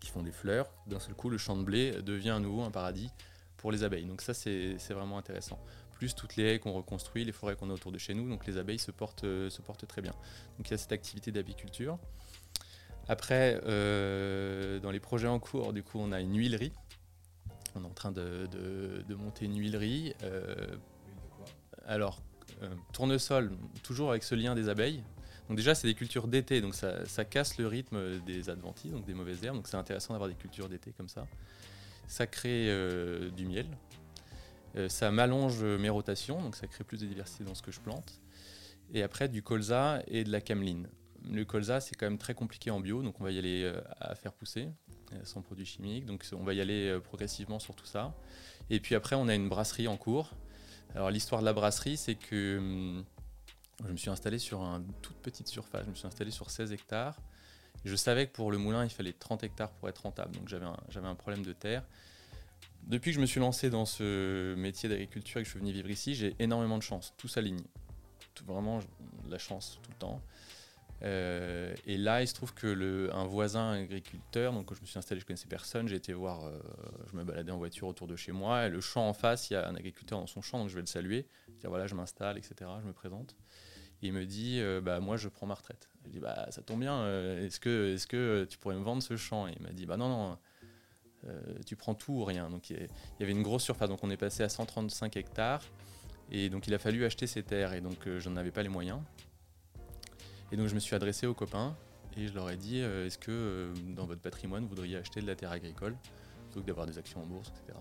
qui 0.00 0.10
font 0.10 0.22
des 0.22 0.32
fleurs, 0.32 0.70
d'un 0.86 1.00
seul 1.00 1.14
coup, 1.14 1.30
le 1.30 1.38
champ 1.38 1.56
de 1.56 1.62
blé 1.62 1.92
devient 2.02 2.32
à 2.32 2.40
nouveau 2.40 2.60
un 2.60 2.70
paradis 2.70 3.10
pour 3.58 3.70
les 3.70 3.84
abeilles. 3.84 4.06
Donc 4.06 4.22
ça, 4.22 4.32
c'est 4.34 4.76
vraiment 4.90 5.18
intéressant. 5.18 5.58
Plus 5.92 6.14
toutes 6.14 6.36
les 6.36 6.44
haies 6.44 6.58
qu'on 6.58 6.72
reconstruit, 6.72 7.24
les 7.24 7.32
forêts 7.32 7.56
qu'on 7.56 7.70
a 7.70 7.74
autour 7.74 7.92
de 7.92 7.98
chez 7.98 8.14
nous, 8.14 8.28
donc 8.28 8.46
les 8.46 8.56
abeilles 8.56 8.78
se 8.78 8.90
portent, 8.90 9.26
portent 9.66 9.86
très 9.86 10.00
bien. 10.00 10.12
Donc 10.56 10.68
il 10.68 10.70
y 10.70 10.74
a 10.74 10.78
cette 10.78 10.92
activité 10.92 11.32
d'apiculture. 11.32 11.98
Après, 13.08 13.58
euh, 13.64 14.78
dans 14.80 14.90
les 14.90 15.00
projets 15.00 15.28
en 15.28 15.38
cours, 15.38 15.72
du 15.72 15.82
coup, 15.82 15.98
on 15.98 16.12
a 16.12 16.20
une 16.20 16.36
huilerie. 16.36 16.72
On 17.74 17.82
est 17.82 17.86
en 17.86 17.94
train 17.94 18.12
de, 18.12 19.02
monter 19.16 19.46
une 19.46 19.58
huilerie. 19.58 20.14
Euh, 20.22 20.76
alors, 21.86 22.20
euh, 22.62 22.68
tournesol, 22.92 23.52
toujours 23.82 24.10
avec 24.10 24.22
ce 24.22 24.34
lien 24.34 24.54
des 24.54 24.68
abeilles. 24.68 25.02
Donc 25.48 25.56
déjà, 25.56 25.74
c'est 25.74 25.88
des 25.88 25.94
cultures 25.94 26.28
d'été, 26.28 26.60
donc 26.60 26.74
ça, 26.74 27.24
casse 27.24 27.56
le 27.56 27.66
rythme 27.66 28.20
des 28.26 28.50
adventices, 28.50 28.92
donc 28.92 29.06
des 29.06 29.14
mauvaises 29.14 29.42
herbes. 29.42 29.56
Donc 29.56 29.68
c'est 29.68 29.78
intéressant 29.78 30.12
d'avoir 30.12 30.28
des 30.28 30.36
cultures 30.36 30.68
d'été 30.68 30.92
comme 30.92 31.08
ça. 31.08 31.26
Ça 32.08 32.26
crée 32.26 32.66
du 33.36 33.46
miel. 33.46 33.66
ça 34.88 35.10
m'allonge 35.10 35.62
mes 35.62 35.90
rotations, 35.90 36.42
donc 36.42 36.56
ça 36.56 36.66
crée 36.66 36.82
plus 36.84 36.98
de 36.98 37.06
diversité 37.06 37.44
dans 37.44 37.54
ce 37.54 37.62
que 37.62 37.70
je 37.70 37.80
plante. 37.80 38.20
Et 38.92 39.02
après, 39.02 39.28
du 39.28 39.42
colza 39.42 40.02
et 40.08 40.24
de 40.24 40.32
la 40.32 40.40
cameline 40.40 40.88
le 41.30 41.44
colza, 41.44 41.80
c'est 41.80 41.94
quand 41.94 42.06
même 42.06 42.18
très 42.18 42.34
compliqué 42.34 42.70
en 42.70 42.80
bio, 42.80 43.02
donc 43.02 43.20
on 43.20 43.24
va 43.24 43.30
y 43.30 43.38
aller 43.38 43.62
euh, 43.62 43.80
à 44.00 44.14
faire 44.14 44.32
pousser 44.32 44.68
euh, 45.12 45.16
sans 45.24 45.42
produits 45.42 45.66
chimiques. 45.66 46.06
Donc 46.06 46.24
on 46.32 46.44
va 46.44 46.54
y 46.54 46.60
aller 46.60 46.88
euh, 46.88 47.00
progressivement 47.00 47.58
sur 47.58 47.74
tout 47.74 47.86
ça. 47.86 48.14
Et 48.70 48.80
puis 48.80 48.94
après, 48.94 49.16
on 49.16 49.28
a 49.28 49.34
une 49.34 49.48
brasserie 49.48 49.88
en 49.88 49.96
cours. 49.96 50.32
Alors 50.94 51.10
l'histoire 51.10 51.40
de 51.40 51.46
la 51.46 51.52
brasserie, 51.52 51.96
c'est 51.96 52.14
que 52.14 52.58
hum, 52.58 53.04
je 53.86 53.92
me 53.92 53.96
suis 53.96 54.10
installé 54.10 54.38
sur 54.38 54.60
une 54.62 54.92
toute 55.02 55.16
petite 55.16 55.48
surface. 55.48 55.84
Je 55.84 55.90
me 55.90 55.94
suis 55.94 56.06
installé 56.06 56.30
sur 56.30 56.50
16 56.50 56.72
hectares. 56.72 57.20
Je 57.84 57.94
savais 57.96 58.26
que 58.26 58.32
pour 58.32 58.50
le 58.50 58.58
moulin, 58.58 58.84
il 58.84 58.90
fallait 58.90 59.12
30 59.12 59.44
hectares 59.44 59.70
pour 59.70 59.88
être 59.88 60.02
rentable. 60.02 60.34
Donc 60.34 60.48
j'avais 60.48 61.06
un, 61.06 61.14
problème 61.14 61.42
de 61.42 61.52
terre. 61.52 61.84
Depuis 62.84 63.10
que 63.10 63.16
je 63.16 63.20
me 63.20 63.26
suis 63.26 63.40
lancé 63.40 63.70
dans 63.70 63.84
ce 63.84 64.54
métier 64.54 64.88
d'agriculture 64.88 65.40
et 65.40 65.42
que 65.42 65.46
je 65.46 65.50
suis 65.50 65.60
venu 65.60 65.72
vivre 65.72 65.90
ici, 65.90 66.14
j'ai 66.14 66.34
énormément 66.38 66.78
de 66.78 66.82
chance. 66.82 67.14
Tout 67.16 67.28
s'aligne. 67.28 67.62
Vraiment, 68.46 68.78
la 69.28 69.38
chance 69.38 69.80
tout 69.82 69.90
le 69.90 69.96
temps. 69.96 70.22
Euh, 71.02 71.74
et 71.86 71.96
là, 71.96 72.22
il 72.22 72.28
se 72.28 72.34
trouve 72.34 72.54
que 72.54 73.10
un 73.12 73.24
voisin 73.24 73.72
agriculteur, 73.72 74.52
donc 74.52 74.66
quand 74.66 74.74
je 74.74 74.80
me 74.80 74.86
suis 74.86 74.98
installé, 74.98 75.20
je 75.20 75.26
connaissais 75.26 75.46
personne, 75.46 75.86
j'ai 75.88 75.96
été 75.96 76.12
voir, 76.12 76.44
euh, 76.44 76.58
je 77.10 77.16
me 77.16 77.24
baladais 77.24 77.52
en 77.52 77.58
voiture 77.58 77.86
autour 77.86 78.06
de 78.06 78.16
chez 78.16 78.32
moi, 78.32 78.66
et 78.66 78.68
le 78.68 78.80
champ 78.80 79.08
en 79.08 79.12
face, 79.12 79.50
il 79.50 79.54
y 79.54 79.56
a 79.56 79.68
un 79.68 79.76
agriculteur 79.76 80.18
dans 80.18 80.26
son 80.26 80.42
champ, 80.42 80.58
donc 80.58 80.68
je 80.68 80.74
vais 80.74 80.80
le 80.80 80.86
saluer, 80.86 81.26
dire 81.60 81.70
voilà, 81.70 81.86
je 81.86 81.94
m'installe, 81.94 82.36
etc., 82.36 82.70
je 82.82 82.86
me 82.86 82.92
présente. 82.92 83.36
Il 84.02 84.12
me 84.12 84.24
dit, 84.24 84.60
euh, 84.60 84.80
bah 84.80 85.00
moi, 85.00 85.16
je 85.16 85.28
prends 85.28 85.46
ma 85.46 85.54
retraite. 85.54 85.88
Je 86.08 86.12
dis, 86.12 86.20
bah 86.20 86.46
ça 86.50 86.62
tombe 86.62 86.80
bien, 86.80 87.06
est-ce 87.38 87.60
que, 87.60 87.94
est 87.94 88.06
que 88.06 88.46
tu 88.48 88.58
pourrais 88.58 88.76
me 88.76 88.82
vendre 88.82 89.02
ce 89.02 89.16
champ? 89.16 89.46
Et 89.46 89.52
il 89.56 89.62
m'a 89.62 89.72
dit, 89.72 89.86
bah 89.86 89.96
non, 89.96 90.08
non, 90.08 90.38
tu 91.66 91.76
prends 91.76 91.94
tout 91.94 92.12
ou 92.12 92.24
rien. 92.24 92.50
Donc 92.50 92.70
il 92.70 92.88
y 93.20 93.22
avait 93.22 93.32
une 93.32 93.42
grosse 93.42 93.62
surface, 93.62 93.88
donc 93.88 94.02
on 94.02 94.10
est 94.10 94.16
passé 94.16 94.42
à 94.42 94.48
135 94.48 95.16
hectares, 95.16 95.62
et 96.30 96.48
donc 96.48 96.66
il 96.66 96.74
a 96.74 96.78
fallu 96.78 97.04
acheter 97.04 97.26
ces 97.26 97.42
terres, 97.42 97.74
et 97.74 97.80
donc 97.80 98.08
j'en 98.18 98.36
avais 98.36 98.50
pas 98.50 98.62
les 98.62 98.68
moyens. 98.68 99.00
Et 100.50 100.56
donc 100.56 100.68
je 100.68 100.74
me 100.74 100.80
suis 100.80 100.94
adressé 100.94 101.26
aux 101.26 101.34
copains. 101.34 101.76
Et 102.16 102.26
je 102.26 102.34
leur 102.34 102.50
ai 102.50 102.56
dit 102.56 102.80
euh, 102.80 103.06
est-ce 103.06 103.18
que 103.18 103.30
euh, 103.30 103.72
dans 103.94 104.06
votre 104.06 104.20
patrimoine 104.20 104.64
vous 104.64 104.70
voudriez 104.70 104.96
acheter 104.96 105.20
de 105.20 105.26
la 105.26 105.36
terre 105.36 105.52
agricole? 105.52 105.96
Plutôt 106.48 106.60
que 106.60 106.66
d'avoir 106.66 106.86
des 106.86 106.98
actions 106.98 107.22
en 107.22 107.26
bourse, 107.26 107.48
etc. 107.48 107.78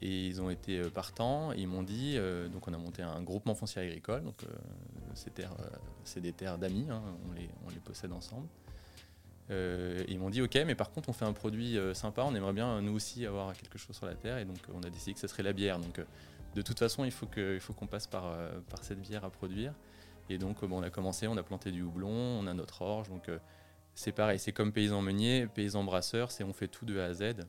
Et 0.00 0.26
ils 0.26 0.40
ont 0.40 0.48
été 0.48 0.78
euh, 0.78 0.90
partants, 0.90 1.52
ils 1.52 1.66
m'ont 1.66 1.82
dit, 1.82 2.16
donc 2.52 2.68
on 2.68 2.72
a 2.72 2.78
monté 2.78 3.02
un 3.02 3.22
groupement 3.22 3.54
foncier 3.54 3.82
agricole, 3.82 4.22
donc 4.22 4.44
terres, 5.34 5.54
c'est 6.04 6.20
des 6.20 6.32
terres 6.32 6.58
d'amis, 6.58 6.86
hein, 6.90 7.02
on, 7.28 7.70
les, 7.70 7.80
possède 7.80 8.12
ensemble. 8.12 8.46
ils 9.50 10.18
m'ont 10.18 10.30
dit 10.30 10.40
ok, 10.42 10.54
mais 10.66 10.74
par 10.74 10.90
contre 10.90 11.08
on 11.08 11.12
fait 11.12 11.24
un 11.24 11.32
produit 11.32 11.76
sympa, 11.94 12.22
on 12.24 12.34
aimerait 12.34 12.52
bien 12.52 12.80
nous 12.80 12.94
aussi 12.94 13.26
avoir 13.26 13.52
quelque 13.54 13.78
chose 13.78 13.96
sur 13.96 14.06
la 14.06 14.14
terre, 14.14 14.38
et 14.38 14.44
donc 14.44 14.58
on 14.72 14.82
a 14.82 14.90
décidé 14.90 15.14
que 15.14 15.20
ce 15.20 15.26
serait 15.26 15.42
la 15.42 15.52
bière. 15.52 15.78
Donc 15.80 16.00
de 16.54 16.62
toute 16.62 16.78
façon, 16.78 17.04
il 17.04 17.10
faut 17.12 17.26
qu'on 17.26 17.86
passe 17.86 18.06
par, 18.06 18.36
cette 18.82 19.00
bière 19.00 19.24
à 19.24 19.30
produire. 19.30 19.74
Et 20.30 20.38
donc, 20.38 20.62
on 20.62 20.82
a 20.82 20.90
commencé, 20.90 21.26
on 21.26 21.36
a 21.36 21.42
planté 21.42 21.70
du 21.70 21.82
houblon, 21.82 22.10
on 22.10 22.46
a 22.46 22.54
notre 22.54 22.82
orge. 22.82 23.08
Donc, 23.08 23.28
euh, 23.28 23.38
c'est 23.94 24.12
pareil, 24.12 24.38
c'est 24.38 24.52
comme 24.52 24.72
paysan 24.72 25.00
meunier, 25.00 25.46
paysan 25.46 25.84
brasseur, 25.84 26.30
c'est 26.30 26.44
on 26.44 26.52
fait 26.52 26.68
tout 26.68 26.84
de 26.84 26.98
A 26.98 27.06
à 27.06 27.14
Z, 27.14 27.46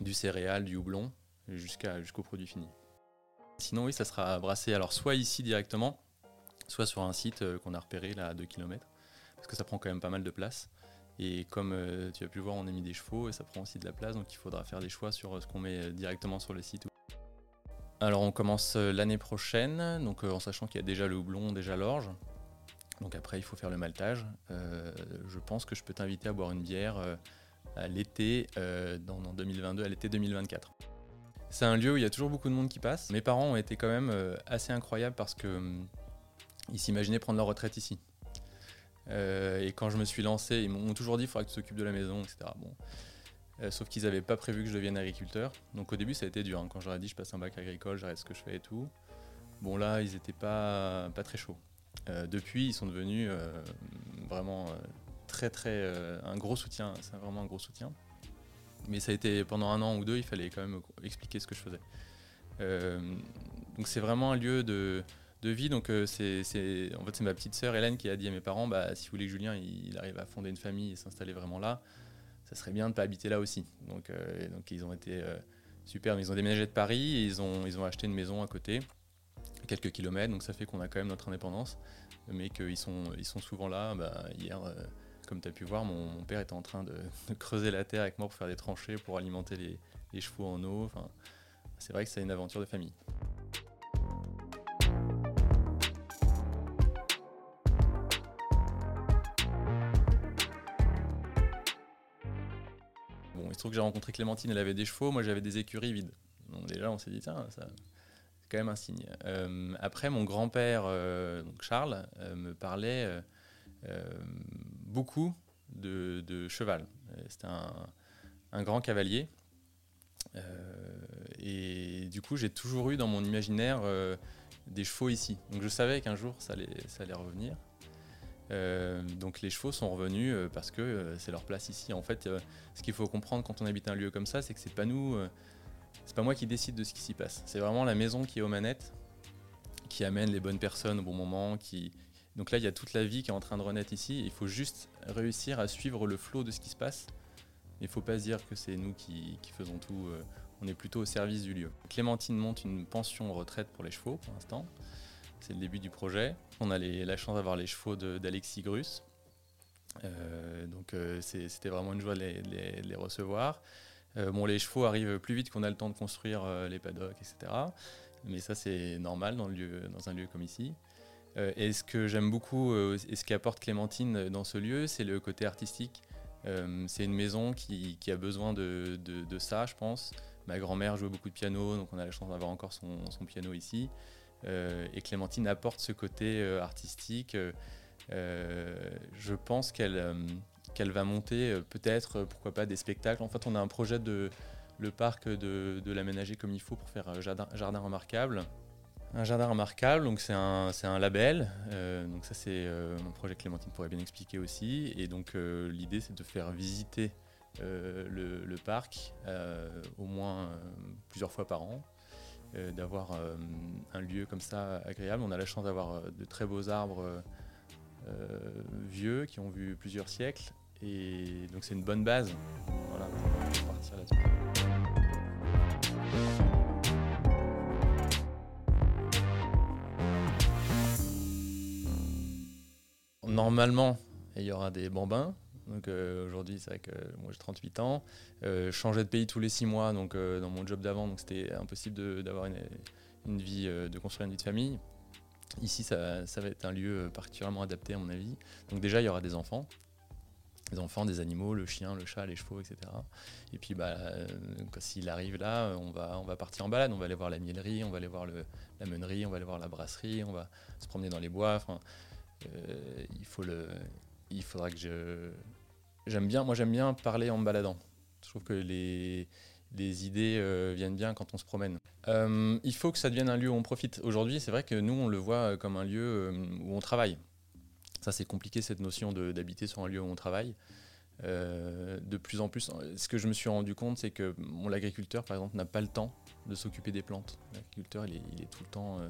du 0.00 0.14
céréal, 0.14 0.64
du 0.64 0.76
houblon, 0.76 1.12
jusqu'au 1.48 2.22
produit 2.22 2.46
fini. 2.46 2.68
Sinon, 3.58 3.84
oui, 3.86 3.92
ça 3.92 4.04
sera 4.04 4.38
brassé 4.38 4.74
alors 4.74 4.92
soit 4.92 5.14
ici 5.14 5.42
directement, 5.42 5.98
soit 6.68 6.86
sur 6.86 7.02
un 7.02 7.12
site 7.12 7.42
euh, 7.42 7.58
qu'on 7.58 7.74
a 7.74 7.78
repéré 7.78 8.12
là 8.12 8.28
à 8.28 8.34
2 8.34 8.44
km, 8.44 8.86
parce 9.36 9.46
que 9.46 9.56
ça 9.56 9.64
prend 9.64 9.78
quand 9.78 9.88
même 9.88 10.00
pas 10.00 10.10
mal 10.10 10.22
de 10.22 10.30
place. 10.30 10.68
Et 11.18 11.46
comme 11.46 11.72
euh, 11.72 12.10
tu 12.10 12.24
as 12.24 12.28
pu 12.28 12.40
voir, 12.40 12.56
on 12.56 12.66
a 12.66 12.70
mis 12.70 12.82
des 12.82 12.92
chevaux 12.92 13.28
et 13.28 13.32
ça 13.32 13.44
prend 13.44 13.62
aussi 13.62 13.78
de 13.78 13.86
la 13.86 13.92
place, 13.92 14.14
donc 14.14 14.30
il 14.32 14.36
faudra 14.36 14.64
faire 14.64 14.80
des 14.80 14.90
choix 14.90 15.12
sur 15.12 15.40
ce 15.42 15.46
qu'on 15.46 15.60
met 15.60 15.90
directement 15.92 16.38
sur 16.38 16.52
le 16.52 16.60
site. 16.60 16.86
Alors 18.00 18.20
on 18.20 18.30
commence 18.30 18.76
euh, 18.76 18.92
l'année 18.92 19.16
prochaine, 19.16 20.04
donc 20.04 20.22
euh, 20.22 20.30
en 20.30 20.38
sachant 20.38 20.66
qu'il 20.66 20.80
y 20.80 20.84
a 20.84 20.86
déjà 20.86 21.06
le 21.06 21.16
houblon, 21.16 21.52
déjà 21.52 21.76
l'orge. 21.76 22.10
Donc 23.00 23.14
après 23.14 23.38
il 23.38 23.42
faut 23.42 23.56
faire 23.56 23.70
le 23.70 23.78
maltage. 23.78 24.26
Euh, 24.50 24.92
je 25.28 25.38
pense 25.38 25.64
que 25.64 25.74
je 25.74 25.82
peux 25.82 25.94
t'inviter 25.94 26.28
à 26.28 26.32
boire 26.32 26.50
une 26.50 26.62
bière 26.62 26.96
l'été, 27.88 28.46
dans, 28.56 29.32
2022, 29.34 29.84
à 29.84 29.88
l'été 29.88 30.08
2024. 30.08 30.72
C'est 31.50 31.64
un 31.64 31.76
lieu 31.76 31.92
où 31.92 31.96
il 31.96 32.02
y 32.02 32.06
a 32.06 32.10
toujours 32.10 32.30
beaucoup 32.30 32.48
de 32.48 32.54
monde 32.54 32.68
qui 32.68 32.78
passe. 32.78 33.10
Mes 33.10 33.20
parents 33.20 33.46
ont 33.46 33.56
été 33.56 33.76
quand 33.76 33.88
même 33.88 34.12
assez 34.46 34.72
incroyables 34.72 35.14
parce 35.14 35.34
que 35.34 35.46
hum, 35.46 35.86
ils 36.72 36.78
s'imaginaient 36.78 37.18
prendre 37.18 37.36
leur 37.36 37.46
retraite 37.46 37.76
ici. 37.76 37.98
et 39.08 39.72
quand 39.76 39.90
je 39.90 39.96
me 39.96 40.04
suis 40.04 40.22
lancé, 40.22 40.56
ils 40.56 40.68
m'ont 40.68 40.94
toujours 40.94 41.16
dit 41.16 41.24
il 41.24 41.28
faudra 41.28 41.44
que 41.44 41.50
tu 41.50 41.56
t'occupes 41.56 41.76
de 41.76 41.84
la 41.84 41.92
maison, 41.92 42.22
etc. 42.22 42.38
Bon. 42.56 42.72
Euh, 43.62 43.70
sauf 43.70 43.88
qu'ils 43.88 44.02
n'avaient 44.02 44.22
pas 44.22 44.36
prévu 44.36 44.62
que 44.64 44.68
je 44.68 44.74
devienne 44.74 44.98
agriculteur. 44.98 45.52
Donc 45.74 45.92
au 45.92 45.96
début, 45.96 46.14
ça 46.14 46.26
a 46.26 46.28
été 46.28 46.42
dur. 46.42 46.60
Hein. 46.60 46.68
Quand 46.70 46.80
j'aurais 46.80 46.98
dit 46.98 47.08
je 47.08 47.16
passe 47.16 47.32
un 47.34 47.38
bac 47.38 47.56
agricole, 47.56 47.96
j'arrête 47.96 48.18
ce 48.18 48.24
que 48.24 48.34
je 48.34 48.42
fais 48.42 48.56
et 48.56 48.60
tout. 48.60 48.88
Bon, 49.62 49.76
là, 49.76 50.02
ils 50.02 50.12
n'étaient 50.12 50.32
pas, 50.32 51.08
pas 51.14 51.22
très 51.22 51.38
chauds. 51.38 51.56
Euh, 52.08 52.26
depuis, 52.26 52.66
ils 52.66 52.74
sont 52.74 52.86
devenus 52.86 53.28
euh, 53.30 53.62
vraiment 54.28 54.66
très 55.36 55.50
très 55.50 55.92
un 56.24 56.36
gros 56.38 56.56
soutien, 56.56 56.94
c'est 57.02 57.16
vraiment 57.16 57.42
un 57.42 57.46
gros 57.46 57.58
soutien. 57.58 57.92
Mais 58.88 59.00
ça 59.00 59.12
a 59.12 59.14
été 59.14 59.44
pendant 59.44 59.68
un 59.68 59.82
an 59.82 59.98
ou 59.98 60.04
deux, 60.04 60.16
il 60.16 60.22
fallait 60.22 60.48
quand 60.48 60.62
même 60.62 60.80
expliquer 61.04 61.40
ce 61.40 61.46
que 61.46 61.54
je 61.54 61.60
faisais. 61.60 61.80
donc 63.76 63.86
c'est 63.86 64.00
vraiment 64.00 64.32
un 64.32 64.36
lieu 64.36 64.62
de, 64.62 65.04
de 65.42 65.50
vie. 65.50 65.68
Donc 65.68 65.90
c'est, 66.06 66.40
en 66.98 67.04
fait 67.04 67.16
c'est 67.16 67.24
ma 67.24 67.34
petite 67.34 67.54
sœur 67.54 67.76
Hélène 67.76 67.98
qui 67.98 68.08
a 68.08 68.16
dit 68.16 68.28
à 68.28 68.30
mes 68.30 68.40
parents, 68.40 68.66
bah, 68.66 68.94
si 68.94 69.06
vous 69.06 69.12
voulez 69.12 69.26
que 69.26 69.32
Julien 69.32 69.54
il, 69.56 69.98
arrive 69.98 70.18
à 70.18 70.24
fonder 70.24 70.48
une 70.48 70.56
famille 70.56 70.92
et 70.92 70.96
s'installer 70.96 71.34
vraiment 71.34 71.58
là, 71.58 71.82
ça 72.44 72.56
serait 72.56 72.72
bien 72.72 72.88
de 72.88 72.94
pas 72.94 73.02
habiter 73.02 73.28
là 73.28 73.38
aussi. 73.38 73.66
Donc, 73.88 74.10
donc 74.52 74.70
ils 74.70 74.84
ont 74.86 74.94
été 74.94 75.22
super. 75.84 76.18
Ils 76.18 76.32
ont 76.32 76.34
déménagé 76.34 76.64
de 76.64 76.72
Paris 76.72 77.16
et 77.16 77.24
ils 77.26 77.42
ont, 77.42 77.66
ils 77.66 77.78
ont 77.78 77.84
acheté 77.84 78.06
une 78.06 78.14
maison 78.14 78.42
à 78.42 78.46
côté 78.46 78.80
quelques 79.66 79.90
kilomètres, 79.90 80.32
donc 80.32 80.42
ça 80.42 80.52
fait 80.52 80.64
qu'on 80.64 80.80
a 80.80 80.88
quand 80.88 81.00
même 81.00 81.08
notre 81.08 81.28
indépendance, 81.28 81.76
mais 82.28 82.48
qu'ils 82.48 82.76
sont, 82.76 83.04
ils 83.18 83.24
sont 83.24 83.40
souvent 83.40 83.68
là. 83.68 83.94
Bah, 83.94 84.24
hier, 84.38 84.62
euh, 84.62 84.72
comme 85.26 85.40
tu 85.40 85.48
as 85.48 85.52
pu 85.52 85.64
voir, 85.64 85.84
mon, 85.84 86.22
père 86.24 86.40
était 86.40 86.52
en 86.52 86.62
train 86.62 86.84
de, 86.84 86.94
creuser 87.38 87.70
la 87.70 87.84
terre 87.84 88.02
avec 88.02 88.18
moi 88.18 88.28
pour 88.28 88.36
faire 88.36 88.48
des 88.48 88.56
tranchées, 88.56 88.96
pour 88.96 89.18
alimenter 89.18 89.56
les, 89.56 90.20
chevaux 90.20 90.46
en 90.46 90.62
eau. 90.64 90.84
Enfin, 90.84 91.06
c'est 91.78 91.92
vrai 91.92 92.04
que 92.04 92.10
c'est 92.10 92.22
une 92.22 92.30
aventure 92.30 92.60
de 92.60 92.64
famille. 92.64 92.92
Bon, 103.34 103.48
il 103.48 103.52
se 103.52 103.58
trouve 103.58 103.72
que 103.72 103.74
j'ai 103.74 103.80
rencontré 103.80 104.12
Clémentine, 104.12 104.50
elle 104.50 104.58
avait 104.58 104.72
des 104.72 104.86
chevaux, 104.86 105.10
moi 105.10 105.22
j'avais 105.22 105.42
des 105.42 105.58
écuries 105.58 105.92
vides. 105.92 106.12
Donc 106.48 106.66
déjà, 106.66 106.90
on 106.90 106.96
s'est 106.96 107.10
dit, 107.10 107.20
tiens, 107.20 107.46
ça, 107.50 107.68
quand 108.48 108.58
même 108.58 108.68
un 108.68 108.76
signe. 108.76 109.04
Euh, 109.24 109.74
après, 109.80 110.10
mon 110.10 110.24
grand-père, 110.24 110.84
euh, 110.86 111.42
Charles, 111.60 112.06
euh, 112.20 112.34
me 112.36 112.54
parlait 112.54 113.22
beaucoup 114.86 115.34
de, 115.70 116.48
cheval. 116.48 116.86
C'était 117.28 117.46
un, 118.52 118.62
grand 118.62 118.80
cavalier. 118.80 119.28
et 121.38 122.08
du 122.10 122.20
coup, 122.20 122.36
j'ai 122.36 122.50
toujours 122.50 122.90
eu 122.90 122.96
dans 122.96 123.06
mon 123.06 123.24
imaginaire 123.24 123.82
des 124.66 124.84
chevaux 124.84 125.08
ici. 125.08 125.38
Donc 125.52 125.62
je 125.62 125.68
savais 125.68 126.00
qu'un 126.00 126.16
jour, 126.16 126.34
ça 126.38 126.54
allait, 126.54 126.68
ça 126.88 127.04
allait 127.04 127.14
revenir. 127.14 127.56
donc 129.20 129.40
les 129.40 129.50
chevaux 129.50 129.72
sont 129.72 129.90
revenus 129.90 130.34
parce 130.52 130.70
que 130.70 131.14
c'est 131.18 131.30
leur 131.30 131.44
place 131.44 131.68
ici. 131.68 131.92
En 131.92 132.02
fait, 132.02 132.28
ce 132.74 132.82
qu'il 132.82 132.94
faut 132.94 133.06
comprendre 133.06 133.44
quand 133.44 133.62
on 133.62 133.66
habite 133.66 133.88
un 133.88 133.94
lieu 133.94 134.10
comme 134.10 134.26
ça, 134.26 134.42
c'est 134.42 134.54
que 134.54 134.60
c'est 134.60 134.74
pas 134.74 134.84
nous 134.84 135.16
c'est 136.06 136.14
pas 136.14 136.22
moi 136.22 136.34
qui 136.34 136.46
décide 136.46 136.76
de 136.76 136.84
ce 136.84 136.94
qui 136.94 137.00
s'y 137.00 137.14
passe. 137.14 137.42
C'est 137.46 137.58
vraiment 137.58 137.84
la 137.84 137.94
maison 137.94 138.24
qui 138.24 138.38
est 138.38 138.42
aux 138.42 138.48
manettes, 138.48 138.92
qui 139.88 140.04
amène 140.04 140.30
les 140.30 140.40
bonnes 140.40 140.58
personnes 140.58 141.00
au 141.00 141.02
bon 141.02 141.12
moment. 141.12 141.56
Qui... 141.56 141.90
Donc 142.36 142.50
là, 142.50 142.58
il 142.58 142.64
y 142.64 142.66
a 142.66 142.72
toute 142.72 142.92
la 142.92 143.04
vie 143.04 143.22
qui 143.22 143.30
est 143.30 143.34
en 143.34 143.40
train 143.40 143.56
de 143.56 143.62
renaître 143.62 143.92
ici. 143.92 144.22
Il 144.24 144.30
faut 144.30 144.46
juste 144.46 144.88
réussir 145.06 145.58
à 145.58 145.68
suivre 145.68 146.06
le 146.06 146.16
flot 146.16 146.44
de 146.44 146.50
ce 146.50 146.60
qui 146.60 146.68
se 146.68 146.76
passe. 146.76 147.06
Il 147.80 147.84
ne 147.84 147.88
faut 147.88 148.02
pas 148.02 148.18
se 148.18 148.24
dire 148.24 148.46
que 148.46 148.54
c'est 148.54 148.76
nous 148.76 148.92
qui, 148.92 149.38
faisons 149.56 149.78
tout. 149.78 150.08
Euh, 150.08 150.22
on 150.62 150.68
est 150.68 150.74
plutôt 150.74 151.00
au 151.00 151.04
service 151.04 151.42
du 151.42 151.54
lieu. 151.54 151.70
Clémentine 151.88 152.36
monte 152.36 152.64
une 152.64 152.84
pension 152.84 153.32
retraite 153.32 153.68
pour 153.68 153.84
les 153.84 153.90
chevaux 153.90 154.16
pour 154.16 154.34
l'instant. 154.34 154.66
C'est 155.40 155.54
le 155.54 155.60
début 155.60 155.78
du 155.78 155.90
projet. 155.90 156.34
On 156.60 156.70
a 156.70 156.78
la 156.78 157.16
chance 157.16 157.36
d'avoir 157.36 157.56
les 157.56 157.66
chevaux 157.66 157.96
d'Alexis 157.96 158.62
Grus. 158.62 159.02
Euh, 160.04 160.66
donc 160.66 160.92
euh, 160.92 161.20
c'était 161.20 161.68
vraiment 161.68 161.94
une 161.94 162.00
joie 162.00 162.14
de 162.14 162.20
les 162.20 162.96
recevoir. 162.96 163.60
Bon, 164.16 164.46
les 164.46 164.58
chevaux 164.58 164.86
arrivent 164.86 165.18
plus 165.18 165.34
vite 165.34 165.50
qu'on 165.50 165.62
a 165.62 165.68
le 165.68 165.76
temps 165.76 165.90
de 165.90 165.94
construire 165.94 166.46
les 166.70 166.78
paddocks, 166.78 167.18
etc. 167.20 167.52
Mais 168.24 168.38
ça, 168.38 168.54
c'est 168.54 168.98
normal 168.98 169.36
dans 169.36 170.08
un 170.08 170.14
lieu 170.14 170.26
comme 170.32 170.40
ici. 170.40 170.72
Euh, 171.36 171.52
et 171.56 171.72
ce 171.72 171.84
que 171.84 172.06
j'aime 172.06 172.30
beaucoup 172.30 172.74
et 172.74 173.16
ce 173.16 173.24
qu'apporte 173.24 173.60
Clémentine 173.60 174.28
dans 174.28 174.44
ce 174.44 174.58
lieu, 174.58 174.86
c'est 174.86 175.04
le 175.04 175.20
côté 175.20 175.46
artistique. 175.46 176.02
c'est 176.86 177.04
une 177.04 177.14
maison 177.14 177.52
qui, 177.52 177.98
a 178.08 178.16
besoin 178.16 178.52
de, 178.52 178.98
ça, 179.38 179.66
je 179.66 179.74
pense. 179.74 180.12
Ma 180.46 180.58
grand-mère 180.58 180.96
jouait 180.96 181.08
beaucoup 181.08 181.28
de 181.28 181.34
piano, 181.34 181.76
donc 181.76 181.88
on 181.92 181.98
a 181.98 182.04
la 182.04 182.12
chance 182.12 182.30
d'avoir 182.30 182.50
encore 182.50 182.72
son, 182.72 183.00
piano 183.26 183.52
ici. 183.52 183.90
et 184.44 185.00
Clémentine 185.02 185.48
apporte 185.48 185.80
ce 185.80 185.92
côté 185.92 186.42
artistique. 186.60 187.36
je 188.10 189.34
pense 189.44 189.72
qu'elle 189.72 190.92
va 190.92 191.04
monter 191.04 191.52
euh, 191.52 191.60
peut-être, 191.62 192.20
euh, 192.20 192.24
pourquoi 192.26 192.52
pas, 192.52 192.66
des 192.66 192.76
spectacles. 192.76 193.22
En 193.22 193.28
fait, 193.28 193.46
on 193.46 193.54
a 193.54 193.60
un 193.60 193.68
projet 193.68 193.98
de 193.98 194.30
le 194.78 194.90
parc 194.90 195.26
de, 195.26 195.80
l'aménager 195.86 196.36
comme 196.36 196.52
il 196.52 196.60
faut 196.60 196.76
pour 196.76 196.90
faire 196.90 197.08
un 197.08 197.16
euh, 197.16 197.20
jardin, 197.22 197.48
jardin 197.54 197.78
remarquable. 197.78 198.42
Un 199.16 199.24
jardin 199.24 199.46
remarquable, 199.46 200.04
donc 200.04 200.20
c'est 200.20 200.34
un, 200.34 200.70
un, 200.82 200.98
label. 200.98 201.50
donc 202.12 202.26
ça 202.26 202.34
c'est 202.34 202.68
mon 203.02 203.12
projet 203.12 203.34
Clémentine 203.34 203.72
pourrait 203.72 203.88
bien 203.88 203.98
expliquer 203.98 204.38
aussi. 204.38 204.92
Et 204.96 205.08
donc 205.08 205.32
l'idée 205.34 206.00
c'est 206.00 206.14
de 206.14 206.22
faire 206.22 206.50
visiter 206.52 207.12
le, 207.58 208.56
parc 208.62 209.14
au 209.96 210.04
moins 210.04 210.50
plusieurs 211.08 211.32
fois 211.32 211.46
par 211.46 211.62
an. 211.62 211.82
d'avoir 212.76 213.18
un 213.94 214.00
lieu 214.00 214.26
comme 214.26 214.42
ça 214.42 214.82
agréable. 214.84 215.22
On 215.22 215.30
a 215.30 215.38
la 215.38 215.46
chance 215.46 215.64
d'avoir 215.64 216.02
de 216.02 216.24
très 216.26 216.44
beaux 216.44 216.68
arbres 216.68 217.22
vieux 218.90 219.24
qui 219.24 219.40
ont 219.40 219.48
vu 219.48 219.76
plusieurs 219.76 220.10
siècles 220.10 220.52
et 220.82 221.46
donc 221.52 221.64
c'est 221.64 221.74
une 221.74 221.84
bonne 221.84 222.04
base 222.04 222.36
voilà, 222.90 223.08
partir 223.66 223.96
là-dessus. 223.96 224.16
Normalement, 233.26 233.98
il 234.36 234.42
y 234.44 234.52
aura 234.52 234.70
des 234.70 234.88
bambins. 234.88 235.34
Donc 235.66 235.88
euh, 235.88 236.28
aujourd'hui, 236.28 236.58
c'est 236.58 236.70
vrai 236.70 236.78
que 236.78 236.92
moi 237.20 237.32
j'ai 237.32 237.38
38 237.38 237.80
ans. 237.80 238.04
Euh, 238.44 238.70
changer 238.70 239.02
de 239.02 239.08
pays 239.08 239.26
tous 239.26 239.40
les 239.40 239.48
6 239.48 239.66
mois, 239.66 239.92
donc 239.92 240.14
euh, 240.14 240.40
dans 240.40 240.50
mon 240.50 240.66
job 240.66 240.80
d'avant, 240.80 241.08
donc 241.08 241.18
c'était 241.18 241.52
impossible 241.54 242.22
d'avoir 242.22 242.46
une, 242.46 243.38
vie, 243.38 243.66
de 243.66 243.98
construire 243.98 244.26
une 244.26 244.30
vie 244.30 244.36
de 244.36 244.42
famille. 244.42 244.78
Ici, 245.62 245.82
ça, 245.82 246.24
va 246.36 246.48
être 246.48 246.64
un 246.64 246.72
lieu 246.72 247.10
particulièrement 247.12 247.62
adapté 247.62 247.94
à 247.94 247.98
mon 247.98 248.08
avis. 248.10 248.36
Donc 248.70 248.80
déjà, 248.80 249.00
il 249.00 249.04
y 249.04 249.08
aura 249.08 249.20
des 249.20 249.34
enfants 249.34 249.66
des 250.70 250.78
enfants, 250.78 251.04
des 251.04 251.20
animaux, 251.20 251.54
le 251.54 251.66
chien, 251.66 251.94
le 251.94 252.04
chat, 252.04 252.26
les 252.26 252.36
chevaux, 252.36 252.60
etc. 252.60 252.76
Et 253.52 253.58
puis 253.58 253.74
bah, 253.74 253.96
euh, 253.98 254.26
s'il 254.78 255.08
arrive 255.08 255.36
là, 255.36 255.76
on 255.78 255.90
va, 255.90 256.18
on 256.18 256.24
va 256.24 256.36
partir 256.36 256.64
en 256.64 256.68
balade, 256.68 256.92
on 256.92 256.96
va 256.96 257.04
aller 257.04 257.14
voir 257.14 257.30
la 257.30 257.38
miellerie, 257.38 257.84
on 257.84 257.90
va 257.90 257.98
aller 257.98 258.06
voir 258.06 258.26
la 258.26 258.86
meunerie, 258.86 259.24
on 259.26 259.30
va 259.30 259.36
aller 259.36 259.44
voir 259.44 259.58
la 259.58 259.68
brasserie, 259.68 260.24
on 260.24 260.32
va 260.32 260.48
se 260.80 260.88
promener 260.88 261.08
dans 261.08 261.20
les 261.20 261.28
bois. 261.28 261.62
Euh, 261.68 261.74
il, 263.18 263.24
faut 263.24 263.42
le, 263.42 263.68
il 264.30 264.42
faudra 264.42 264.70
que 264.70 264.78
je... 264.78 265.30
J'aime 266.06 266.28
bien, 266.28 266.44
moi 266.44 266.54
j'aime 266.54 266.70
bien 266.70 266.94
parler 266.94 267.30
en 267.30 267.38
me 267.38 267.44
baladant. 267.44 267.76
Je 268.22 268.28
trouve 268.28 268.42
que 268.42 268.52
les, 268.52 269.26
les 269.76 270.06
idées 270.06 270.36
euh, 270.38 270.72
viennent 270.76 270.96
bien 270.96 271.14
quand 271.14 271.34
on 271.34 271.38
se 271.38 271.44
promène. 271.44 271.78
il 272.06 272.74
faut 272.74 272.92
que 272.92 272.98
ça 272.98 273.10
devienne 273.10 273.28
un 273.28 273.36
lieu 273.36 273.50
où 273.50 273.54
on 273.54 273.62
profite. 273.62 274.00
Aujourd'hui, 274.02 274.40
c'est 274.40 274.50
vrai 274.50 274.62
que 274.62 274.74
nous, 274.74 274.92
on 274.92 275.08
le 275.08 275.18
voit 275.18 275.56
comme 275.56 275.76
un 275.76 275.84
lieu 275.84 276.32
où 276.64 276.76
on 276.76 276.80
travaille. 276.80 277.18
Ça, 278.00 278.12
c'est 278.12 278.24
compliqué 278.24 278.62
cette 278.62 278.80
notion 278.80 279.12
d'habiter 279.12 279.66
sur 279.66 279.82
un 279.82 279.88
lieu 279.88 280.00
où 280.00 280.06
on 280.06 280.14
travaille. 280.14 280.54
Euh, 281.24 281.98
de 282.02 282.16
plus 282.16 282.40
en 282.40 282.48
plus, 282.48 282.70
ce 282.96 283.08
que 283.08 283.18
je 283.18 283.26
me 283.26 283.32
suis 283.32 283.48
rendu 283.48 283.74
compte, 283.74 283.98
c'est 283.98 284.10
que 284.10 284.34
l'agriculteur, 284.68 285.24
par 285.24 285.36
exemple, 285.36 285.56
n'a 285.56 285.64
pas 285.64 285.80
le 285.80 285.88
temps 285.88 286.12
de 286.46 286.54
s'occuper 286.54 286.92
des 286.92 287.02
plantes. 287.02 287.38
L'agriculteur, 287.54 288.06
il, 288.06 288.16
est, 288.16 288.50
tout 288.50 288.62
le 288.62 288.70
temps, 288.70 289.00
euh, 289.00 289.08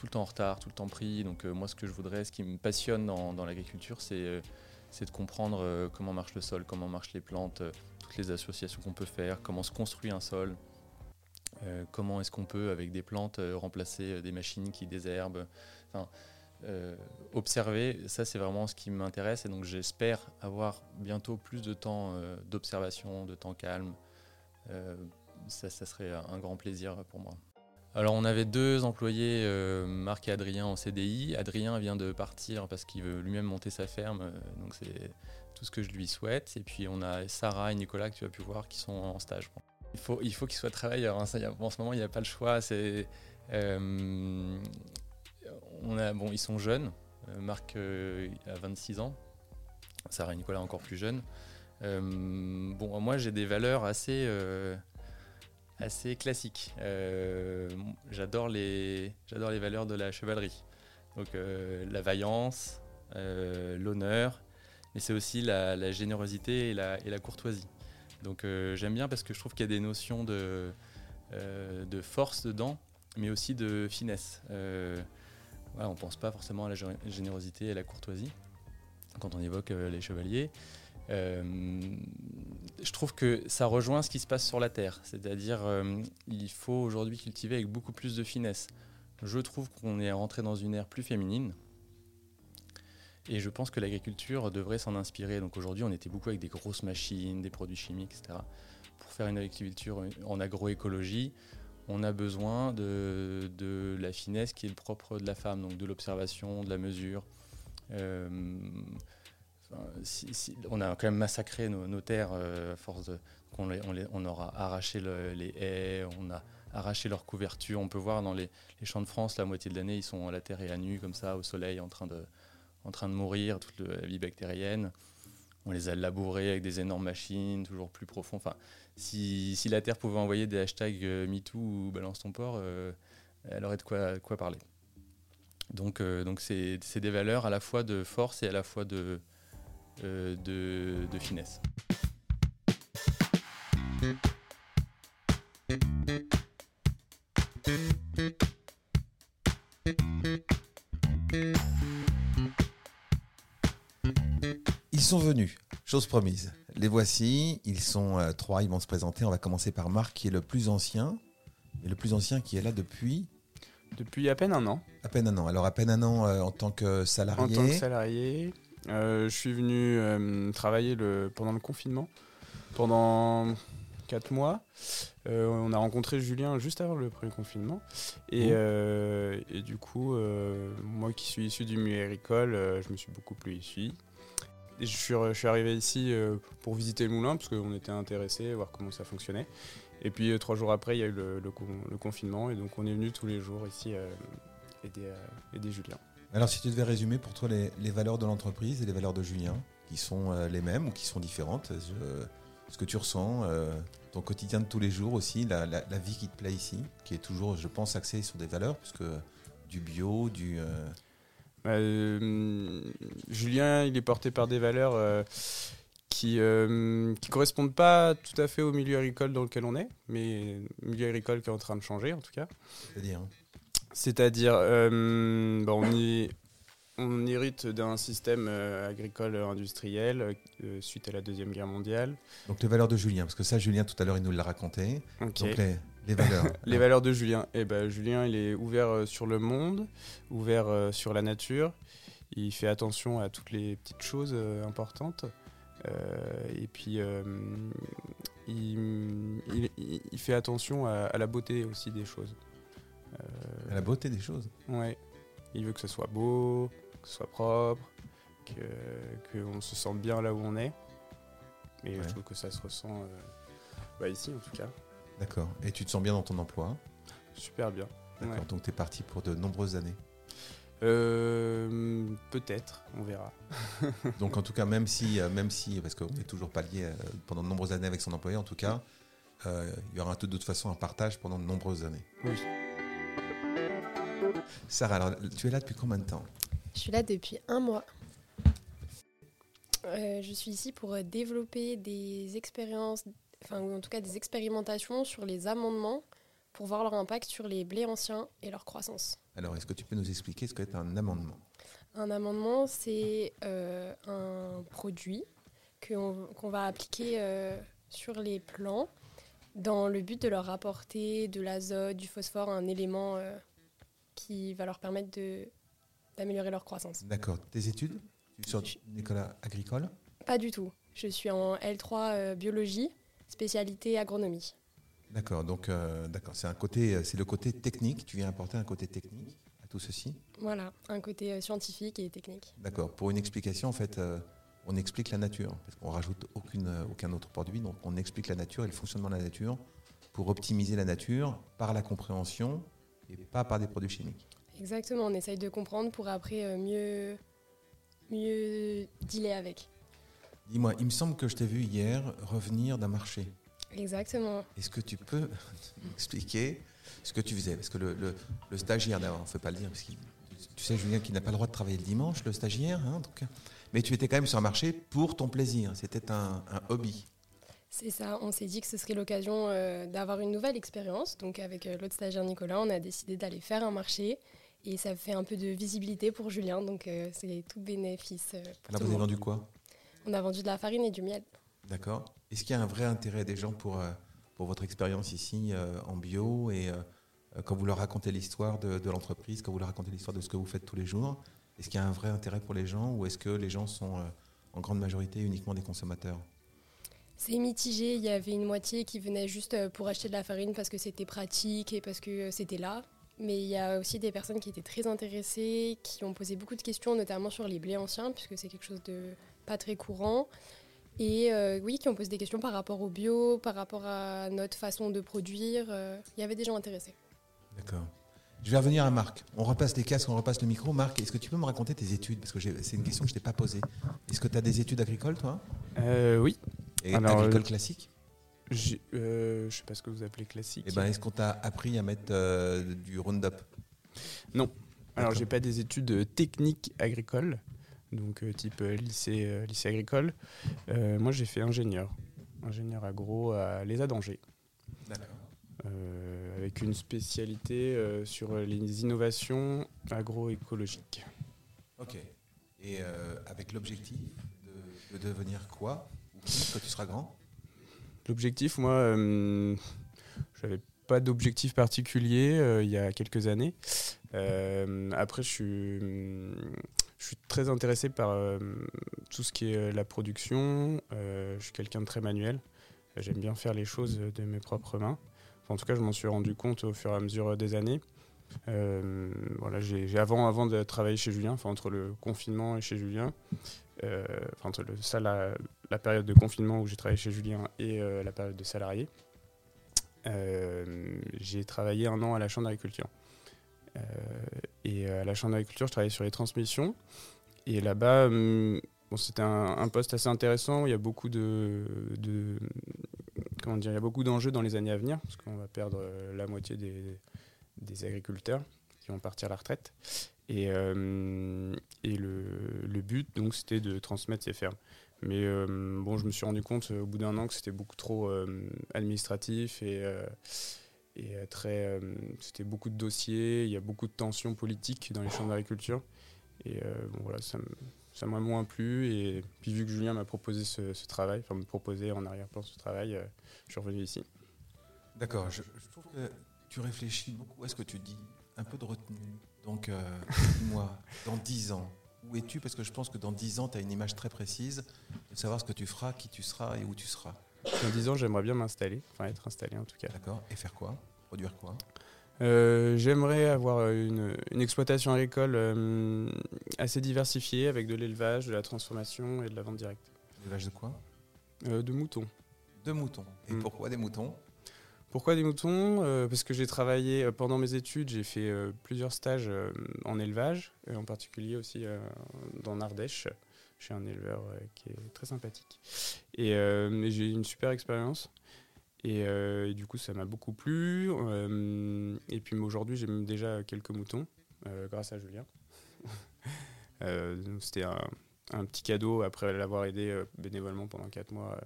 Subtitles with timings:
[0.00, 1.22] tout le temps en retard, tout le temps pris.
[1.24, 4.40] Donc euh, moi, ce que je voudrais, ce qui me passionne dans, l'agriculture, c'est
[5.04, 7.62] de comprendre comment marche le sol, comment marchent les plantes,
[7.98, 10.56] toutes les associations qu'on peut faire, comment se construit un sol,
[11.92, 15.46] comment est-ce qu'on peut, avec des plantes, remplacer des machines qui désherbent.
[15.92, 16.08] Enfin,
[16.64, 16.94] euh,
[17.32, 22.12] observer, ça c'est vraiment ce qui m'intéresse et donc j'espère avoir bientôt plus de temps
[22.12, 23.94] euh, d'observation, de temps calme.
[24.68, 24.94] Euh,
[25.48, 27.32] ça, ça, serait un grand plaisir pour moi.
[27.94, 29.44] Alors on avait deux employés,
[29.86, 31.34] Marc et Adrien en CDI.
[31.36, 35.10] Adrien vient de partir parce qu'il veut lui-même monter sa ferme, donc c'est
[35.54, 36.52] tout ce que je lui souhaite.
[36.56, 39.18] Et puis on a Sarah et Nicolas que tu as pu voir qui sont en
[39.18, 39.50] stage.
[39.94, 41.18] Il faut, faut qu'ils soient travailleurs.
[41.18, 41.24] Hein.
[41.58, 42.60] en ce moment, il n'y a pas le choix.
[45.98, 46.92] A, bon, ils sont jeunes.
[47.28, 49.14] Euh, Marc euh, a 26 ans.
[50.08, 51.22] Sarah et Nicolas encore plus jeunes.
[51.82, 52.00] Euh,
[52.74, 54.28] bon, moi j'ai des valeurs assez,
[55.80, 56.74] assez classiques.
[58.10, 60.62] j'adore les, j'adore les valeurs de la chevalerie.
[61.16, 62.80] Donc la vaillance,
[63.14, 64.40] l'honneur,
[64.94, 67.66] mais c'est aussi la, générosité et la, courtoisie.
[68.22, 68.42] Donc
[68.74, 70.72] j'aime bien parce que je trouve qu'il y a des notions de,
[71.32, 72.78] de force dedans,
[73.16, 74.42] mais aussi de finesse.
[74.50, 78.32] on ne pense pas forcément à la générosité et à la courtoisie
[79.18, 80.50] quand on évoque les chevaliers.
[81.10, 81.42] Euh,
[82.82, 85.00] je trouve que ça rejoint ce qui se passe sur la Terre.
[85.02, 88.68] C'est-à-dire, euh, il faut aujourd'hui cultiver avec beaucoup plus de finesse.
[89.22, 91.54] Je trouve qu'on est rentré dans une ère plus féminine.
[93.28, 95.40] Et je pense que l'agriculture devrait s'en inspirer.
[95.40, 98.38] Donc aujourd'hui, on était beaucoup avec des grosses machines, des produits chimiques, etc.
[98.98, 101.32] Pour faire une agriculture en agroécologie,
[101.88, 105.84] on a besoin de, la finesse qui est le propre de la femme, donc de
[105.84, 107.22] l'observation, de la mesure.
[107.92, 108.28] Euh,
[110.70, 113.18] on a quand même massacré nos, terres euh, force de,
[113.58, 117.80] on, aura arraché les haies, on a arraché leurs couvertures.
[117.80, 118.50] On peut voir dans les,
[118.82, 120.98] champs de France, la moitié de l'année, ils sont à la terre et à nu,
[120.98, 122.24] comme ça, au soleil, en train de,
[122.84, 124.92] de mourir, toute la vie bactérienne.
[125.66, 128.38] On les a labourés avec des énormes machines, toujours plus profonds.
[128.38, 128.54] Enfin,
[128.96, 132.92] si, la Terre pouvait envoyer des hashtags euh, MeToo ou Balance ton port, euh,
[133.44, 134.58] elle aurait de quoi, quoi parler.
[135.72, 136.00] Donc
[136.40, 139.20] c'est des valeurs à la fois de force et à la fois de,
[140.04, 141.60] euh, de, finesse.
[154.92, 156.52] Ils sont venus, chose promise.
[156.76, 159.24] Les voici, ils sont euh, trois, ils vont se présenter.
[159.24, 161.18] On va commencer par Marc qui est le plus ancien,
[161.84, 163.26] et le plus ancien qui est là depuis
[163.96, 164.80] Depuis à peine un an.
[165.04, 165.46] À peine un an.
[165.46, 167.58] Alors à peine un an euh, en tant que salarié.
[167.58, 168.54] En tant que salarié.
[168.88, 172.08] Euh, je suis venu euh, travailler le, pendant le confinement,
[172.74, 173.54] pendant
[174.08, 174.60] 4 mois.
[175.28, 177.80] Euh, on a rencontré Julien juste avant le premier confinement.
[178.30, 180.16] Et, et du coup,
[180.82, 183.94] moi qui suis issu du milieu agricole, je me suis beaucoup plu ici.
[184.80, 186.14] Et je, suis, je suis arrivé ici
[186.62, 189.46] pour visiter le moulin, parce qu'on était intéressés, voir comment ça fonctionnait.
[190.02, 192.86] Et puis trois jours après, il y a eu le, le, confinement, et donc on
[192.86, 193.92] est venu tous les jours ici
[194.82, 195.12] aider,
[195.52, 195.98] aider Julien.
[196.32, 199.22] Alors, si tu devais résumer pour toi les, valeurs de l'entreprise et les valeurs de
[199.22, 199.56] Julien,
[199.88, 201.72] qui sont euh, les mêmes ou qui sont différentes,
[202.68, 203.74] ce que tu ressens, euh,
[204.12, 205.66] ton quotidien de tous les jours aussi, la,
[205.98, 209.02] vie qui te plaît ici, qui est toujours, je pense, axée sur des valeurs, puisque
[209.68, 210.60] du bio, du.
[210.60, 210.88] Euh,
[211.64, 211.78] bah,
[213.28, 215.24] Julien, il est porté par des valeurs
[216.10, 220.60] qui ne correspondent pas tout à fait au milieu agricole dans lequel on est, mais
[220.82, 222.46] milieu agricole qui est en train de changer en tout cas.
[222.92, 223.20] C'est-à-dire
[223.92, 226.28] c'est-à-dire, euh, on,
[226.98, 232.16] on, hérite d'un système euh, agricole industriel euh, suite à la Deuxième Guerre mondiale.
[232.48, 234.42] Donc les valeurs de Julien, parce que ça, Julien, tout à l'heure, il nous l'a
[234.42, 235.02] raconté.
[235.20, 236.44] Donc les, valeurs.
[236.66, 237.46] les valeurs de Julien.
[237.54, 239.86] Eh ben, Julien, il est ouvert sur le monde,
[240.30, 241.72] ouvert sur la nature.
[242.36, 245.24] Il fait attention à toutes les petites choses importantes.
[246.54, 247.00] et puis,
[248.46, 249.40] il,
[250.16, 252.36] fait attention à la beauté aussi des choses.
[253.70, 254.48] À la beauté des choses.
[254.68, 254.96] Ouais.
[255.54, 256.70] Il veut que ce soit beau,
[257.02, 257.82] que ce soit propre,
[259.32, 260.72] qu'on se sente bien là où on est.
[261.84, 263.20] Et je trouve que ça se ressent euh,
[263.98, 264.68] bah, ici en tout cas.
[265.18, 265.48] D'accord.
[265.62, 266.76] Et tu te sens bien dans ton emploi?
[267.34, 267.88] Super bien.
[268.20, 268.44] D'accord.
[268.46, 269.94] Donc tu es parti pour de nombreuses années
[270.82, 273.32] euh, Peut-être, on verra.
[274.18, 276.90] Donc en tout cas, même si, euh, même si parce qu'on n'est toujours pas lié
[277.26, 278.80] pendant de nombreuses années avec son employé, en tout cas,
[279.46, 282.04] il y aura de toute façon un partage pendant de nombreuses années.
[282.24, 282.36] Oui.
[284.68, 286.22] Sarah, alors, tu es là depuis combien de temps?
[286.74, 287.84] Je suis là depuis un mois.
[289.84, 293.04] Euh, je suis ici pour développer des expériences,
[293.44, 296.02] enfin, ou en tout cas des expérimentations sur les amendements
[296.52, 299.18] pour voir leur impact sur les blés anciens et leur croissance.
[299.36, 301.36] Alors, est-ce que tu peux nous expliquer ce qu'est un amendement?
[301.94, 305.24] Un amendement, c'est euh, un produit
[305.86, 307.58] qu'on va appliquer euh,
[307.88, 308.88] sur les plants
[309.54, 313.18] dans le but de leur apporter de l'azote, du phosphore, un élément
[314.14, 315.18] qui va leur permettre
[316.16, 317.04] d'améliorer leur croissance.
[317.04, 317.38] D'accord.
[317.50, 318.00] Tes études
[318.46, 319.88] Tu es une école agricole?
[320.26, 320.72] Pas du tout.
[320.94, 322.90] Je suis en L3 euh, biologie,
[323.28, 324.54] spécialité agronomie.
[325.10, 325.44] D'accord.
[325.44, 326.36] Donc, euh, d'accord.
[326.36, 328.06] C'est un côté, euh, c'est le côté technique.
[328.06, 330.14] Tu viens apporter un côté technique à tout ceci?
[330.40, 332.54] Voilà, un côté scientifique et technique.
[332.58, 332.94] D'accord.
[332.94, 334.00] Pour une explication, en fait,
[334.66, 337.60] on explique la nature parce qu'on rajoute aucune, aucun autre produit.
[337.60, 339.58] Donc, on explique la nature et le fonctionnement de la nature
[340.12, 342.62] pour optimiser la nature par la compréhension
[343.12, 344.26] et pas par des produits chimiques.
[344.60, 347.16] Exactement, on essaye de comprendre pour après euh, mieux,
[348.10, 349.68] mieux dealer avec.
[350.50, 353.32] Dis-moi, il me semble que je t'ai vu hier revenir d'un marché.
[353.72, 354.44] Exactement.
[354.58, 355.28] Est-ce que tu peux
[355.84, 356.60] m'expliquer
[357.02, 357.56] ce que tu faisais?
[357.56, 358.14] Parce que le,
[358.56, 359.92] stagiaire, d'abord, on ne peut pas le dire, parce que
[360.56, 362.80] tu sais, Julien, qui n'a pas le droit de travailler le dimanche, le stagiaire.
[362.86, 363.24] Hein, donc,
[363.72, 365.70] Mais tu étais quand même sur un marché pour ton plaisir.
[365.74, 367.06] C'était un, un hobby.
[367.72, 371.16] C'est ça, on s'est dit que ce serait l'occasion euh, d'avoir une nouvelle expérience.
[371.18, 374.18] Donc avec euh, l'autre stagiaire Nicolas, on a décidé d'aller faire un marché.
[374.64, 378.34] Et ça fait un peu de visibilité pour Julien, donc euh, c'est tout bénéfice.
[378.64, 379.00] pour tout vous le avez monde.
[379.02, 379.48] vendu quoi?
[380.04, 381.22] On a vendu de la farine et du miel.
[381.68, 382.12] D'accord.
[382.30, 383.80] Est-ce qu'il y a un vrai intérêt des gens pour,
[384.34, 385.52] pour votre expérience ici
[385.86, 386.70] en bio et
[387.44, 390.28] quand vous leur racontez l'histoire de, de l'entreprise, quand vous leur racontez l'histoire de ce
[390.28, 391.22] que vous faites tous les jours,
[391.58, 393.66] est-ce qu'il y a un vrai intérêt pour les gens ou est-ce que les gens
[393.66, 394.04] sont
[394.52, 396.20] en grande majorité uniquement des consommateurs?
[397.22, 400.24] C'est mitigé, il y avait une moitié qui venait juste euh, pour acheter de la
[400.24, 402.82] farine parce que c'était pratique et parce que euh, c'était là.
[403.18, 406.56] Mais il y a aussi des personnes qui étaient très intéressées, qui ont posé beaucoup
[406.56, 409.10] de questions, notamment sur les blés anciens, puisque c'est quelque chose de
[409.44, 410.28] pas très courant.
[410.98, 414.30] Et euh, oui, qui ont posé des questions par rapport au bio, par rapport à
[414.30, 415.66] notre façon de produire.
[415.68, 416.94] euh, Il y avait des gens intéressés.
[417.54, 417.84] D'accord.
[418.42, 419.22] Je vais revenir à Marc.
[419.36, 420.72] On repasse les casques, on repasse le micro.
[420.72, 422.18] Marc, est-ce que tu peux me raconter tes études?
[422.20, 423.60] Parce que c'est une question que je t'ai pas posée.
[424.10, 425.38] Est-ce que tu as des études agricoles, toi?
[425.78, 426.38] Euh, oui.
[426.84, 427.90] Et Alors, agricoles euh, classiques
[428.50, 430.66] J'ai- euh, je sais pas ce que vous appelez classique.
[430.68, 433.34] Eh ben, est-ce qu'on t'a appris à mettre euh, du Roundup?
[434.34, 434.52] Alors,
[434.96, 435.12] D'accord.
[435.14, 437.38] j'ai pas des études techniques agricoles,
[437.92, 440.12] donc type lycée, lycée agricole.
[440.68, 441.90] Moi, j'ai fait ingénieur,
[442.42, 444.20] ingénieur agro à l'ESA d'Angers,
[444.88, 445.06] D'accord.
[445.66, 451.04] euh, avec une spécialité euh, sur les innovations agroécologiques.
[451.78, 451.96] Ok.
[452.62, 453.96] Et euh, avec l'objectif
[454.44, 455.88] de, de devenir quoi?
[456.24, 457.16] Quand tu seras grand
[458.08, 459.54] L'objectif, moi, euh,
[460.40, 460.60] j'avais
[460.90, 463.54] pas d'objectif particulier euh, il y a quelques années.
[464.14, 465.78] Euh, après, je suis,
[466.98, 468.40] je suis très intéressé par euh,
[469.08, 470.80] tout ce qui est la production.
[470.90, 472.40] Je suis quelqu'un de très manuel.
[472.96, 474.98] J'aime bien faire les choses de mes propres mains.
[475.48, 477.80] En tout cas, je m'en suis rendu compte au fur et à mesure des années.
[478.46, 483.12] Voilà, j'ai avant, avant de travailler chez Julien, entre le confinement et chez Julien,
[483.80, 485.34] enfin, entre le, ça, la,
[485.70, 488.88] la période de confinement où j'ai travaillé chez Julien et euh, la période de salarié,
[490.06, 492.88] euh, j'ai travaillé un an à la Chambre d'agriculture.
[493.76, 493.80] Euh,
[494.64, 496.74] et à la Chambre d'agriculture, je travaillais sur les transmissions.
[497.46, 498.60] Et là-bas, hum,
[498.90, 500.66] bon, c'était un, poste assez intéressant.
[500.66, 501.64] Il y a beaucoup de,
[501.98, 502.38] de-
[503.42, 505.46] comment dire, il y a beaucoup d'enjeux dans les années à venir, parce qu'on va
[505.46, 505.82] perdre
[506.14, 506.98] la moitié des,
[507.58, 508.42] des agriculteurs
[508.80, 509.72] qui vont partir à la retraite.
[510.28, 512.24] Et, et le,
[512.62, 514.54] le but, donc, c'était de transmettre ces fermes.
[515.02, 517.52] Mais euh, bon, je me suis rendu compte euh, au bout d'un an que c'était
[517.52, 519.82] beaucoup trop euh, administratif et,
[521.30, 521.80] très.
[522.18, 525.82] c'était beaucoup de dossiers, il y a beaucoup de tensions politiques dans les champs d'agriculture.
[526.44, 526.60] Et
[527.02, 528.92] voilà, ça m'a moins plu.
[528.92, 532.58] Et puis, vu que Julien m'a proposé ce, travail, enfin, me proposait en arrière-plan ce
[532.58, 533.00] travail,
[533.46, 534.04] je suis revenu ici.
[534.96, 535.30] D'accord.
[535.30, 536.10] Je, trouve que
[536.50, 537.96] tu réfléchis beaucoup à ce que tu dis.
[538.36, 538.98] Un peu de retenue.
[539.42, 539.70] Donc,
[540.38, 541.72] dis-moi, dans 10 ans,
[542.08, 542.40] où es-tu?
[542.40, 544.64] Parce que je pense que dans 10 ans, tu as une image très précise
[545.10, 547.14] de savoir ce que tu feras, qui tu seras et où tu seras.
[547.44, 549.88] Dans 10 ans, j'aimerais bien m'installer, enfin être installé en tout cas.
[549.88, 550.76] D'accord Et faire quoi?
[551.08, 551.56] Produire quoi?
[552.22, 556.10] Euh, J'aimerais avoir une, une exploitation agricole euh,
[556.58, 559.90] assez diversifiée avec de l'élevage, de la transformation et de la vente directe.
[560.18, 560.70] L'élevage de quoi?
[561.46, 562.06] Euh, de moutons.
[562.64, 563.06] De moutons.
[563.28, 563.40] Et Mm.
[563.40, 564.14] pourquoi des moutons?
[564.90, 565.84] Pourquoi des moutons?
[565.84, 569.30] Euh, Parce que j'ai travaillé euh, pendant mes études, j'ai fait euh, plusieurs stages
[569.84, 571.64] en élevage, et en particulier aussi
[572.42, 573.06] dans l'Ardèche,
[573.58, 574.22] chez un éleveur
[574.54, 575.60] qui est très sympathique.
[576.14, 576.30] Et,
[576.90, 578.10] j'ai eu une super expérience.
[578.82, 579.04] Et,
[579.54, 580.90] du coup, ça m'a beaucoup plu.
[582.08, 584.06] Et puis aujourd'hui, j'ai déjà quelques moutons,
[584.70, 585.26] grâce à Julien.
[587.40, 591.38] C'était un, petit cadeau après l'avoir aidé bénévolement pendant 4 mois.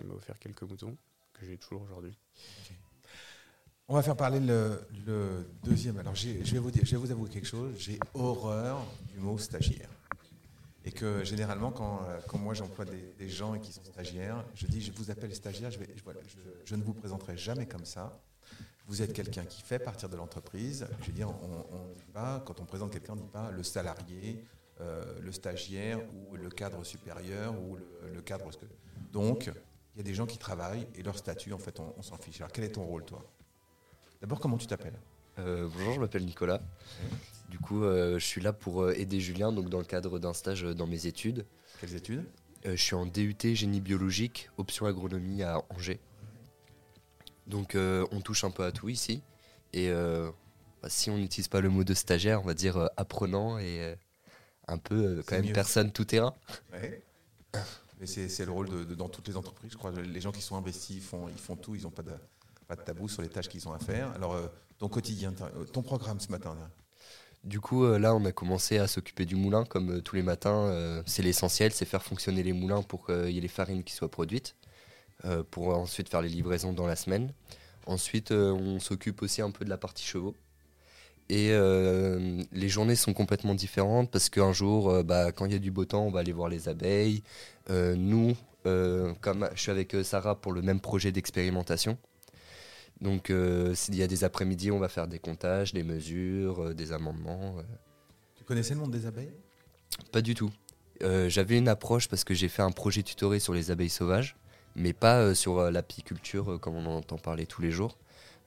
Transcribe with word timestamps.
il 0.00 0.06
m'a 0.06 0.14
offert 0.14 0.38
quelques 0.38 0.62
moutons 0.62 0.96
que 1.38 1.46
j'ai 1.46 1.56
toujours 1.56 1.82
aujourd'hui. 1.82 2.16
On 3.88 3.94
va 3.94 4.02
faire 4.02 4.16
parler 4.16 4.40
le, 4.40 5.48
deuxième. 5.62 5.98
Alors, 5.98 6.14
je 6.14 6.28
vais, 6.28 6.58
vous 6.58 6.70
dire, 6.70 6.82
je 6.84 6.90
vais 6.90 6.96
vous 6.98 7.10
avouer 7.10 7.30
quelque 7.30 7.46
chose. 7.46 7.74
J'ai 7.78 7.98
horreur 8.12 8.84
du 9.14 9.18
mot 9.18 9.38
stagiaire. 9.38 9.88
Et 10.84 10.92
que 10.92 11.24
généralement, 11.24 11.70
quand, 11.70 12.38
moi 12.38 12.54
j'emploie 12.54 12.84
des, 12.84 13.28
gens 13.28 13.54
et 13.54 13.60
qui 13.60 13.72
sont 13.72 13.84
stagiaires, 13.84 14.44
je 14.54 14.66
dis 14.66 14.80
je 14.80 14.92
vous 14.92 15.10
appelle 15.10 15.34
stagiaire, 15.34 15.70
je, 15.70 16.74
ne 16.74 16.82
vous 16.82 16.94
présenterai 16.94 17.36
jamais 17.36 17.66
comme 17.66 17.84
ça. 17.84 18.20
Vous 18.86 19.02
êtes 19.02 19.12
quelqu'un 19.12 19.44
qui 19.44 19.62
fait 19.62 19.78
partir 19.78 20.08
de 20.08 20.16
l'entreprise. 20.16 20.86
Je 21.00 21.06
veux 21.06 21.12
dire, 21.12 21.28
on 21.28 21.94
dit 21.94 22.12
pas, 22.12 22.42
quand 22.46 22.60
on 22.60 22.64
présente 22.64 22.92
quelqu'un, 22.92 23.12
on 23.14 23.16
ne 23.16 23.22
dit 23.22 23.28
pas 23.28 23.50
le 23.50 23.62
salarié, 23.62 24.42
euh, 24.80 25.18
le 25.20 25.32
stagiaire 25.32 26.00
ou 26.14 26.36
le 26.36 26.48
cadre 26.48 26.84
supérieur 26.84 27.54
ou 27.60 27.76
le, 27.76 28.14
le 28.14 28.22
cadre. 28.22 28.48
Donc, 29.12 29.50
il 29.98 30.02
y 30.02 30.04
a 30.06 30.10
des 30.12 30.14
gens 30.14 30.26
qui 30.26 30.38
travaillent 30.38 30.86
et 30.94 31.02
leur 31.02 31.18
statut, 31.18 31.52
en 31.52 31.58
fait, 31.58 31.80
on, 31.80 31.92
on 31.98 32.02
s'en 32.02 32.16
fiche. 32.16 32.40
Alors, 32.40 32.52
quel 32.52 32.62
est 32.62 32.70
ton 32.70 32.84
rôle, 32.84 33.04
toi? 33.04 33.20
D'abord, 34.20 34.38
comment 34.38 34.56
tu 34.56 34.68
t'appelles? 34.68 34.96
Euh, 35.40 35.68
bonjour, 35.72 35.94
je 35.94 35.98
m'appelle 35.98 36.24
Nicolas. 36.24 36.60
Du 37.50 37.58
coup, 37.58 37.82
euh, 37.82 38.16
je 38.16 38.24
suis 38.24 38.40
là 38.40 38.52
pour 38.52 38.84
euh, 38.84 38.92
aider 38.92 39.18
Julien 39.18 39.50
donc 39.50 39.68
dans 39.68 39.78
le 39.78 39.84
cadre 39.84 40.20
d'un 40.20 40.34
stage 40.34 40.62
dans 40.62 40.86
mes 40.86 41.06
études. 41.06 41.44
Quelles 41.80 41.96
études? 41.96 42.24
Euh, 42.64 42.76
je 42.76 42.82
suis 42.82 42.94
en 42.94 43.06
DUT 43.06 43.34
génie 43.42 43.80
biologique, 43.80 44.50
option 44.56 44.86
agronomie 44.86 45.42
à 45.42 45.64
Angers. 45.70 45.98
Donc, 47.48 47.74
on 47.76 48.20
touche 48.20 48.44
un 48.44 48.52
peu 48.52 48.62
à 48.62 48.70
tout 48.70 48.88
ici. 48.90 49.22
Et 49.72 49.90
bah, 49.90 50.88
si 50.88 51.10
on 51.10 51.16
n'utilise 51.16 51.48
pas 51.48 51.60
le 51.60 51.70
mot 51.70 51.82
de 51.82 51.94
stagiaire, 51.94 52.42
on 52.42 52.44
va 52.44 52.54
dire 52.54 52.90
apprenant 52.96 53.58
et 53.58 53.96
un 54.68 54.76
peu 54.76 55.22
quand 55.26 55.36
même 55.36 55.46
mieux. 55.46 55.52
personne 55.54 55.90
tout 55.90 56.04
terrain. 56.04 56.34
Ouais. 56.72 57.02
C'est 58.04 58.44
le 58.44 58.52
rôle 58.52 58.86
dans 58.96 59.08
toutes 59.08 59.28
les 59.28 59.36
entreprises, 59.36 59.72
je 59.72 59.76
crois. 59.76 59.90
Les 59.90 60.20
gens 60.20 60.32
qui 60.32 60.42
sont 60.42 60.56
investis, 60.56 60.96
ils 60.96 61.02
font, 61.02 61.28
ils 61.28 61.38
font 61.38 61.56
tout, 61.56 61.74
ils 61.74 61.82
n'ont 61.82 61.90
pas 61.90 62.02
de, 62.02 62.12
tabou 62.82 63.08
sur 63.08 63.22
les 63.22 63.28
tâches 63.28 63.48
qu'ils 63.48 63.66
ont 63.68 63.72
à 63.72 63.78
faire. 63.78 64.12
Alors, 64.12 64.34
euh, 64.34 64.46
ton 64.78 64.88
quotidien, 64.88 65.34
euh, 65.40 65.64
ton 65.64 65.82
programme 65.82 66.20
ce 66.20 66.30
matin, 66.30 66.56
Du 67.44 67.60
coup, 67.60 67.84
euh, 67.84 67.98
là, 67.98 68.14
on 68.14 68.24
a 68.24 68.32
commencé 68.32 68.78
à 68.78 68.86
s'occuper 68.86 69.24
du 69.24 69.36
moulin, 69.36 69.64
comme 69.64 70.02
tous 70.02 70.16
les 70.16 70.22
matins. 70.22 71.02
c'est 71.06 71.22
l'essentiel, 71.22 71.72
c'est 71.72 71.84
faire 71.84 72.02
fonctionner 72.02 72.42
les 72.42 72.52
moulins 72.52 72.82
pour 72.82 73.06
qu'il 73.06 73.30
y 73.30 73.38
ait 73.38 73.40
les 73.40 73.48
farines 73.48 73.84
qui 73.84 73.94
soient 73.94 74.10
produites, 74.10 74.54
pour 75.50 75.68
ensuite 75.68 76.08
faire 76.08 76.22
les 76.22 76.28
livraisons 76.28 76.72
dans 76.72 76.86
la 76.86 76.96
semaine. 76.96 77.32
Ensuite, 77.86 78.32
on 78.32 78.78
s'occupe 78.80 79.22
aussi 79.22 79.40
un 79.42 79.50
peu 79.50 79.64
de 79.64 79.70
la 79.70 79.78
partie 79.78 80.04
chevaux. 80.04 80.34
Et 81.30 81.50
euh, 81.50 82.42
les 82.52 82.68
journées 82.68 82.96
sont 82.96 83.12
complètement 83.12 83.54
différentes 83.54 84.10
parce 84.10 84.30
qu'un 84.30 84.52
jour, 84.52 84.88
euh, 84.88 85.02
bah, 85.02 85.30
quand 85.30 85.44
il 85.44 85.52
y 85.52 85.56
a 85.56 85.58
du 85.58 85.70
beau 85.70 85.84
temps, 85.84 86.04
on 86.04 86.10
va 86.10 86.20
aller 86.20 86.32
voir 86.32 86.48
les 86.48 86.68
abeilles. 86.68 87.22
Euh, 87.70 87.94
nous, 87.96 88.34
comme 89.22 89.48
je 89.54 89.60
suis 89.62 89.70
avec 89.70 89.96
Sarah 90.02 90.34
pour 90.34 90.52
le 90.52 90.60
même 90.60 90.80
projet 90.80 91.10
d'expérimentation, 91.10 91.96
donc 93.00 93.32
s'il 93.72 93.94
y 93.94 94.02
a 94.02 94.06
des 94.06 94.24
après-midi, 94.24 94.70
on 94.70 94.78
va 94.78 94.90
faire 94.90 95.08
des 95.08 95.18
comptages, 95.18 95.72
des 95.72 95.82
mesures, 95.82 96.74
des 96.74 96.92
amendements. 96.92 97.56
Tu 98.34 98.44
connaissais 98.44 98.74
le 98.74 98.80
monde 98.80 98.90
des 98.90 99.06
abeilles? 99.06 99.32
Pas 100.12 100.20
du 100.20 100.34
tout. 100.34 100.50
J'avais 101.00 101.56
une 101.56 101.68
approche 101.68 102.08
parce 102.08 102.24
que 102.24 102.34
j'ai 102.34 102.50
fait 102.50 102.60
un 102.60 102.72
projet 102.72 103.02
tutoré 103.02 103.38
sur 103.38 103.54
les 103.54 103.70
abeilles 103.70 103.88
sauvages, 103.88 104.36
mais 104.76 104.92
pas 104.92 105.34
sur 105.34 105.70
l'apiculture 105.70 106.58
comme 106.60 106.74
on 106.74 106.84
en 106.84 106.96
entend 106.96 107.16
parler 107.16 107.46
tous 107.46 107.62
les 107.62 107.70
jours. 107.70 107.96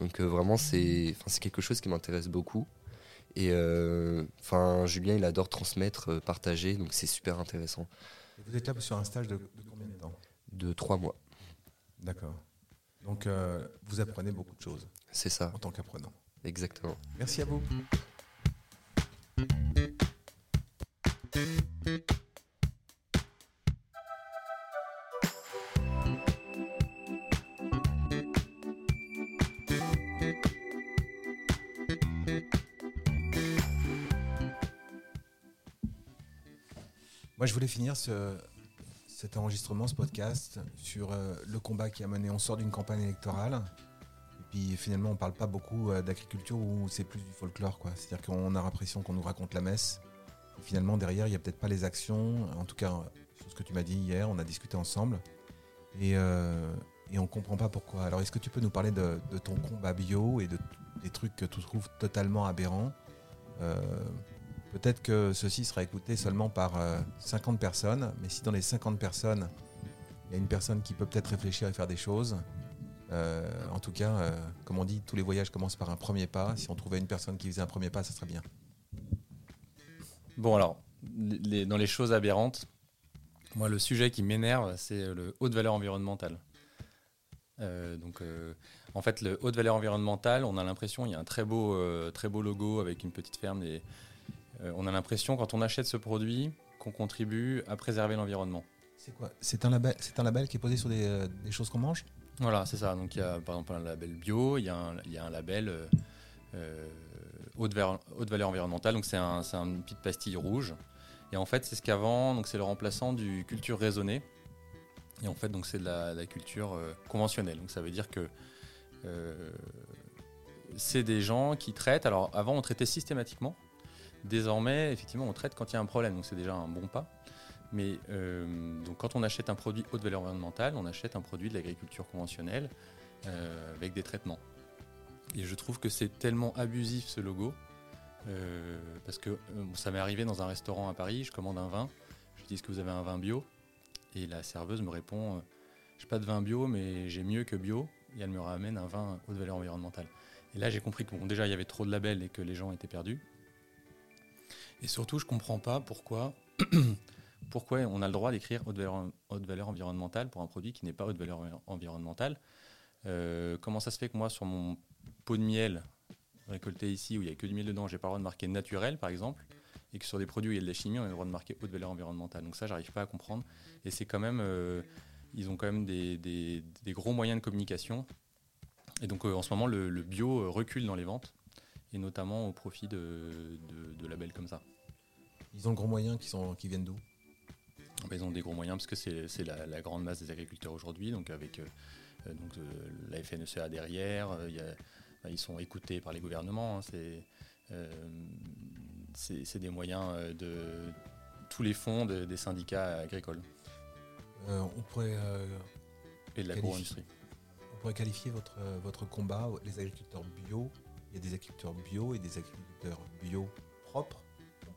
Donc 0.01 0.19
euh, 0.19 0.25
vraiment, 0.25 0.57
c'est 0.57 1.15
quelque 1.39 1.61
chose 1.61 1.79
qui 1.79 1.87
m'intéresse 1.87 2.27
beaucoup. 2.27 2.67
Et 3.35 3.51
euh, 3.51 4.25
enfin, 4.39 4.85
Julien, 4.87 5.15
il 5.15 5.23
adore 5.23 5.47
transmettre, 5.47 6.09
euh, 6.09 6.19
partager, 6.19 6.75
donc 6.75 6.91
c'est 6.91 7.07
super 7.07 7.39
intéressant. 7.39 7.87
Et 8.39 8.41
Vous 8.49 8.57
êtes 8.57 8.67
là 8.67 8.73
sur 8.79 8.97
un 8.97 9.03
stage 9.03 9.27
de, 9.27 9.37
de 9.37 9.63
combien 9.69 9.87
de 9.87 9.93
temps? 9.93 10.13
De 10.51 10.73
trois 10.73 10.97
mois, 10.97 11.15
D'accord. 11.99 12.33
Donc, 13.05 13.25
euh, 13.25 13.65
vous 13.83 14.01
apprenez 14.01 14.31
beaucoup 14.31 14.55
de 14.55 14.61
choses 14.61 14.87
c'est 15.11 15.29
ça, 15.29 15.51
en 15.53 15.59
tant 15.59 15.71
qu'apprenant. 15.71 16.11
exactement. 16.43 16.97
Merci 17.17 17.41
à 17.41 17.45
vous. 17.45 17.61
Moi, 37.41 37.47
je 37.47 37.55
voulais 37.55 37.65
finir 37.65 37.97
ce, 37.97 38.37
cet 39.07 39.35
enregistrement, 39.35 39.87
ce 39.87 39.95
podcast, 39.95 40.59
sur 40.77 41.11
euh, 41.11 41.33
le 41.47 41.59
combat 41.59 41.89
qui 41.89 42.03
a 42.03 42.07
mené. 42.07 42.29
On 42.29 42.37
sort 42.37 42.55
d'une 42.55 42.69
campagne 42.69 43.01
électorale. 43.01 43.63
Et 44.39 44.43
puis 44.51 44.77
finalement, 44.77 45.09
on 45.09 45.15
parle 45.15 45.33
pas 45.33 45.47
beaucoup 45.47 45.89
euh, 45.89 46.03
d'agriculture 46.03 46.55
où 46.59 46.87
c'est 46.87 47.03
plus 47.03 47.23
du 47.23 47.31
folklore. 47.31 47.79
quoi. 47.79 47.89
C'est-à-dire 47.95 48.23
qu'on 48.23 48.53
a 48.53 48.61
l'impression 48.61 49.01
qu'on 49.01 49.13
nous 49.13 49.23
raconte 49.23 49.55
la 49.55 49.61
messe. 49.61 50.01
Finalement, 50.61 50.97
derrière, 50.97 51.25
il 51.25 51.31
n'y 51.31 51.35
a 51.35 51.39
peut-être 51.39 51.57
pas 51.57 51.67
les 51.67 51.83
actions. 51.83 52.47
En 52.59 52.63
tout 52.63 52.75
cas, 52.75 52.93
sur 53.37 53.49
ce 53.49 53.55
que 53.55 53.63
tu 53.63 53.73
m'as 53.73 53.81
dit 53.81 53.97
hier, 53.97 54.29
on 54.29 54.37
a 54.37 54.43
discuté 54.43 54.77
ensemble. 54.77 55.19
Et, 55.99 56.15
euh, 56.15 56.71
on 57.17 57.25
comprend 57.25 57.57
pas 57.57 57.69
pourquoi. 57.69 58.03
Alors, 58.03 58.21
est-ce 58.21 58.31
que 58.31 58.37
tu 58.37 58.51
peux 58.51 58.61
nous 58.61 58.69
parler 58.69 58.91
de, 58.91 59.19
de 59.31 59.39
ton 59.39 59.55
combat 59.55 59.93
bio 59.93 60.41
et 60.41 60.47
de 60.47 60.59
des 61.01 61.09
trucs 61.09 61.35
que 61.35 61.45
tu 61.45 61.59
trouves 61.61 61.89
totalement 61.97 62.45
aberrants 62.45 62.91
Peut-être 64.71 65.01
que 65.01 65.33
ceci 65.33 65.65
sera 65.65 65.83
écouté 65.83 66.15
seulement 66.15 66.49
par 66.49 66.77
euh, 66.77 66.99
50 67.19 67.59
personnes, 67.59 68.13
mais 68.21 68.29
si 68.29 68.41
dans 68.41 68.51
les 68.51 68.61
50 68.61 68.97
personnes, 68.97 69.49
il 70.29 70.33
y 70.33 70.35
a 70.35 70.37
une 70.37 70.47
personne 70.47 70.81
qui 70.81 70.93
peut 70.93 71.05
peut-être 71.05 71.27
réfléchir 71.27 71.67
et 71.67 71.73
faire 71.73 71.87
des 71.87 71.97
choses, 71.97 72.37
euh, 73.11 73.49
en 73.71 73.79
tout 73.79 73.91
cas, 73.91 74.11
euh, 74.11 74.49
comme 74.63 74.79
on 74.79 74.85
dit, 74.85 75.01
tous 75.05 75.17
les 75.17 75.21
voyages 75.21 75.49
commencent 75.49 75.75
par 75.75 75.89
un 75.89 75.97
premier 75.97 76.27
pas. 76.27 76.55
Si 76.55 76.69
on 76.69 76.75
trouvait 76.75 76.99
une 76.99 77.07
personne 77.07 77.37
qui 77.37 77.47
faisait 77.47 77.61
un 77.61 77.67
premier 77.67 77.89
pas, 77.89 78.03
ça 78.03 78.13
serait 78.13 78.27
bien. 78.27 78.41
Bon, 80.37 80.55
alors, 80.55 80.81
dans 81.03 81.77
les 81.77 81.87
choses 81.87 82.13
aberrantes, 82.13 82.65
moi, 83.55 83.67
le 83.67 83.79
sujet 83.79 84.11
qui 84.11 84.23
m'énerve, 84.23 84.75
c'est 84.77 85.13
le 85.13 85.35
haute 85.41 85.53
valeur 85.53 85.73
environnementale. 85.73 86.39
Euh, 87.59 87.97
donc, 87.97 88.21
euh, 88.21 88.53
en 88.93 89.01
fait, 89.01 89.21
le 89.21 89.37
haute 89.41 89.55
valeur 89.55 89.75
environnementale, 89.75 90.45
on 90.45 90.57
a 90.57 90.63
l'impression, 90.63 91.05
il 91.05 91.11
y 91.11 91.15
a 91.15 91.19
un 91.19 91.23
très 91.23 91.43
beau, 91.43 91.75
euh, 91.75 92.11
très 92.11 92.29
beau 92.29 92.41
logo 92.41 92.79
avec 92.79 93.03
une 93.03 93.11
petite 93.11 93.37
ferme. 93.37 93.63
Et, 93.63 93.81
euh, 94.63 94.73
on 94.75 94.87
a 94.87 94.91
l'impression, 94.91 95.37
quand 95.37 95.53
on 95.53 95.61
achète 95.61 95.85
ce 95.85 95.97
produit, 95.97 96.51
qu'on 96.79 96.91
contribue 96.91 97.63
à 97.67 97.75
préserver 97.75 98.15
l'environnement. 98.15 98.63
C'est 98.97 99.15
quoi? 99.15 99.31
C'est 99.39 99.65
un 99.65 99.69
label, 99.69 99.95
c'est 99.99 100.19
un 100.19 100.23
label 100.23 100.47
qui 100.47 100.57
est 100.57 100.59
posé 100.59 100.77
sur 100.77 100.89
des, 100.89 101.05
euh, 101.05 101.27
des 101.43 101.51
choses 101.51 101.69
qu'on 101.69 101.79
mange? 101.79 102.05
Voilà, 102.39 102.65
c'est 102.65 102.77
ça. 102.77 102.95
Donc 102.95 103.15
il 103.15 103.19
y 103.19 103.21
a 103.21 103.39
par 103.39 103.55
exemple 103.55 103.73
un 103.73 103.79
label 103.79 104.13
bio, 104.13 104.57
il 104.57 104.63
y 104.63 104.69
a 104.69 104.75
un, 104.75 104.97
il 105.05 105.11
y 105.11 105.17
a 105.17 105.25
un 105.25 105.29
label 105.29 105.71
euh, 106.55 106.87
haute, 107.57 107.73
valeur, 107.73 107.99
haute 108.17 108.29
valeur 108.29 108.49
environnementale. 108.49 108.93
Donc 108.93 109.05
c'est 109.05 109.17
un, 109.17 109.41
une 109.41 109.83
petite 109.83 110.01
pastille 110.01 110.35
rouge. 110.35 110.73
Et 111.31 111.37
en 111.37 111.45
fait, 111.45 111.65
c'est 111.65 111.75
ce 111.75 111.81
qu'avant, 111.81 112.35
donc 112.35 112.47
c'est 112.47 112.57
le 112.57 112.63
remplaçant 112.63 113.13
du 113.13 113.45
culture 113.47 113.79
raisonnée. 113.79 114.21
Et 115.23 115.27
en 115.27 115.35
fait, 115.35 115.49
donc 115.49 115.65
c'est 115.65 115.79
de 115.79 115.85
la, 115.85 116.13
la 116.13 116.25
culture 116.25 116.77
conventionnelle. 117.07 117.57
Donc 117.57 117.69
ça 117.71 117.81
veut 117.81 117.91
dire 117.91 118.09
que 118.09 118.27
c'est 120.75 121.03
des 121.03 121.21
gens 121.21 121.55
qui 121.55 121.73
traitent. 121.73 122.05
Alors 122.05 122.31
avant, 122.33 122.53
on 122.55 122.61
traitait 122.61 122.85
systématiquement. 122.85 123.55
Désormais, 124.23 124.93
effectivement, 124.93 125.27
on 125.27 125.33
traite 125.33 125.55
quand 125.55 125.71
il 125.71 125.73
y 125.73 125.77
a 125.77 125.79
un 125.79 125.85
problème. 125.85 126.15
Donc 126.15 126.25
c'est 126.25 126.35
déjà 126.35 126.53
un 126.53 126.67
bon 126.67 126.87
pas. 126.87 127.09
Mais 127.73 127.99
euh, 128.09 128.45
quand 128.97 129.15
on 129.15 129.23
achète 129.23 129.49
un 129.49 129.55
produit 129.55 129.85
haute 129.91 130.03
valeur 130.03 130.21
environnementale, 130.21 130.73
on 130.75 130.85
achète 130.85 131.15
un 131.15 131.21
produit 131.21 131.49
de 131.49 131.53
l'agriculture 131.53 132.05
conventionnelle 132.09 132.69
euh, 133.27 133.73
avec 133.75 133.93
des 133.93 134.03
traitements. 134.03 134.39
Et 135.35 135.43
je 135.43 135.55
trouve 135.55 135.79
que 135.79 135.87
c'est 135.87 136.19
tellement 136.19 136.53
abusif 136.57 137.07
ce 137.07 137.21
logo, 137.21 137.53
euh, 138.27 138.77
parce 139.05 139.17
que 139.17 139.37
ça 139.73 139.89
m'est 139.91 139.99
arrivé 139.99 140.25
dans 140.25 140.41
un 140.41 140.47
restaurant 140.47 140.89
à 140.89 140.93
Paris, 140.93 141.23
je 141.23 141.31
commande 141.31 141.57
un 141.57 141.69
vin, 141.69 141.87
je 142.35 142.43
dis 142.43 142.61
que 142.61 142.67
vous 142.67 142.79
avez 142.79 142.91
un 142.91 143.03
vin 143.03 143.17
bio? 143.17 143.45
Et 144.15 144.27
la 144.27 144.43
serveuse 144.43 144.81
me 144.81 144.89
répond, 144.89 145.41
j'ai 145.97 146.07
pas 146.07 146.19
de 146.19 146.25
vin 146.25 146.41
bio, 146.41 146.67
mais 146.67 147.07
j'ai 147.07 147.23
mieux 147.23 147.45
que 147.45 147.55
bio, 147.55 147.87
et 148.17 148.21
elle 148.21 148.29
me 148.31 148.41
ramène 148.41 148.77
un 148.77 148.87
vin 148.87 149.21
haute 149.29 149.37
valeur 149.37 149.55
environnementale. 149.55 150.07
Et 150.53 150.59
là 150.59 150.69
j'ai 150.69 150.81
compris 150.81 151.05
que 151.05 151.15
déjà 151.27 151.47
il 151.47 151.51
y 151.51 151.53
avait 151.53 151.63
trop 151.63 151.85
de 151.85 151.91
labels 151.91 152.21
et 152.23 152.27
que 152.27 152.41
les 152.41 152.55
gens 152.55 152.73
étaient 152.73 152.89
perdus. 152.89 153.21
Et 154.81 154.87
surtout 154.87 155.19
je 155.19 155.25
comprends 155.25 155.59
pas 155.59 155.79
pourquoi 155.79 156.33
pourquoi 157.51 157.79
on 157.81 158.01
a 158.01 158.07
le 158.07 158.13
droit 158.13 158.31
d'écrire 158.31 158.63
haute 158.65 158.77
valeur, 158.77 159.69
environnementale 159.69 160.29
pour 160.29 160.41
un 160.41 160.47
produit 160.47 160.73
qui 160.73 160.85
n'est 160.85 160.93
pas 160.93 161.05
haute 161.05 161.17
valeur 161.17 161.39
environnementale. 161.67 162.39
Euh, 163.05 163.57
comment 163.59 163.79
ça 163.79 163.91
se 163.91 163.97
fait 163.97 164.09
que 164.09 164.17
moi, 164.17 164.29
sur 164.29 164.45
mon 164.45 164.77
pot 165.25 165.37
de 165.37 165.43
miel 165.43 165.83
récolté 166.47 166.91
ici, 166.91 167.17
où 167.17 167.21
il 167.21 167.25
n'y 167.25 167.31
a 167.31 167.35
que 167.35 167.45
du 167.47 167.53
miel 167.53 167.65
dedans, 167.65 167.87
j'ai 167.87 167.97
pas 167.97 168.07
le 168.07 168.11
droit 168.11 168.19
de 168.19 168.23
marquer 168.23 168.47
naturel, 168.47 168.97
par 168.97 169.09
exemple, 169.09 169.43
et 169.93 169.99
que 169.99 170.05
sur 170.05 170.17
des 170.17 170.25
produits 170.25 170.49
où 170.49 170.53
il 170.53 170.55
y 170.55 170.59
a 170.59 170.61
de 170.61 170.67
la 170.67 170.73
chimie, 170.73 170.99
on 170.99 171.03
a 171.03 171.07
le 171.07 171.11
droit 171.11 171.25
de 171.25 171.29
marquer 171.29 171.57
haute 171.61 171.71
valeur 171.71 171.91
environnementale. 171.91 172.43
Donc 172.43 172.55
ça, 172.55 172.67
j'arrive 172.67 172.91
pas 172.91 173.01
à 173.01 173.05
comprendre. 173.05 173.43
Et 173.85 173.91
c'est 173.91 174.05
quand 174.05 174.19
même, 174.19 174.39
euh, 174.41 174.81
ils 175.33 175.49
ont 175.49 175.57
quand 175.57 175.65
même 175.71 175.85
des, 175.85 176.63
gros 176.87 177.13
moyens 177.13 177.39
de 177.39 177.43
communication. 177.43 178.05
Et 179.01 179.07
donc 179.07 179.25
euh, 179.25 179.33
en 179.33 179.41
ce 179.41 179.53
moment, 179.53 179.67
le, 179.67 179.89
bio 180.03 180.51
recule 180.51 180.85
dans 180.85 180.95
les 180.95 181.05
ventes, 181.05 181.33
et 181.93 181.97
notamment 181.97 182.47
au 182.47 182.53
profit 182.53 182.87
de 182.87 183.57
labels 184.07 184.31
comme 184.31 184.47
ça. 184.47 184.61
Ils 185.53 185.67
ont 185.67 185.71
le 185.71 185.75
gros 185.75 185.87
moyen 185.87 186.17
qui, 186.17 186.27
sont, 186.29 186.55
qui 186.55 186.67
viennent 186.67 186.83
d'où? 186.85 186.97
Ben, 188.09 188.15
ils 188.15 188.23
ont 188.23 188.31
des 188.31 188.41
gros 188.41 188.53
moyens 188.53 188.77
parce 188.77 188.87
que 188.87 189.27
c'est 189.27 189.43
la, 189.43 189.65
la 189.67 189.81
grande 189.81 190.03
masse 190.03 190.19
des 190.23 190.31
agriculteurs 190.31 190.73
aujourd'hui, 190.73 191.11
donc 191.11 191.29
avec 191.29 191.59
euh, 191.59 191.65
euh, 192.27 192.33
donc, 192.33 192.57
euh, 192.57 192.63
la 193.09 193.21
FNSEA 193.23 193.69
derrière, 193.69 194.31
euh, 194.31 194.49
il 194.49 194.55
y 194.55 194.59
a- 194.59 194.75
ben, 195.23 195.29
ils 195.29 195.37
sont 195.37 195.59
écoutés 195.59 196.01
par 196.01 196.13
les 196.13 196.19
gouvernements. 196.19 196.79
hein, 196.79 196.81
c'est 199.13 199.59
des 199.59 199.69
moyens 199.69 200.35
de 200.35 200.91
tous 201.49 201.63
les 201.63 201.73
fonds 201.73 202.05
de- 202.05 202.25
des 202.25 202.37
syndicats 202.37 202.99
agricoles 202.99 203.41
on, 204.47 204.81
pourrait, 204.89 205.15
et 206.35 206.43
de 206.43 206.47
l'agro-industrie. 206.47 207.03
on 207.73 207.77
pourrait 207.77 207.93
qualifier 207.93 208.31
votre, 208.31 208.55
votre 208.81 209.05
combat, 209.07 209.47
les 209.63 209.77
agriculteurs 209.79 210.23
bio. 210.47 210.71
Il 211.11 211.17
y 211.17 211.19
a 211.19 211.21
des 211.21 211.33
agriculteurs 211.35 211.73
bio 211.73 212.15
et 212.15 212.19
des 212.19 212.37
agriculteurs 212.39 212.99
bio 213.21 213.47
propres, 213.85 214.20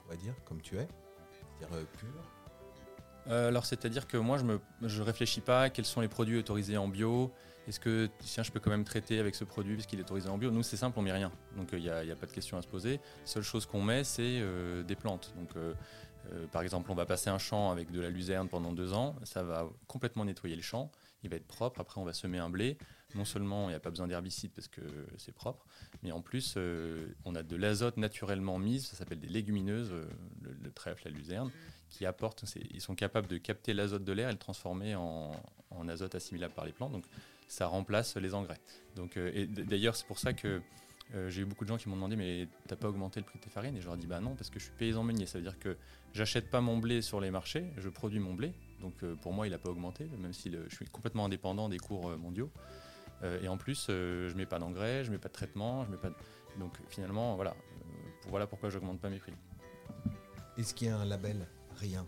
on 0.04 0.06
pourrait 0.06 0.16
dire, 0.18 0.34
comme 0.44 0.60
tu 0.60 0.76
es, 0.76 0.86
c'est-à-dire 1.58 1.76
euh, 1.76 1.84
purs. 1.98 2.30
Euh, 3.28 3.48
alors, 3.48 3.64
c'est-à-dire 3.64 4.06
que 4.06 4.18
moi, 4.18 4.36
je 4.36 4.44
ne 4.44 4.58
je 4.82 5.02
réfléchis 5.02 5.40
pas 5.40 5.62
à 5.62 5.70
quels 5.70 5.86
sont 5.86 6.00
les 6.02 6.08
produits 6.08 6.38
autorisés 6.38 6.76
en 6.76 6.88
bio. 6.88 7.32
Est-ce 7.66 7.80
que 7.80 8.10
tiens, 8.18 8.42
je 8.42 8.52
peux 8.52 8.60
quand 8.60 8.70
même 8.70 8.84
traiter 8.84 9.18
avec 9.18 9.34
ce 9.34 9.44
produit 9.44 9.76
parce 9.76 9.86
qu'il 9.86 9.98
est 9.98 10.02
autorisé 10.02 10.28
en 10.28 10.36
bio? 10.36 10.50
Nous, 10.50 10.62
c'est 10.62 10.76
simple, 10.76 10.98
on 10.98 11.02
met 11.02 11.12
rien. 11.12 11.32
Donc, 11.56 11.70
il 11.72 11.78
n'y 11.78 11.88
a, 11.88 11.98
a 12.00 12.16
pas 12.16 12.26
de 12.26 12.32
question 12.32 12.58
à 12.58 12.62
se 12.62 12.68
poser. 12.68 12.96
La 12.96 13.26
seule 13.26 13.42
chose 13.42 13.64
qu'on 13.64 13.82
met, 13.82 14.04
c'est 14.04 14.40
euh, 14.40 14.82
des 14.82 14.96
plantes. 14.96 15.32
Donc, 15.38 15.56
euh, 15.56 15.72
euh, 16.32 16.46
par 16.48 16.60
exemple, 16.60 16.90
on 16.90 16.94
va 16.94 17.06
passer 17.06 17.30
un 17.30 17.38
champ 17.38 17.70
avec 17.70 17.90
de 17.90 18.00
la 18.00 18.10
luzerne 18.10 18.48
pendant 18.48 18.72
deux 18.72 18.92
ans. 18.92 19.16
Ça 19.22 19.42
va 19.42 19.66
complètement 19.86 20.26
nettoyer 20.26 20.56
le 20.56 20.62
champ. 20.62 20.90
Il 21.22 21.30
va 21.30 21.36
être 21.36 21.46
propre. 21.46 21.80
Après, 21.80 21.98
on 22.00 22.04
va 22.04 22.12
semer 22.12 22.38
un 22.38 22.50
blé. 22.50 22.76
Non 23.14 23.24
seulement 23.24 23.68
il 23.68 23.72
n'y 23.72 23.76
a 23.76 23.80
pas 23.80 23.90
besoin 23.90 24.08
d'herbicide 24.08 24.50
parce 24.54 24.68
que 24.68 24.80
c'est 25.18 25.32
propre, 25.34 25.64
mais 26.02 26.10
en 26.10 26.20
plus, 26.20 26.54
euh, 26.56 27.06
on 27.24 27.34
a 27.36 27.42
de 27.42 27.54
l'azote 27.56 27.96
naturellement 27.96 28.58
mis. 28.58 28.80
Ça 28.80 28.96
s'appelle 28.96 29.20
des 29.20 29.28
légumineuses, 29.28 29.90
euh, 29.92 30.04
le, 30.42 30.56
le 30.62 30.70
trèfle, 30.72 31.02
la 31.04 31.10
luzerne 31.12 31.50
qui 31.90 32.06
apportent, 32.06 32.44
ils 32.72 32.80
sont 32.80 32.96
capables 32.96 33.28
de 33.28 33.36
capter 33.38 33.72
l'azote 33.72 34.02
de 34.02 34.12
l'air 34.12 34.28
et 34.28 34.32
le 34.32 34.38
transformer 34.38 34.96
en, 34.96 35.30
en 35.70 35.88
azote 35.88 36.16
assimilable 36.16 36.52
par 36.54 36.64
les 36.64 36.72
plantes. 36.72 36.90
Donc 36.90 37.04
ça 37.46 37.66
remplace 37.68 38.16
les 38.16 38.34
engrais. 38.34 38.58
Donc, 38.96 39.16
euh, 39.16 39.30
et 39.32 39.46
d'ailleurs, 39.46 39.94
c'est 39.94 40.06
pour 40.06 40.18
ça 40.18 40.32
que 40.32 40.60
j'ai 41.28 41.42
eu 41.42 41.44
beaucoup 41.44 41.64
de 41.64 41.68
gens 41.68 41.76
qui 41.76 41.88
m'ont 41.88 41.94
demandé 41.96 42.16
mais 42.16 42.48
t'as 42.66 42.74
pas 42.76 42.88
augmenté 42.88 43.20
le 43.20 43.26
prix 43.26 43.38
de 43.38 43.44
tes 43.44 43.50
farines? 43.50 43.76
Et 43.76 43.80
je 43.80 43.86
leur 43.86 43.94
ai 43.94 43.98
dit 43.98 44.06
bah 44.06 44.20
non 44.20 44.34
parce 44.34 44.50
que 44.50 44.58
je 44.58 44.64
suis 44.64 44.72
paysan 44.76 45.04
meunier. 45.04 45.26
Ça 45.26 45.38
veut 45.38 45.44
dire 45.44 45.58
que 45.60 45.76
j'achète 46.14 46.50
pas 46.50 46.60
mon 46.60 46.78
blé 46.78 47.02
sur 47.02 47.20
les 47.20 47.30
marchés, 47.30 47.70
je 47.76 47.88
produis 47.90 48.18
mon 48.18 48.34
blé. 48.34 48.52
Donc 48.80 48.94
pour 49.22 49.32
moi 49.32 49.46
il 49.46 49.50
n'a 49.50 49.58
pas 49.58 49.68
augmenté, 49.70 50.06
même 50.18 50.32
si 50.32 50.48
le- 50.50 50.66
je 50.68 50.74
suis 50.74 50.86
complètement 50.86 51.26
indépendant 51.26 51.68
des 51.68 51.78
cours 51.78 52.16
mondiaux. 52.18 52.50
Euh, 53.22 53.40
et 53.42 53.48
en 53.48 53.56
plus 53.56 53.86
euh, 53.88 54.28
je 54.28 54.34
mets 54.34 54.46
pas 54.46 54.58
d'engrais, 54.58 55.04
je 55.04 55.10
mets 55.10 55.18
pas 55.18 55.28
de 55.28 55.34
traitement, 55.34 55.84
je 55.84 55.90
mets 55.90 55.96
pas 55.96 56.08
de... 56.08 56.14
Donc 56.58 56.72
finalement 56.88 57.36
voilà, 57.36 57.50
euh, 57.50 58.28
voilà 58.28 58.46
pourquoi 58.46 58.70
j'augmente 58.70 59.00
pas 59.00 59.10
mes 59.10 59.18
prix. 59.18 59.32
Est-ce 60.56 60.74
qu'il 60.74 60.88
y 60.88 60.90
a 60.90 60.96
un 60.96 61.04
label 61.04 61.46
Rien? 61.76 62.06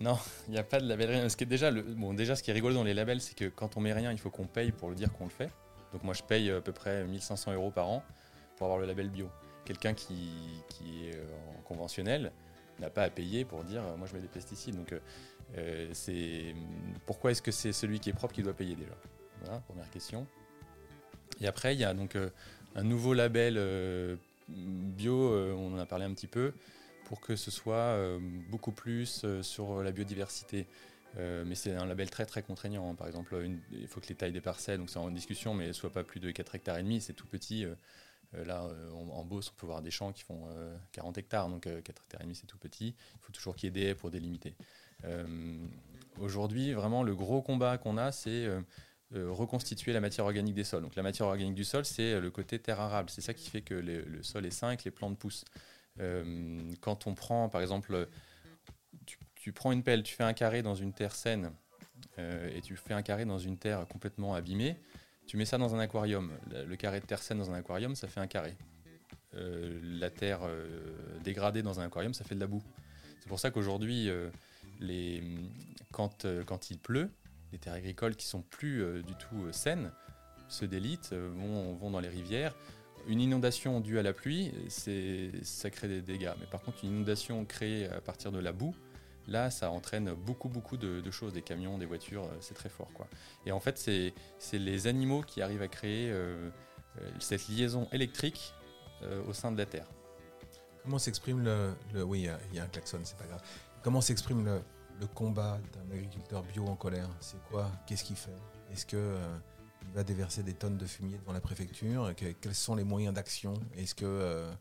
Non, 0.00 0.18
il 0.48 0.52
n'y 0.52 0.58
a 0.58 0.64
pas 0.64 0.80
de 0.80 0.86
label 0.86 1.10
rien. 1.10 1.28
Ce 1.28 1.36
qui 1.36 1.44
est 1.44 1.46
déjà, 1.46 1.70
le, 1.70 1.82
bon, 1.82 2.14
déjà, 2.14 2.34
ce 2.34 2.42
qui 2.42 2.50
est 2.50 2.54
rigolo 2.54 2.74
dans 2.74 2.84
les 2.84 2.94
labels, 2.94 3.20
c'est 3.20 3.36
que 3.36 3.48
quand 3.48 3.76
on 3.76 3.80
met 3.80 3.92
rien, 3.92 4.10
il 4.12 4.18
faut 4.18 4.30
qu'on 4.30 4.46
paye 4.46 4.72
pour 4.72 4.88
le 4.88 4.94
dire 4.94 5.12
qu'on 5.12 5.24
le 5.24 5.30
fait. 5.30 5.50
Donc 5.92 6.02
moi, 6.02 6.14
je 6.14 6.22
paye 6.22 6.50
à 6.50 6.60
peu 6.60 6.72
près 6.72 7.04
1500 7.04 7.52
euros 7.52 7.70
par 7.70 7.88
an 7.88 8.02
pour 8.56 8.66
avoir 8.66 8.80
le 8.80 8.86
label 8.86 9.10
bio. 9.10 9.28
Quelqu'un 9.64 9.94
qui, 9.94 10.30
qui 10.68 11.08
est 11.08 11.20
en 11.58 11.62
conventionnel 11.62 12.32
n'a 12.80 12.90
pas 12.90 13.04
à 13.04 13.10
payer 13.10 13.44
pour 13.44 13.62
dire 13.62 13.82
moi 13.98 14.06
je 14.08 14.14
mets 14.14 14.20
des 14.20 14.28
pesticides. 14.28 14.76
Donc 14.76 14.94
euh, 15.56 15.88
c'est 15.92 16.54
pourquoi 17.06 17.30
est-ce 17.30 17.42
que 17.42 17.50
c'est 17.50 17.72
celui 17.72 18.00
qui 18.00 18.10
est 18.10 18.14
propre 18.14 18.34
qui 18.34 18.42
doit 18.42 18.54
payer 18.54 18.74
déjà? 18.74 18.92
Voilà, 19.42 19.60
première 19.60 19.90
question. 19.90 20.26
Et 21.40 21.46
après, 21.46 21.74
il 21.74 21.80
y 21.80 21.84
a 21.84 21.94
donc 21.94 22.16
euh, 22.16 22.30
un 22.74 22.82
nouveau 22.82 23.14
label 23.14 23.54
euh, 23.56 24.16
bio, 24.48 25.32
euh, 25.32 25.52
on 25.54 25.74
en 25.74 25.78
a 25.78 25.86
parlé 25.86 26.04
un 26.04 26.12
petit 26.12 26.26
peu 26.26 26.52
pour 27.04 27.20
que 27.20 27.34
ce 27.34 27.50
soit 27.50 27.98
beaucoup 28.50 28.70
plus 28.70 29.26
sur 29.42 29.82
la 29.82 29.90
biodiversité. 29.90 30.68
Mais 31.16 31.56
c'est 31.56 31.74
un 31.74 31.84
label 31.84 32.08
très 32.08 32.24
très 32.24 32.40
contraignant. 32.40 32.94
Par 32.94 33.08
exemple, 33.08 33.50
il 33.72 33.88
faut 33.88 34.00
que 34.00 34.06
les 34.06 34.14
tailles 34.14 34.30
des 34.30 34.40
parcelles, 34.40 34.78
donc 34.78 34.90
c'est 34.90 35.00
en 35.00 35.10
discussion, 35.10 35.52
mais 35.52 35.66
ne 35.66 35.72
soient 35.72 35.92
pas 35.92 36.04
plus 36.04 36.20
de 36.20 36.30
4 36.30 36.54
hectares 36.54 36.78
et 36.78 36.84
demi, 36.84 37.00
c'est 37.00 37.14
tout 37.14 37.26
petit. 37.26 37.66
Là, 38.32 38.68
en, 38.94 39.24
Beauce, 39.24 39.50
on 39.52 39.60
peut 39.60 39.66
voir 39.66 39.82
des 39.82 39.90
champs 39.90 40.12
qui 40.12 40.22
font 40.22 40.46
euh, 40.50 40.76
40 40.92 41.18
hectares, 41.18 41.48
donc 41.48 41.66
euh, 41.66 41.80
4 41.80 42.02
hectares 42.02 42.20
et 42.20 42.24
demi, 42.24 42.36
c'est 42.36 42.46
tout 42.46 42.58
petit. 42.58 42.94
Il 43.16 43.20
faut 43.22 43.32
toujours 43.32 43.56
qu'il 43.56 43.66
y 43.66 43.68
ait 43.68 43.72
des 43.72 43.90
haies 43.90 43.94
pour 43.94 44.10
délimiter. 44.10 44.54
Aujourd'hui, 46.20 46.74
vraiment, 46.74 47.02
le 47.02 47.14
gros 47.14 47.42
combat 47.42 47.78
qu'on 47.78 47.96
a, 47.96 48.12
c'est 48.12 48.46
reconstituer 49.12 49.92
la 49.92 50.00
matière 50.00 50.24
organique 50.24 50.54
des 50.54 50.64
sols. 50.64 50.82
Donc 50.82 50.94
la 50.94 51.02
matière 51.02 51.26
organique 51.26 51.54
du 51.54 51.64
sol, 51.64 51.84
c'est 51.84 52.14
euh, 52.14 52.20
le 52.20 52.30
côté 52.30 52.58
terre 52.58 52.80
arable. 52.80 53.10
C'est 53.10 53.20
ça 53.20 53.34
qui 53.34 53.50
fait 53.50 53.62
que 53.62 53.74
le, 53.74 54.22
sol 54.22 54.46
est 54.46 54.50
sain 54.50 54.72
et 54.72 54.76
que 54.76 54.84
les 54.84 54.90
plantes 54.90 55.18
poussent. 55.18 55.44
Euh, 55.98 56.60
quand 56.80 57.06
on 57.06 57.14
prend, 57.14 57.48
par 57.48 57.60
exemple, 57.60 58.08
tu, 59.34 59.52
prends 59.52 59.72
une 59.72 59.82
pelle, 59.82 60.02
tu 60.02 60.14
fais 60.14 60.22
un 60.22 60.32
carré 60.32 60.62
dans 60.62 60.74
une 60.74 60.92
terre 60.92 61.14
saine 61.14 61.52
euh, 62.18 62.54
et 62.54 62.60
tu 62.60 62.76
fais 62.76 62.94
un 62.94 63.02
carré 63.02 63.24
dans 63.24 63.38
une 63.38 63.58
terre 63.58 63.86
complètement 63.88 64.34
abîmée, 64.34 64.76
tu 65.26 65.36
mets 65.36 65.44
ça 65.44 65.58
dans 65.58 65.74
un 65.74 65.78
aquarium. 65.78 66.30
Le, 66.50 66.76
carré 66.76 67.00
de 67.00 67.06
terre 67.06 67.22
saine 67.22 67.38
dans 67.38 67.50
un 67.50 67.54
aquarium, 67.54 67.94
ça 67.94 68.06
fait 68.06 68.20
un 68.20 68.26
carré. 68.26 68.56
Euh, 69.34 69.80
la 69.82 70.10
terre 70.10 70.40
euh, 70.42 70.66
dégradée 71.22 71.62
dans 71.62 71.80
un 71.80 71.86
aquarium, 71.86 72.14
ça 72.14 72.24
fait 72.24 72.34
de 72.34 72.40
la 72.40 72.46
boue. 72.46 72.62
C'est 73.20 73.28
pour 73.28 73.40
ça 73.40 73.50
qu'aujourd'hui, 73.50 74.08
euh, 74.08 74.28
les- 74.80 75.22
quand, 75.92 76.24
euh, 76.24 76.42
quand 76.44 76.70
il 76.70 76.78
pleut, 76.78 77.10
les 77.52 77.58
terres 77.58 77.74
agricoles 77.74 78.16
qui 78.16 78.26
sont 78.26 78.42
plus 78.42 78.82
euh, 78.82 79.02
du 79.02 79.14
tout 79.14 79.44
euh, 79.44 79.52
saines 79.52 79.92
se 80.48 80.64
délitent, 80.64 81.10
euh, 81.12 81.30
vont, 81.80 81.90
dans 81.90 82.00
les 82.00 82.08
rivières. 82.08 82.54
Une 83.06 83.20
inondation 83.20 83.80
due 83.80 83.98
à 83.98 84.02
la 84.02 84.12
pluie, 84.12 84.52
ça 84.68 85.70
crée 85.70 85.88
des 85.88 86.02
dégâts. 86.02 86.32
Mais 86.38 86.46
par 86.46 86.60
contre, 86.60 86.84
une 86.84 86.90
inondation 86.90 87.44
créée 87.46 87.88
à 87.88 88.00
partir 88.00 88.30
de 88.30 88.38
la 88.38 88.52
boue, 88.52 88.74
là, 89.26 89.50
ça 89.50 89.70
entraîne 89.70 90.12
beaucoup, 90.12 90.50
beaucoup 90.50 90.76
de, 90.76 91.10
choses. 91.10 91.32
Des 91.32 91.40
camions, 91.40 91.78
des 91.78 91.86
voitures, 91.86 92.28
c'est 92.40 92.52
très 92.52 92.68
fort. 92.68 92.90
Quoi. 92.92 93.08
Et 93.46 93.52
en 93.52 93.60
fait, 93.60 93.78
c'est, 93.78 94.12
les 94.58 94.86
animaux 94.86 95.22
qui 95.22 95.40
arrivent 95.40 95.62
à 95.62 95.68
créer 95.68 96.14
cette 97.20 97.48
liaison 97.48 97.88
électrique 97.90 98.52
au 99.26 99.32
sein 99.32 99.50
de 99.50 99.56
la 99.56 99.64
Terre. 99.64 99.86
Comment 100.82 100.98
s'exprime 100.98 101.42
le, 101.42 102.02
Oui, 102.04 102.28
il 102.52 102.54
y 102.54 102.56
y, 102.56 102.60
a 102.60 102.64
un 102.64 102.68
klaxon, 102.68 102.98
c'est 103.04 103.16
pas 103.16 103.26
grave. 103.26 103.42
Comment 103.82 104.02
s'exprime 104.02 104.44
le, 104.44 104.60
le 105.00 105.06
combat 105.06 105.58
d'un 105.72 105.94
agriculteur 105.94 106.42
bio 106.42 106.66
en 106.66 106.76
colère 106.76 107.08
C'est 107.20 107.42
quoi? 107.44 107.70
Qu'est-ce 107.86 108.04
qu'il 108.04 108.16
fait? 108.16 108.30
Est-ce 108.72 108.84
que 108.86 108.96
euh, 108.96 109.36
il 109.82 109.92
va 109.94 110.04
déverser 110.04 110.42
des 110.42 110.54
tonnes 110.54 110.76
de 110.76 110.86
fumier 110.86 111.16
devant 111.18 111.32
la 111.32 111.40
préfecture? 111.40 112.12
Que- 112.16 112.32
Quels 112.32 112.54
sont 112.54 112.74
les 112.74 112.84
moyens 112.84 113.14
d'action? 113.14 113.54
Est-ce 113.76 113.94
que 113.94 114.04
euh, 114.04 114.52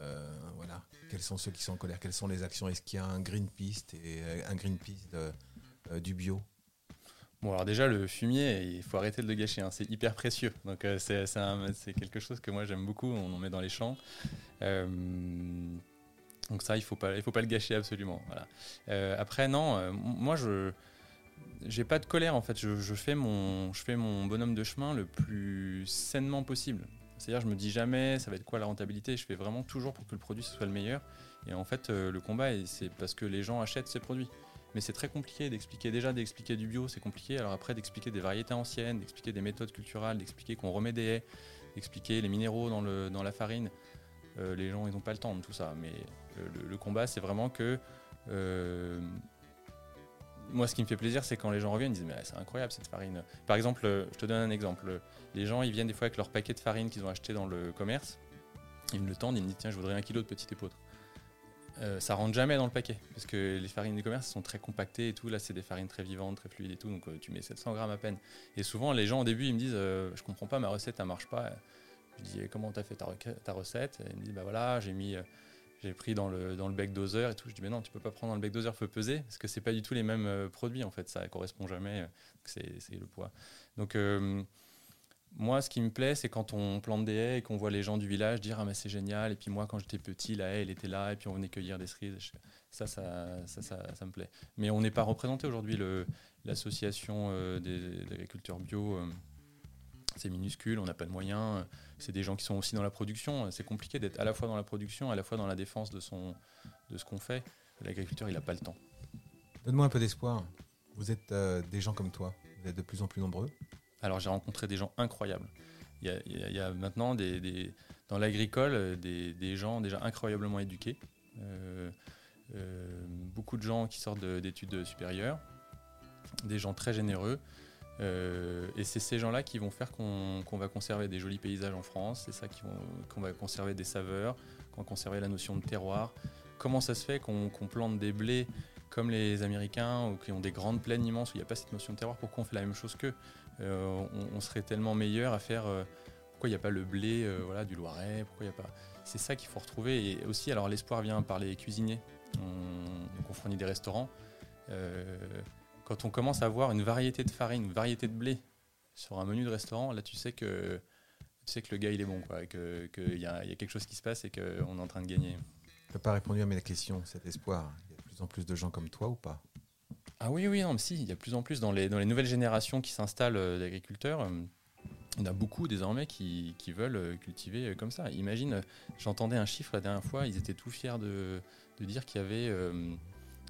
euh, 0.00 0.38
voilà 0.56 0.82
Quels 1.10 1.22
sont 1.22 1.38
ceux 1.38 1.50
qui 1.50 1.62
sont 1.62 1.72
en 1.72 1.76
colère? 1.76 1.98
Quelles 1.98 2.12
sont 2.12 2.28
les 2.28 2.42
actions? 2.42 2.68
Est-ce 2.68 2.82
qu'il 2.82 2.98
y 2.98 3.00
a 3.00 3.06
un 3.06 3.20
Greenpeace 3.20 3.84
et 3.94 4.20
euh, 4.22 4.42
un 4.48 4.54
Greenpeace 4.54 5.08
du 6.02 6.14
bio? 6.14 6.42
Bon, 7.42 7.52
alors 7.52 7.64
déjà, 7.66 7.86
le 7.86 8.06
fumier, 8.06 8.62
il 8.62 8.82
faut 8.82 8.96
arrêter 8.96 9.20
de 9.22 9.26
le 9.26 9.34
gâcher. 9.34 9.60
hein. 9.60 9.70
C'est 9.70 9.88
hyper 9.90 10.14
précieux. 10.14 10.52
Donc, 10.64 10.84
euh, 10.84 10.98
c'est 10.98 11.92
quelque 11.94 12.18
chose 12.18 12.40
que 12.40 12.50
moi 12.50 12.64
j'aime 12.64 12.84
beaucoup. 12.86 13.06
On 13.08 13.32
en 13.32 13.38
met 13.38 13.50
dans 13.50 13.60
les 13.60 13.68
champs. 13.68 13.96
Donc 16.50 16.62
ça, 16.62 16.76
il 16.76 16.82
faut 16.82 16.96
pas, 16.96 17.20
faut 17.22 17.32
pas 17.32 17.40
le 17.40 17.46
gâcher 17.46 17.74
absolument. 17.74 18.20
Voilà. 18.26 18.46
Euh, 18.88 19.16
après, 19.18 19.48
non, 19.48 19.76
euh, 19.76 19.92
moi 19.92 20.36
je, 20.36 20.72
j'ai 21.66 21.84
pas 21.84 21.98
de 21.98 22.06
colère 22.06 22.34
en 22.34 22.42
fait. 22.42 22.58
Je, 22.58 22.76
je 22.76 22.94
fais 22.94 23.14
mon, 23.14 23.72
je 23.72 23.82
fais 23.82 23.96
mon 23.96 24.26
bonhomme 24.26 24.54
de 24.54 24.64
chemin 24.64 24.94
le 24.94 25.06
plus 25.06 25.86
sainement 25.86 26.42
possible. 26.42 26.86
C'est-à-dire, 27.18 27.40
je 27.40 27.46
me 27.46 27.54
dis 27.54 27.70
jamais, 27.70 28.18
ça 28.18 28.30
va 28.30 28.36
être 28.36 28.44
quoi 28.44 28.58
la 28.58 28.66
rentabilité. 28.66 29.16
Je 29.16 29.24
fais 29.24 29.36
vraiment 29.36 29.62
toujours 29.62 29.94
pour 29.94 30.06
que 30.06 30.12
le 30.12 30.18
produit 30.18 30.44
soit 30.44 30.66
le 30.66 30.72
meilleur. 30.72 31.00
Et 31.46 31.54
en 31.54 31.64
fait, 31.64 31.88
euh, 31.88 32.12
le 32.12 32.20
combat, 32.20 32.50
c'est 32.66 32.90
parce 32.90 33.14
que 33.14 33.24
les 33.24 33.42
gens 33.42 33.60
achètent 33.60 33.88
ces 33.88 34.00
produits. 34.00 34.28
Mais 34.74 34.82
c'est 34.82 34.92
très 34.92 35.08
compliqué 35.08 35.48
d'expliquer 35.48 35.90
déjà 35.90 36.12
d'expliquer 36.12 36.56
du 36.56 36.66
bio, 36.66 36.86
c'est 36.86 37.00
compliqué. 37.00 37.38
Alors 37.38 37.52
après 37.52 37.74
d'expliquer 37.74 38.10
des 38.10 38.20
variétés 38.20 38.52
anciennes, 38.52 39.00
d'expliquer 39.00 39.32
des 39.32 39.40
méthodes 39.40 39.72
culturelles, 39.72 40.18
d'expliquer 40.18 40.54
qu'on 40.54 40.70
remet 40.70 40.92
des 40.92 41.02
haies, 41.04 41.24
d'expliquer 41.74 42.20
les 42.20 42.28
minéraux 42.28 42.68
dans, 42.68 42.82
le, 42.82 43.08
dans 43.08 43.22
la 43.22 43.32
farine. 43.32 43.70
Les 44.38 44.68
gens 44.68 44.86
ils 44.86 44.92
n'ont 44.92 45.00
pas 45.00 45.12
le 45.12 45.18
temps 45.18 45.34
de 45.34 45.40
tout 45.40 45.54
ça. 45.54 45.74
Mais 45.80 45.92
le, 46.68 46.76
combat 46.76 47.06
c'est 47.06 47.20
vraiment 47.20 47.48
que 47.48 47.78
euh, 48.30 49.00
moi 50.50 50.66
ce 50.66 50.74
qui 50.74 50.82
me 50.82 50.86
fait 50.86 50.96
plaisir 50.96 51.24
c'est 51.24 51.36
quand 51.36 51.50
les 51.50 51.60
gens 51.60 51.72
reviennent 51.72 51.92
ils 51.92 52.00
disent 52.00 52.04
mais 52.04 52.20
c'est 52.22 52.36
incroyable 52.36 52.72
cette 52.72 52.88
farine. 52.88 53.22
Par 53.46 53.56
exemple, 53.56 53.86
euh, 53.86 54.06
je 54.12 54.18
te 54.18 54.26
donne 54.26 54.42
un 54.42 54.50
exemple. 54.50 55.00
Les 55.34 55.46
gens 55.46 55.62
ils 55.62 55.72
viennent 55.72 55.86
des 55.86 55.92
fois 55.92 56.06
avec 56.06 56.16
leur 56.16 56.28
paquet 56.28 56.54
de 56.54 56.60
farine 56.60 56.90
qu'ils 56.90 57.04
ont 57.04 57.08
acheté 57.08 57.32
dans 57.32 57.46
le 57.46 57.72
commerce. 57.72 58.18
Ils 58.92 59.00
me 59.00 59.08
le 59.08 59.16
tendent, 59.16 59.36
ils 59.36 59.42
me 59.42 59.48
disent 59.48 59.56
tiens 59.58 59.70
je 59.70 59.76
voudrais 59.76 59.94
un 59.94 60.02
kilo 60.02 60.22
de 60.22 60.26
petite 60.26 60.50
épeautre. 60.52 60.76
Euh, 61.82 62.00
ça 62.00 62.14
rentre 62.14 62.32
jamais 62.32 62.56
dans 62.56 62.64
le 62.64 62.70
paquet 62.70 62.96
parce 63.12 63.26
que 63.26 63.58
les 63.60 63.68
farines 63.68 63.94
du 63.94 64.02
commerce 64.02 64.26
sont 64.26 64.40
très 64.40 64.58
compactées 64.58 65.08
et 65.08 65.12
tout. 65.14 65.28
Là, 65.28 65.38
c'est 65.38 65.52
des 65.52 65.62
farines 65.62 65.88
très 65.88 66.02
vivantes, 66.02 66.36
très 66.36 66.48
fluides 66.48 66.70
et 66.70 66.76
tout. 66.76 66.88
Donc, 66.88 67.04
tu 67.20 67.32
mets 67.32 67.42
700 67.42 67.74
grammes 67.74 67.90
à 67.90 67.98
peine. 67.98 68.16
Et 68.56 68.62
souvent, 68.62 68.92
les 68.92 69.06
gens 69.06 69.20
au 69.20 69.24
début, 69.24 69.44
ils 69.44 69.54
me 69.54 69.58
disent 69.58 69.74
euh, 69.74 70.10
Je 70.14 70.22
comprends 70.22 70.46
pas, 70.46 70.58
ma 70.58 70.68
recette, 70.68 70.98
elle 70.98 71.06
marche 71.06 71.26
pas. 71.26 71.50
Je 72.18 72.22
dis 72.22 72.48
Comment 72.48 72.72
t'as 72.72 72.82
fait 72.82 72.94
ta 72.94 73.52
recette? 73.52 73.98
Et 74.00 74.10
Ils 74.10 74.16
me 74.16 74.24
disent 74.24 74.34
Bah 74.34 74.42
voilà, 74.42 74.80
j'ai 74.80 74.92
mis. 74.92 75.16
J'ai 75.86 75.94
pris 75.94 76.14
dans 76.14 76.28
le, 76.28 76.56
dans 76.56 76.68
le 76.68 76.74
bec 76.74 76.90
et 76.90 77.34
tout. 77.34 77.48
Je 77.48 77.54
dis, 77.54 77.62
mais 77.62 77.70
non, 77.70 77.82
tu 77.82 77.90
peux 77.90 78.00
pas 78.00 78.10
prendre 78.10 78.32
dans 78.32 78.36
le 78.36 78.40
bec 78.40 78.52
doseur, 78.52 78.74
faut 78.74 78.88
peser, 78.88 79.20
parce 79.20 79.38
que 79.38 79.48
c'est 79.48 79.60
pas 79.60 79.72
du 79.72 79.82
tout 79.82 79.94
les 79.94 80.02
mêmes 80.02 80.26
euh, 80.26 80.48
produits, 80.48 80.84
en 80.84 80.90
fait, 80.90 81.08
ça 81.08 81.26
correspond 81.28 81.66
jamais, 81.66 82.02
euh, 82.02 82.06
c'est 82.44 82.98
le 82.98 83.06
poids. 83.06 83.30
Donc, 83.76 83.94
euh, 83.94 84.42
moi, 85.36 85.60
ce 85.60 85.68
qui 85.68 85.80
me 85.80 85.90
plaît, 85.90 86.14
c'est 86.14 86.28
quand 86.28 86.52
on 86.52 86.80
plante 86.80 87.04
des 87.04 87.14
haies 87.14 87.38
et 87.38 87.42
qu'on 87.42 87.56
voit 87.56 87.70
les 87.70 87.82
gens 87.82 87.98
du 87.98 88.08
village 88.08 88.40
dire, 88.40 88.58
ah, 88.58 88.64
mais 88.64 88.74
c'est 88.74 88.88
génial, 88.88 89.32
et 89.32 89.36
puis 89.36 89.50
moi, 89.50 89.66
quand 89.66 89.78
j'étais 89.78 89.98
petit, 89.98 90.34
la 90.34 90.54
haie, 90.54 90.62
elle 90.62 90.70
était 90.70 90.88
là, 90.88 91.12
et 91.12 91.16
puis 91.16 91.28
on 91.28 91.34
venait 91.34 91.48
cueillir 91.48 91.78
des 91.78 91.86
cerises. 91.86 92.32
Ça, 92.70 92.86
ça, 92.86 93.46
ça, 93.46 93.62
ça, 93.62 94.06
me 94.06 94.10
plaît. 94.10 94.28
Mais 94.56 94.70
on 94.70 94.80
n'est 94.80 94.90
pas 94.90 95.02
représenté 95.02 95.46
aujourd'hui, 95.46 95.78
l'association 96.44 97.58
des, 97.58 98.02
agriculteurs 98.12 98.58
bio. 98.58 98.98
C'est 100.16 100.28
minuscule, 100.30 100.78
on 100.78 100.84
n'a 100.84 100.94
pas 100.94 101.04
de 101.04 101.10
moyens. 101.10 101.64
C'est 101.98 102.12
des 102.12 102.22
gens 102.22 102.36
qui 102.36 102.44
sont 102.44 102.54
aussi 102.56 102.74
dans 102.74 102.82
la 102.82 102.90
production. 102.90 103.50
C'est 103.50 103.64
compliqué 103.64 103.98
d'être 103.98 104.18
à 104.20 104.24
la 104.24 104.34
fois 104.34 104.48
dans 104.48 104.56
la 104.56 104.62
production, 104.62 105.10
à 105.10 105.16
la 105.16 105.22
fois 105.22 105.36
dans 105.38 105.46
la 105.46 105.54
défense 105.56 105.90
de, 105.90 106.00
son, 106.00 106.34
de 106.90 106.98
ce 106.98 107.04
qu'on 107.04 107.18
fait. 107.18 107.42
L'agriculteur, 107.82 108.28
il 108.28 108.32
n'a 108.34 108.40
pas 108.40 108.52
le 108.54 108.58
temps. 108.60 108.74
Donne-moi 109.64 109.86
un 109.86 109.88
peu 109.90 109.98
d'espoir. 110.00 110.42
Vous 110.96 111.10
êtes 111.10 111.30
euh, 111.32 111.62
des 111.70 111.80
gens 111.80 111.92
comme 111.92 112.10
toi. 112.10 112.34
Vous 112.62 112.68
êtes 112.70 112.76
de 112.76 112.82
plus 112.82 113.02
en 113.02 113.06
plus 113.06 113.20
nombreux. 113.20 113.50
Alors 114.02 114.20
j'ai 114.20 114.30
rencontré 114.30 114.66
des 114.66 114.76
gens 114.76 114.92
incroyables. 114.96 115.46
Il 116.02 116.08
y 116.08 116.10
a, 116.10 116.20
il 116.26 116.56
y 116.56 116.78
maintenant 116.78 117.14
des, 117.14 117.40
des- 117.40 117.74
dans 118.08 118.18
l'agricole 118.18 118.98
des, 119.00 119.32
des 119.34 119.56
gens 119.56 119.80
déjà 119.80 120.02
incroyablement 120.02 120.58
éduqués. 120.60 120.96
Euh, 121.40 121.90
euh, 122.54 123.04
beaucoup 123.34 123.56
de 123.56 123.62
gens 123.62 123.86
qui 123.88 123.98
sortent 124.00 124.20
de- 124.20 124.38
d'études 124.40 124.84
supérieures, 124.84 125.38
des 126.44 126.58
gens 126.58 126.72
très 126.74 126.92
généreux. 126.92 127.38
Euh, 128.00 128.68
et 128.76 128.84
c'est 128.84 129.00
ces 129.00 129.18
gens-là 129.18 129.42
qui 129.42 129.58
vont 129.58 129.70
faire 129.70 129.90
qu'on 129.90 130.44
va 130.52 130.68
conserver 130.68 131.08
des 131.08 131.18
jolis 131.18 131.38
paysages 131.38 131.74
en 131.74 131.82
France, 131.82 132.24
c'est 132.26 132.32
ça 132.32 132.46
qu'on 133.08 133.20
va 133.20 133.32
conserver 133.32 133.74
des 133.74 133.84
saveurs, 133.84 134.36
qu'on 134.72 134.82
va 134.82 134.86
conserver 134.86 135.20
la 135.20 135.28
notion 135.28 135.56
de 135.56 135.62
terroir. 135.62 136.12
Comment 136.58 136.80
ça 136.80 136.94
se 136.94 137.04
fait 137.04 137.20
qu'on 137.20 137.48
plante 137.70 137.98
des 137.98 138.12
blés 138.12 138.46
comme 138.90 139.10
les 139.10 139.42
Américains 139.42 140.08
ou 140.08 140.16
qui 140.16 140.32
ont 140.32 140.40
des 140.40 140.52
grandes 140.52 140.82
plaines 140.82 141.04
immenses 141.04 141.32
où 141.32 141.36
il 141.36 141.40
n'y 141.40 141.44
a 141.44 141.46
pas 141.46 141.54
cette 141.54 141.72
notion 141.72 141.92
de 141.92 141.98
terroir? 141.98 142.16
Pourquoi 142.16 142.42
on 142.42 142.44
fait 142.44 142.54
la 142.54 142.62
même 142.62 142.74
chose 142.74 142.96
qu'eux? 142.96 143.14
Euh, 143.60 144.06
on, 144.34 144.40
serait 144.40 144.62
tellement 144.62 144.94
meilleur 144.94 145.32
à 145.32 145.38
faire. 145.38 145.66
euh, 145.66 145.84
pourquoi 146.32 146.50
il 146.50 146.52
n'y 146.52 146.56
a 146.56 146.60
pas 146.60 146.70
le 146.70 146.84
blé 146.84 147.26
voilà, 147.46 147.64
du 147.64 147.74
Loiret? 147.74 148.24
Pourquoi 148.26 148.44
il 148.44 148.48
a 148.50 148.52
pas? 148.52 148.68
C'est 149.04 149.18
ça 149.18 149.36
qu'il 149.36 149.48
faut 149.48 149.58
retrouver. 149.58 150.10
Et 150.10 150.24
aussi, 150.26 150.52
alors 150.52 150.68
l'espoir 150.68 151.00
vient 151.00 151.22
par 151.22 151.38
les 151.38 151.56
cuisiniers. 151.56 151.98
On, 152.38 153.16
donc 153.16 153.30
on 153.30 153.32
fournit 153.32 153.56
des 153.56 153.64
restaurants. 153.64 154.10
Quand 155.86 156.04
on 156.04 156.10
commence 156.10 156.42
à 156.42 156.46
avoir 156.46 156.72
une 156.72 156.82
variété 156.82 157.22
de 157.22 157.30
farine, 157.30 157.64
une 157.64 157.72
variété 157.72 158.08
de 158.08 158.12
blé 158.12 158.38
sur 158.94 159.20
un 159.20 159.24
menu 159.24 159.44
de 159.44 159.50
restaurant, 159.50 159.92
là 159.92 160.02
tu 160.02 160.16
sais 160.16 160.32
que 160.32 160.80
tu 161.46 161.52
sais 161.52 161.62
que 161.62 161.68
le 161.70 161.78
gars 161.78 161.92
il 161.92 162.00
est 162.00 162.04
bon, 162.04 162.20
quoi, 162.22 162.44
qu'il 162.44 163.18
y, 163.18 163.26
a, 163.26 163.44
y 163.44 163.52
a 163.52 163.54
quelque 163.54 163.70
chose 163.70 163.86
qui 163.86 163.94
se 163.94 164.02
passe 164.02 164.24
et 164.24 164.30
qu'on 164.30 164.78
est 164.78 164.82
en 164.82 164.88
train 164.88 165.00
de 165.00 165.06
gagner. 165.06 165.36
Tu 165.88 165.94
n'as 165.94 166.00
pas 166.00 166.12
répondu 166.12 166.42
à 166.42 166.46
mes 166.46 166.60
questions, 166.60 167.00
cet 167.04 167.24
espoir. 167.24 167.72
Il 167.88 167.92
y 167.92 167.94
a 167.94 167.96
de 167.98 168.02
plus 168.02 168.20
en 168.20 168.26
plus 168.26 168.44
de 168.44 168.54
gens 168.56 168.70
comme 168.70 168.90
toi 168.90 169.08
ou 169.08 169.14
pas? 169.14 169.40
Ah 170.18 170.30
oui, 170.32 170.48
oui, 170.48 170.62
non, 170.62 170.72
mais 170.72 170.78
si, 170.78 170.94
il 170.94 171.08
y 171.08 171.12
a 171.12 171.14
de 171.14 171.20
plus 171.20 171.34
en 171.34 171.42
plus 171.42 171.60
dans 171.60 171.70
les, 171.70 171.88
dans 171.88 171.98
les 171.98 172.04
nouvelles 172.04 172.26
générations 172.26 172.80
qui 172.80 172.90
s'installent 172.90 173.36
euh, 173.36 173.58
d'agriculteurs. 173.60 174.22
euh, 174.22 174.44
Il 175.16 175.20
y 175.20 175.22
en 175.22 175.26
a 175.26 175.32
beaucoup 175.32 175.68
désormais 175.68 176.06
qui, 176.06 176.54
qui 176.58 176.72
veulent 176.72 176.96
euh, 176.96 177.16
cultiver 177.16 177.76
comme 177.76 177.92
ça. 177.92 178.10
Imagine, 178.10 178.62
j'entendais 178.98 179.36
un 179.36 179.46
chiffre 179.46 179.70
la 179.74 179.80
dernière 179.80 180.04
fois, 180.04 180.26
ils 180.26 180.36
étaient 180.36 180.54
tout 180.54 180.70
fiers 180.70 180.98
de, 180.98 181.40
de 181.78 181.84
dire 181.84 182.04
qu'il 182.04 182.20
y 182.20 182.24
avait, 182.24 182.48
euh, 182.48 182.94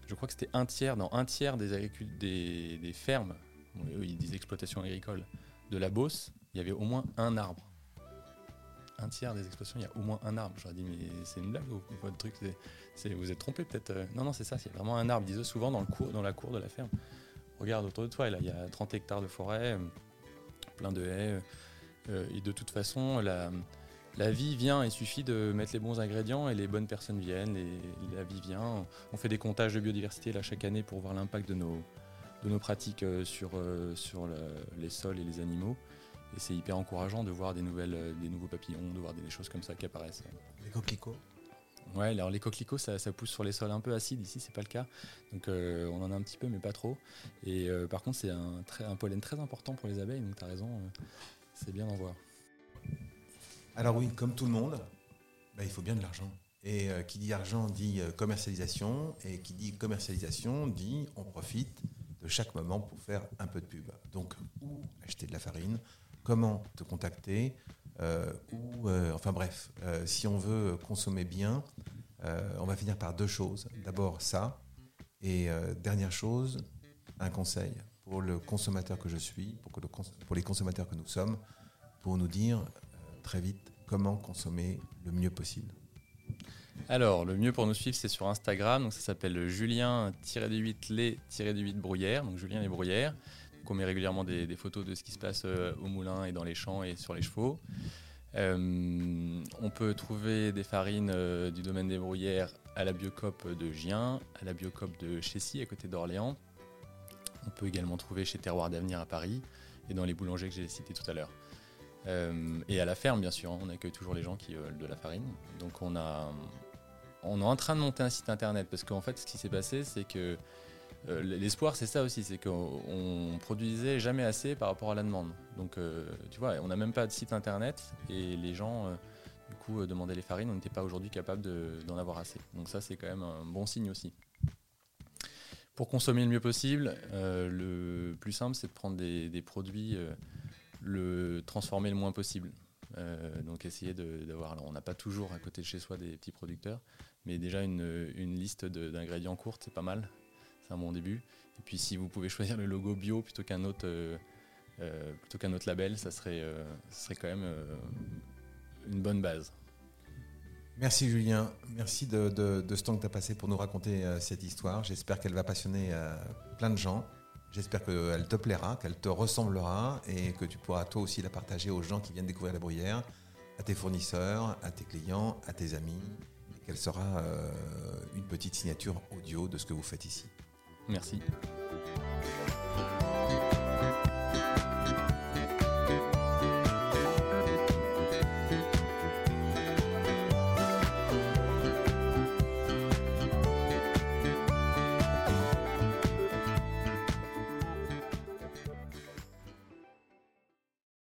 je 0.07 0.15
crois 0.15 0.27
que 0.27 0.33
c'était 0.33 0.51
un 0.53 0.67
tiers, 0.67 0.97
dans 0.97 1.11
un 1.13 1.25
tiers 1.25 1.57
des, 1.57 1.91
des, 2.19 2.79
des 2.79 2.93
fermes, 2.93 3.35
bon, 3.75 3.85
eux, 3.97 4.05
ils 4.05 4.17
disent 4.17 4.35
exploitation 4.35 4.83
agricole, 4.83 5.25
de 5.71 5.79
la 5.79 5.91
Beauce, 5.91 6.33
il 6.55 6.59
y 6.59 6.61
avait 6.61 6.73
au 6.73 6.81
moins 6.85 7.05
un 7.17 7.37
arbre. 7.37 7.63
Un 8.99 9.09
tiers 9.09 9.35
des 9.35 9.45
exploitations, 9.45 9.79
il 9.79 9.83
y 9.83 9.87
a 9.87 9.95
au 9.97 10.01
moins 10.01 10.19
un 10.25 10.39
arbre. 10.39 10.55
J'aurais 10.59 10.75
dit, 10.75 10.83
mais 10.83 10.97
c'est 11.25 11.41
une 11.41 11.51
blague 11.51 11.71
ou 11.71 11.83
le 12.03 12.13
truc 12.17 12.35
Vous 13.15 13.31
êtes 13.31 13.39
trompé 13.39 13.65
peut-être 13.65 13.91
euh. 13.91 14.07
Non, 14.15 14.25
non, 14.25 14.33
c'est 14.33 14.45
ça, 14.45 14.57
c'est 14.57 14.73
vraiment 14.73 14.97
un 14.97 15.11
arbre. 15.11 15.27
Ils 15.29 15.37
disent 15.37 15.45
souvent 15.47 15.71
dans, 15.71 15.81
le 15.81 15.87
cour, 15.87 16.09
dans 16.09 16.23
la 16.23 16.33
cour 16.33 16.51
de 16.51 16.59
la 16.59 16.69
ferme. 16.69 16.89
Regarde 17.61 17.85
autour 17.85 18.05
de 18.05 18.09
toi, 18.09 18.29
il 18.29 18.45
y 18.45 18.51
a 18.51 18.69
30 18.71 18.95
hectares 18.95 19.21
de 19.21 19.27
forêt, 19.27 19.79
plein 20.79 20.93
de 20.93 21.05
haies. 21.05 21.41
euh, 22.09 22.27
et 22.35 22.41
de 22.41 22.53
toute 22.53 22.71
façon, 22.71 23.21
la, 23.21 23.51
la 24.19 24.31
vie 24.31 24.57
vient, 24.57 24.85
il 24.85 24.91
suffit 24.91 25.25
de 25.25 25.53
mettre 25.55 25.73
les 25.73 25.79
bons 25.79 26.01
ingrédients 26.01 26.49
et 26.49 26.55
les 26.55 26.67
bonnes 26.67 26.87
personnes 26.87 27.21
viennent. 27.21 27.57
Et 27.57 27.69
la 28.15 28.25
vie 28.25 28.41
vient. 28.41 28.87
On 29.13 29.17
fait 29.17 29.29
des 29.29 29.39
comptages 29.39 29.75
de 29.75 29.81
biodiversité 29.81 30.33
là, 30.33 30.43
chaque 30.43 30.65
année 30.65 30.83
pour 30.83 31.01
voir 31.01 31.13
l'impact 31.15 31.49
de 31.49 31.55
nos, 31.55 31.83
de 32.43 32.49
nos 32.49 32.59
pratiques 32.59 33.03
euh, 33.03 33.25
sur, 33.25 33.51
euh, 33.55 33.95
sur 33.95 34.27
le- 34.27 34.35
les 34.79 34.91
sols 34.91 35.19
et 35.19 35.25
les 35.25 35.41
animaux. 35.41 35.77
Et 36.37 36.41
c'est 36.41 36.55
hyper 36.55 36.77
encourageant 36.77 37.25
de 37.25 37.31
voir 37.31 37.55
des, 37.55 37.63
nouvelles, 37.63 37.95
euh, 37.95 38.13
des 38.21 38.29
nouveaux 38.29 38.47
papillons, 38.49 38.91
de 38.95 38.99
voir 38.99 39.13
des, 39.15 39.23
des 39.23 39.31
choses 39.31 39.49
comme 39.49 39.63
ça 39.63 39.75
qui 39.75 39.87
apparaissent. 39.87 40.23
Les 40.65 40.71
coquelicots 40.71 41.17
Ouais, 41.95 42.09
alors 42.09 42.31
les 42.31 42.41
coquelicots, 42.41 42.79
ça, 42.79 42.99
ça 42.99 43.13
pousse 43.13 43.31
sur 43.31 43.45
les 43.45 43.53
sols 43.53 43.71
un 43.71 43.81
peu 43.81 43.95
acides. 43.95 44.21
Ici, 44.21 44.41
c'est 44.41 44.53
pas 44.53 44.61
le 44.61 44.67
cas. 44.67 44.87
Donc, 45.33 45.47
euh, 45.49 45.87
on 45.89 46.03
en 46.03 46.11
a 46.11 46.15
un 46.15 46.21
petit 46.21 46.37
peu, 46.37 46.47
mais 46.49 46.59
pas 46.59 46.73
trop. 46.73 46.97
Et 47.45 47.71
euh, 47.71 47.87
par 47.87 48.03
contre, 48.03 48.19
c'est 48.19 48.29
un, 48.31 48.97
pollen 48.97 49.21
très 49.21 49.39
important 49.39 49.75
pour 49.75 49.89
les 49.89 49.99
abeilles. 50.01 50.21
Donc, 50.21 50.37
tu 50.37 50.45
as 50.45 50.49
raison. 50.49 50.67
euh, 50.67 51.05
c'est 51.55 51.73
bien 51.73 51.87
d'en 51.87 51.95
voir. 51.95 52.15
Alors 53.79 53.95
oui, 53.95 54.09
comme 54.09 54.35
tout 54.35 54.47
le 54.47 54.53
monde, 54.53 54.81
bah, 55.55 55.63
il 55.63 55.69
faut 55.69 55.83
bien 55.83 55.95
de 55.95 56.01
l'argent. 56.01 56.31
Et 56.63 56.91
euh, 56.91 57.03
qui 57.03 57.19
dit 57.19 57.35
argent 57.35 57.67
dit 57.67 58.01
euh, 58.01 58.11
commercialisation, 58.11 59.15
et 59.23 59.41
qui 59.41 59.53
dit 59.53 59.77
commercialisation 59.77 60.67
dit 60.67 61.07
on 61.15 61.25
profite 61.25 61.83
de 62.23 62.27
chaque 62.27 62.55
moment 62.55 62.81
pour 62.81 62.99
faire 63.03 63.23
un 63.39 63.47
peu 63.47 63.61
de 63.61 63.67
pub. 63.67 63.91
Donc, 64.13 64.35
où 64.63 64.81
acheter 65.05 65.27
de 65.27 65.33
la 65.33 65.39
farine, 65.39 65.79
comment 66.25 66.63
te 66.75 66.85
contacter, 66.85 67.55
euh, 68.01 68.33
ou, 68.51 68.89
enfin 69.15 69.33
bref, 69.33 69.71
si 70.07 70.27
on 70.27 70.39
veut 70.39 70.77
consommer 70.77 71.25
bien, 71.25 71.63
on 72.59 72.65
va 72.65 72.77
finir 72.77 72.97
par 72.97 73.15
deux 73.15 73.27
choses. 73.27 73.69
D'abord 73.85 74.21
ça, 74.21 74.59
et 75.23 75.49
dernière 75.83 76.13
chose, 76.13 76.59
un 77.21 77.31
conseil 77.31 77.73
pour 78.05 78.23
le 78.23 78.39
consommateur 78.39 78.99
que 78.99 79.09
je 79.09 79.17
suis, 79.17 79.57
pour, 80.27 80.35
les 80.35 80.43
consommateurs 80.43 80.89
que 80.89 80.95
nous 80.95 81.07
sommes, 81.07 81.37
pour 82.03 82.19
nous 82.19 82.29
dire 82.29 82.65
très 83.27 83.41
vite 83.41 83.73
comment 83.87 84.17
consommer 84.17 84.79
le 85.05 85.11
mieux 85.11 85.31
possible. 85.31 85.75
Alors, 86.89 87.25
le 87.25 87.37
mieux 87.37 87.53
pour 87.53 87.67
nous 87.67 87.75
suivre, 87.75 87.97
c'est 87.97 88.09
sur 88.09 88.29
Instagram. 88.29 88.85
Donc, 88.85 88.93
ça 88.93 89.01
s'appelle 89.01 89.49
Julien-8 89.49 90.93
les-8 90.93 91.75
brouillères. 91.75 92.23
Donc, 92.25 92.39
Julien 92.39 92.61
les 92.61 92.69
brouillères. 92.69 93.15
On 93.69 93.75
met 93.75 93.85
régulièrement 93.85 94.23
des, 94.23 94.55
photos 94.57 94.85
de 94.85 94.95
ce 94.95 95.03
qui 95.03 95.11
se 95.11 95.19
passe 95.19 95.43
euh, 95.45 95.73
au 95.83 95.89
moulin 95.89 96.25
et 96.25 96.31
dans 96.31 96.45
les 96.45 96.55
champs 96.55 96.85
et 96.85 96.95
sur 96.95 97.15
les 97.15 97.23
chevaux. 97.23 97.59
Euh, 98.37 99.43
on 99.61 99.71
peut 99.71 99.93
trouver 99.95 100.53
des 100.53 100.63
farines 100.63 101.11
euh, 101.13 101.51
du 101.51 101.63
domaine 101.63 101.89
des 101.89 101.99
bruyères 101.99 102.51
à 102.77 102.85
la 102.85 102.93
Biocop 102.93 103.59
de 103.59 103.73
Gien, 103.73 104.21
à 104.41 104.45
la 104.45 104.53
Biocop 104.53 104.97
de 105.01 105.21
Chessy, 105.21 105.61
à 105.61 105.67
côté 105.67 105.89
d'Orléans. 105.89 106.37
On 107.45 107.51
peut 107.51 107.67
également 107.67 107.97
trouver 107.97 108.25
chez 108.25 108.39
Terroir 108.39 108.71
d'Avenir 108.71 109.01
à 109.01 109.07
Paris 109.07 109.43
et 109.91 109.95
dans 109.95 110.05
les 110.05 110.15
boulangers 110.15 110.49
que 110.49 110.55
j'ai 110.55 110.69
cités 110.69 110.95
tout 110.95 111.11
à 111.11 111.13
l'heure. 111.13 111.31
Euh, 112.07 112.61
et 112.69 112.81
à 112.81 112.85
la 112.85 112.95
ferme, 112.95 113.21
bien 113.21 113.31
sûr, 113.31 113.53
hein, 113.53 113.59
on 113.63 113.69
accueille 113.69 113.93
toujours 113.93 114.15
les 114.15 114.23
gens 114.23 114.37
qui 114.37 114.55
veulent 114.55 114.79
de 114.79 114.87
la 114.87 114.97
farine. 114.97 115.25
Donc 115.59 115.83
on 115.83 115.97
a, 115.97 116.33
on 117.23 117.41
est 117.41 117.45
en 117.45 117.57
train 117.57 117.75
de 117.75 117.81
monter 117.81 118.03
un 118.03 118.11
site 118.11 118.29
internet 118.29 118.69
parce 118.71 118.85
qu'en 118.85 119.01
fait, 119.01 119.19
ce 119.19 119.27
qui 119.27 119.39
s'est 119.39 119.49
passé, 119.49 119.83
c'est 119.85 120.05
que 120.05 120.37
euh, 121.09 121.23
l'espoir, 121.23 121.77
c'est 121.77 121.87
ça 121.87 122.03
aussi, 122.03 122.23
c'est 122.23 122.39
qu'on 122.39 122.81
on 122.89 123.39
produisait 123.39 124.01
jamais 124.01 124.25
assez 124.25 124.55
par 124.55 124.69
rapport 124.69 124.93
à 124.93 124.95
la 124.95 125.03
demande. 125.03 125.31
Donc, 125.57 125.79
euh, 125.79 126.09
tu 126.31 126.39
vois, 126.39 126.55
on 126.63 126.69
n'a 126.69 126.77
même 126.77 126.93
pas 126.93 127.07
de 127.07 127.13
site 127.13 127.33
internet 127.33 127.93
et 128.09 128.37
les 128.37 128.55
gens, 128.55 128.91
du 129.49 129.57
coup, 129.57 129.87
demandaient 129.87 130.15
les 130.15 130.23
farines. 130.23 130.51
On 130.51 130.55
n'était 130.55 130.71
pas 130.71 130.83
aujourd'hui 130.83 131.11
capable 131.11 131.43
de- 131.43 131.81
d'en 131.87 131.97
avoir 131.97 132.19
assez. 132.19 132.41
Donc 132.55 132.69
ça, 132.69 132.81
c'est 132.81 132.97
quand 132.97 133.09
même 133.09 133.23
un 133.23 133.45
bon 133.45 133.67
signe 133.67 133.91
aussi. 133.91 134.13
Pour 135.75 135.89
consommer 135.89 136.23
le 136.23 136.29
mieux 136.29 136.41
possible, 136.41 136.97
le 137.13 138.17
plus 138.19 138.33
simple, 138.33 138.55
c'est 138.55 138.69
de 138.69 138.73
prendre 138.73 138.97
des, 138.97 139.43
produits, 139.43 139.97
le 140.87 141.43
transformer 141.45 141.91
le 141.91 141.97
moins 141.97 142.13
possible. 142.13 142.51
Euh, 142.97 143.43
donc 143.43 143.67
essayer 143.67 143.93
d'avoir, 143.93 144.57
on 144.65 144.73
n'a 144.73 144.81
pas 144.81 144.95
toujours 144.95 145.33
à 145.33 145.39
côté 145.39 145.61
de 145.61 145.67
chez 145.67 145.79
soi 145.79 145.97
des 145.97 146.17
petits 146.17 146.31
producteurs, 146.31 146.81
mais 147.27 147.39
déjà 147.39 147.63
une, 147.63 148.15
liste 148.17 148.65
d'ingrédients 148.65 149.37
courte, 149.37 149.63
c'est 149.65 149.75
pas 149.75 149.83
mal. 149.83 150.09
C'est 150.67 150.73
un 150.73 150.79
bon 150.79 150.93
début. 150.93 151.21
Et 151.59 151.63
puis 151.65 151.79
si 151.79 151.97
vous 151.97 152.09
pouvez 152.09 152.29
choisir 152.31 152.57
le 152.57 152.67
logo 152.67 152.95
bio 152.95 153.23
plutôt 153.23 153.43
qu'un 153.43 153.65
autre, 153.65 153.87
euh, 153.87 154.17
euh, 154.81 155.59
label, 155.67 155.99
ça 155.99 156.11
serait, 156.11 156.43
ça 156.91 157.05
serait 157.05 157.17
quand 157.17 157.29
même 157.29 157.55
une 158.87 159.03
bonne 159.03 159.21
base. 159.21 159.53
Merci 160.79 161.09
Julien, 161.09 161.51
merci 161.71 162.07
de, 162.07 162.29
de- 162.29 162.77
ce 162.77 162.83
temps 162.83 162.95
que 162.97 163.01
tu 163.01 163.07
as 163.07 163.11
passé 163.11 163.35
pour 163.35 163.49
nous 163.49 163.57
raconter 163.57 164.05
cette 164.21 164.43
histoire. 164.43 164.85
J'espère 164.85 165.19
qu'elle 165.19 165.33
va 165.33 165.45
passionner 165.45 165.91
plein 166.59 166.69
de 166.69 166.77
gens. 166.77 167.07
J'espère 167.57 167.83
qu'elle 167.83 168.29
te 168.29 168.37
plaira, 168.37 168.77
qu'elle 168.77 168.97
te 168.97 169.09
ressemblera 169.09 170.03
et 170.07 170.33
que 170.33 170.45
tu 170.45 170.59
pourras 170.59 170.85
toi 170.85 171.01
aussi 171.01 171.23
la 171.23 171.31
partager 171.31 171.71
aux 171.71 171.81
gens 171.81 172.01
qui 172.01 172.13
viennent 172.13 172.27
découvrir 172.27 172.53
la 172.53 172.59
bruyère, 172.59 173.03
à 173.59 173.63
tes 173.63 173.75
fournisseurs, 173.75 174.59
à 174.63 174.71
tes 174.71 174.85
clients, 174.85 175.41
à 175.47 175.55
tes 175.55 175.73
amis, 175.73 176.03
et 176.55 176.67
qu'elle 176.67 176.77
sera 176.77 177.01
euh, 177.01 177.51
une 178.15 178.25
petite 178.25 178.55
signature 178.55 179.01
audio 179.11 179.49
de 179.49 179.57
ce 179.57 179.65
que 179.65 179.73
vous 179.73 179.83
faites 179.83 180.05
ici. 180.05 180.27
Merci. 180.87 181.19